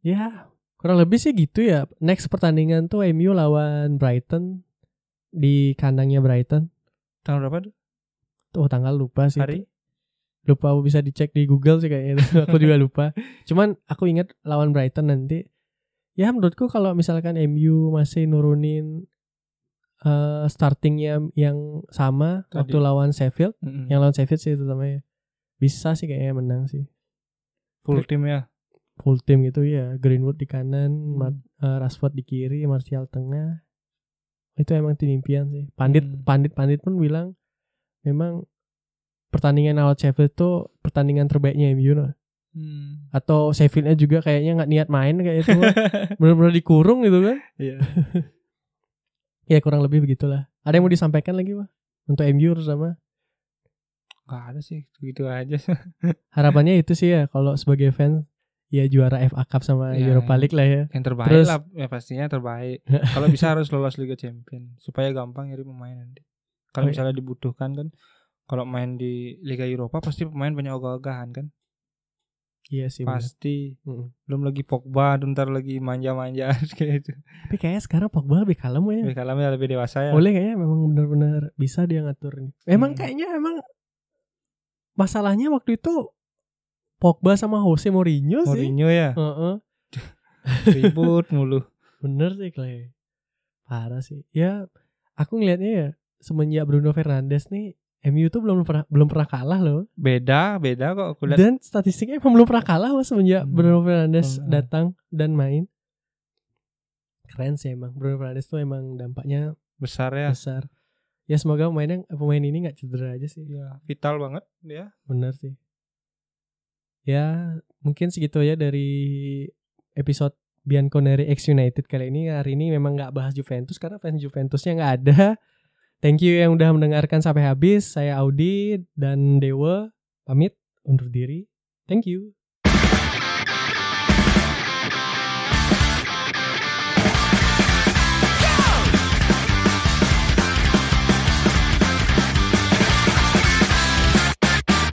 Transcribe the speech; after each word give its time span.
ya 0.00 0.48
kurang 0.76 1.00
lebih 1.00 1.18
sih 1.18 1.32
gitu 1.32 1.64
ya 1.64 1.84
next 1.98 2.28
pertandingan 2.28 2.86
tuh 2.86 3.02
MU 3.10 3.32
lawan 3.32 3.96
Brighton 3.96 4.62
di 5.32 5.72
kandangnya 5.74 6.22
Brighton 6.22 6.70
Tanggal 7.26 7.42
berapa 7.42 7.58
tuh? 7.66 7.74
tuh 8.54 8.66
tanggal 8.70 8.94
lupa 8.94 9.26
sih 9.28 9.42
Hari? 9.42 9.66
lupa 10.46 10.70
bisa 10.78 11.02
dicek 11.02 11.34
di 11.34 11.42
Google 11.44 11.82
sih 11.82 11.90
kayaknya 11.90 12.22
aku 12.46 12.56
juga 12.56 12.78
lupa 12.78 13.04
cuman 13.44 13.74
aku 13.90 14.06
ingat 14.06 14.30
lawan 14.46 14.70
Brighton 14.70 15.10
nanti 15.10 15.42
ya 16.14 16.30
menurutku 16.32 16.70
kalau 16.70 16.94
misalkan 16.94 17.34
MU 17.50 17.90
masih 17.92 18.24
nurunin 18.30 19.04
eh, 20.06 20.44
startingnya 20.46 21.18
yang 21.34 21.82
sama 21.90 22.46
Tadi. 22.48 22.62
waktu 22.62 22.76
lawan 22.78 23.10
Sheffield 23.10 23.58
Mm-mm. 23.60 23.90
yang 23.90 23.98
lawan 24.00 24.14
Sheffield 24.14 24.40
sih 24.40 24.54
terutama 24.54 24.86
ya 24.86 25.00
bisa 25.58 25.92
sih 25.98 26.06
kayaknya 26.06 26.32
menang 26.36 26.70
sih 26.70 26.86
Full 27.86 28.04
tim 28.04 28.22
ya. 28.24 28.40
full 28.96 29.20
tim 29.20 29.38
gitu 29.42 29.60
ya 29.60 29.92
Greenwood 29.94 30.34
di 30.34 30.44
kanan 30.44 30.88
Hmm. 30.88 31.16
Mar- 31.16 31.44
eh, 31.58 31.78
Rashford 31.78 32.12
di 32.12 32.22
kiri 32.22 32.64
Martial 32.64 33.04
tengah 33.06 33.60
itu 34.54 34.72
emang 34.72 34.96
tim 34.96 35.12
impian 35.12 35.46
sih 35.46 35.68
pandit 35.72 36.00
Hmm. 36.02 36.20
pandit 36.22 36.50
pandit 36.50 36.80
pun 36.80 36.96
bilang 36.96 37.36
memang 38.02 38.48
pertandingan 39.28 39.76
awal 39.76 39.92
Sheffield 39.94 40.32
itu 40.32 40.50
pertandingan 40.80 41.26
terbaiknya 41.26 41.70
MU 41.70 41.92
no. 41.92 42.08
Hmm. 42.50 43.04
atau 43.10 43.52
Sheffieldnya 43.52 43.92
juga 43.94 44.24
kayaknya 44.24 44.56
nggak 44.56 44.70
niat 44.70 44.88
main 44.88 45.12
kayak 45.14 45.44
itu 45.44 45.52
mah. 45.52 45.68
bener-bener 46.18 46.52
dikurung 46.54 47.04
gitu 47.04 47.20
kan 47.20 47.36
Iya. 47.56 47.76
ya 49.46 49.58
kurang 49.60 49.78
lebih 49.80 50.02
begitulah 50.02 50.48
ada 50.60 50.72
yang 50.72 50.82
mau 50.82 50.90
disampaikan 50.90 51.36
lagi 51.36 51.52
pak 51.52 51.68
untuk 52.08 52.24
MU 52.26 52.50
terutama 52.54 52.96
Gak 54.26 54.42
ada 54.48 54.60
sih, 54.60 54.84
gitu 54.98 55.24
aja. 55.24 55.54
harapannya 56.36 56.76
itu 56.76 56.92
sih 56.92 57.08
ya 57.08 57.26
kalau 57.26 57.54
sebagai 57.54 57.90
fans 57.90 58.26
ya 58.66 58.82
juara 58.84 59.22
FA 59.22 59.46
Cup 59.46 59.62
sama 59.62 59.94
Ya, 59.94 60.10
Europa 60.10 60.34
League 60.34 60.50
lah 60.50 60.66
ya 60.66 60.82
Yang 60.90 61.04
terbaik 61.06 61.30
Terus- 61.30 61.46
lah, 61.46 61.62
ya 61.72 61.86
pastinya 61.86 62.26
terbaik. 62.26 62.82
Kalau 63.14 63.28
bisa 63.28 63.46
harus 63.48 63.70
lolos 63.70 63.94
Liga 63.94 64.14
Champion 64.14 64.74
supaya 64.76 65.10
gampang 65.10 65.48
nyari 65.48 65.62
pemain 65.62 65.94
nanti. 65.96 66.20
Oh, 66.20 66.26
Kalau 66.74 66.86
iya. 66.86 66.92
misalnya 66.92 67.14
dibutuhkan 67.14 67.70
kan, 67.72 67.88
kalau 68.44 68.62
main 68.62 68.94
di 68.94 69.38
Liga 69.40 69.62
Eropa 69.64 69.98
pasti 70.00 70.22
pemain 70.22 70.50
banyak 70.50 70.70
ogah-ogahan 70.72 71.30
kan. 71.30 71.46
iya 72.66 72.90
sih. 72.90 73.02
Pasti. 73.02 73.78
Mm-mm. 73.82 74.10
Belum 74.24 74.42
lagi 74.42 74.60
Pogba, 74.60 75.14
ntar 75.20 75.46
lagi 75.48 75.78
manja-manjaan 75.78 76.66
kayak 76.74 76.94
itu. 77.00 77.10
tapi 77.46 77.56
kayaknya 77.56 77.78
sekarang 77.80 78.08
Pogba 78.08 78.42
lebih 78.42 78.54
kalem 78.56 78.82
ya 78.84 79.02
Lebih 79.06 79.14
kalamnya 79.16 79.48
lebih 79.50 79.68
dewasa 79.68 80.02
ya. 80.02 80.10
Oleh 80.10 80.30
kayaknya 80.30 80.58
memang 80.58 80.78
benar-benar 80.84 81.54
bisa 81.54 81.86
dia 81.86 82.02
ngatur. 82.02 82.50
Emang 82.66 82.92
Hmm. 82.92 82.98
kayaknya 82.98 83.30
emang 83.32 83.62
masalahnya 84.96 85.48
waktu 85.48 85.76
itu 85.76 86.10
Pogba 86.96 87.36
sama 87.36 87.60
Jose 87.60 87.86
Mourinho 87.88 88.40
sih. 88.42 88.50
Mourinho 88.50 88.88
ya, 88.88 89.12
Heeh. 89.12 89.54
ribut 90.74 91.28
mulu. 91.28 91.60
Bener 91.98 92.32
sih 92.32 92.48
Clay. 92.48 92.90
Parah 93.62 94.00
sih. 94.00 94.24
Ya 94.30 94.64
aku 95.12 95.36
ngelihatnya 95.36 95.70
ya 95.70 95.88
semenjak 96.18 96.64
Bruno 96.64 96.90
Fernandes 96.90 97.46
nih 97.46 97.76
MU 98.06 98.28
tuh 98.28 98.40
belum 98.40 98.62
pernah 98.62 98.86
belum 98.86 99.06
pernah 99.06 99.26
kalah 99.26 99.60
loh. 99.60 99.84
Beda, 99.92 100.56
beda 100.56 100.94
kok 100.94 101.08
aku 101.12 101.22
lihat. 101.26 101.36
Dan 101.36 101.52
statistiknya 101.58 102.16
emang 102.16 102.32
belum 102.32 102.46
pernah 102.46 102.64
kalah 102.64 102.90
loh 102.90 103.02
semenjak 103.02 103.42
Hmm. 103.42 103.52
Bruno 103.52 103.78
Fernandes 103.82 104.38
Hmm. 104.38 104.48
datang 104.48 104.84
dan 105.10 105.34
main. 105.34 105.68
Keren 107.26 107.58
sih 107.58 107.74
emang 107.74 107.92
Bruno 107.92 108.16
Fernandes 108.16 108.46
tuh 108.46 108.56
emang 108.56 108.94
dampaknya 108.94 109.52
Besar 109.76 110.14
ya. 110.14 110.30
besar. 110.30 110.70
Ya 111.26 111.36
semoga 111.42 111.66
pemainnya 111.66 112.06
pemain 112.06 112.38
ini 112.38 112.66
nggak 112.66 112.78
cedera 112.78 113.18
aja 113.18 113.26
sih. 113.26 113.42
Ya, 113.46 113.82
vital 113.82 114.22
banget 114.22 114.46
ya. 114.62 114.94
Bener 115.10 115.34
sih. 115.34 115.58
Ya 117.02 117.58
mungkin 117.82 118.14
segitu 118.14 118.42
ya 118.42 118.54
dari 118.54 119.46
episode 119.98 120.34
Bianconeri 120.66 121.26
X 121.30 121.50
United 121.50 121.86
kali 121.90 122.14
ini. 122.14 122.30
Hari 122.30 122.54
ini 122.54 122.74
memang 122.74 122.94
nggak 122.94 123.14
bahas 123.14 123.34
Juventus 123.34 123.78
karena 123.78 123.98
fans 123.98 124.22
Juventusnya 124.22 124.78
nggak 124.78 124.92
ada. 125.02 125.38
Thank 125.98 126.22
you 126.22 126.38
yang 126.38 126.54
udah 126.54 126.70
mendengarkan 126.76 127.24
sampai 127.24 127.42
habis. 127.42 127.90
Saya 127.94 128.20
Audi 128.22 128.78
dan 128.94 129.42
Dewa 129.42 129.90
pamit 130.22 130.54
undur 130.86 131.10
diri. 131.10 131.50
Thank 131.90 132.06
you. 132.06 132.35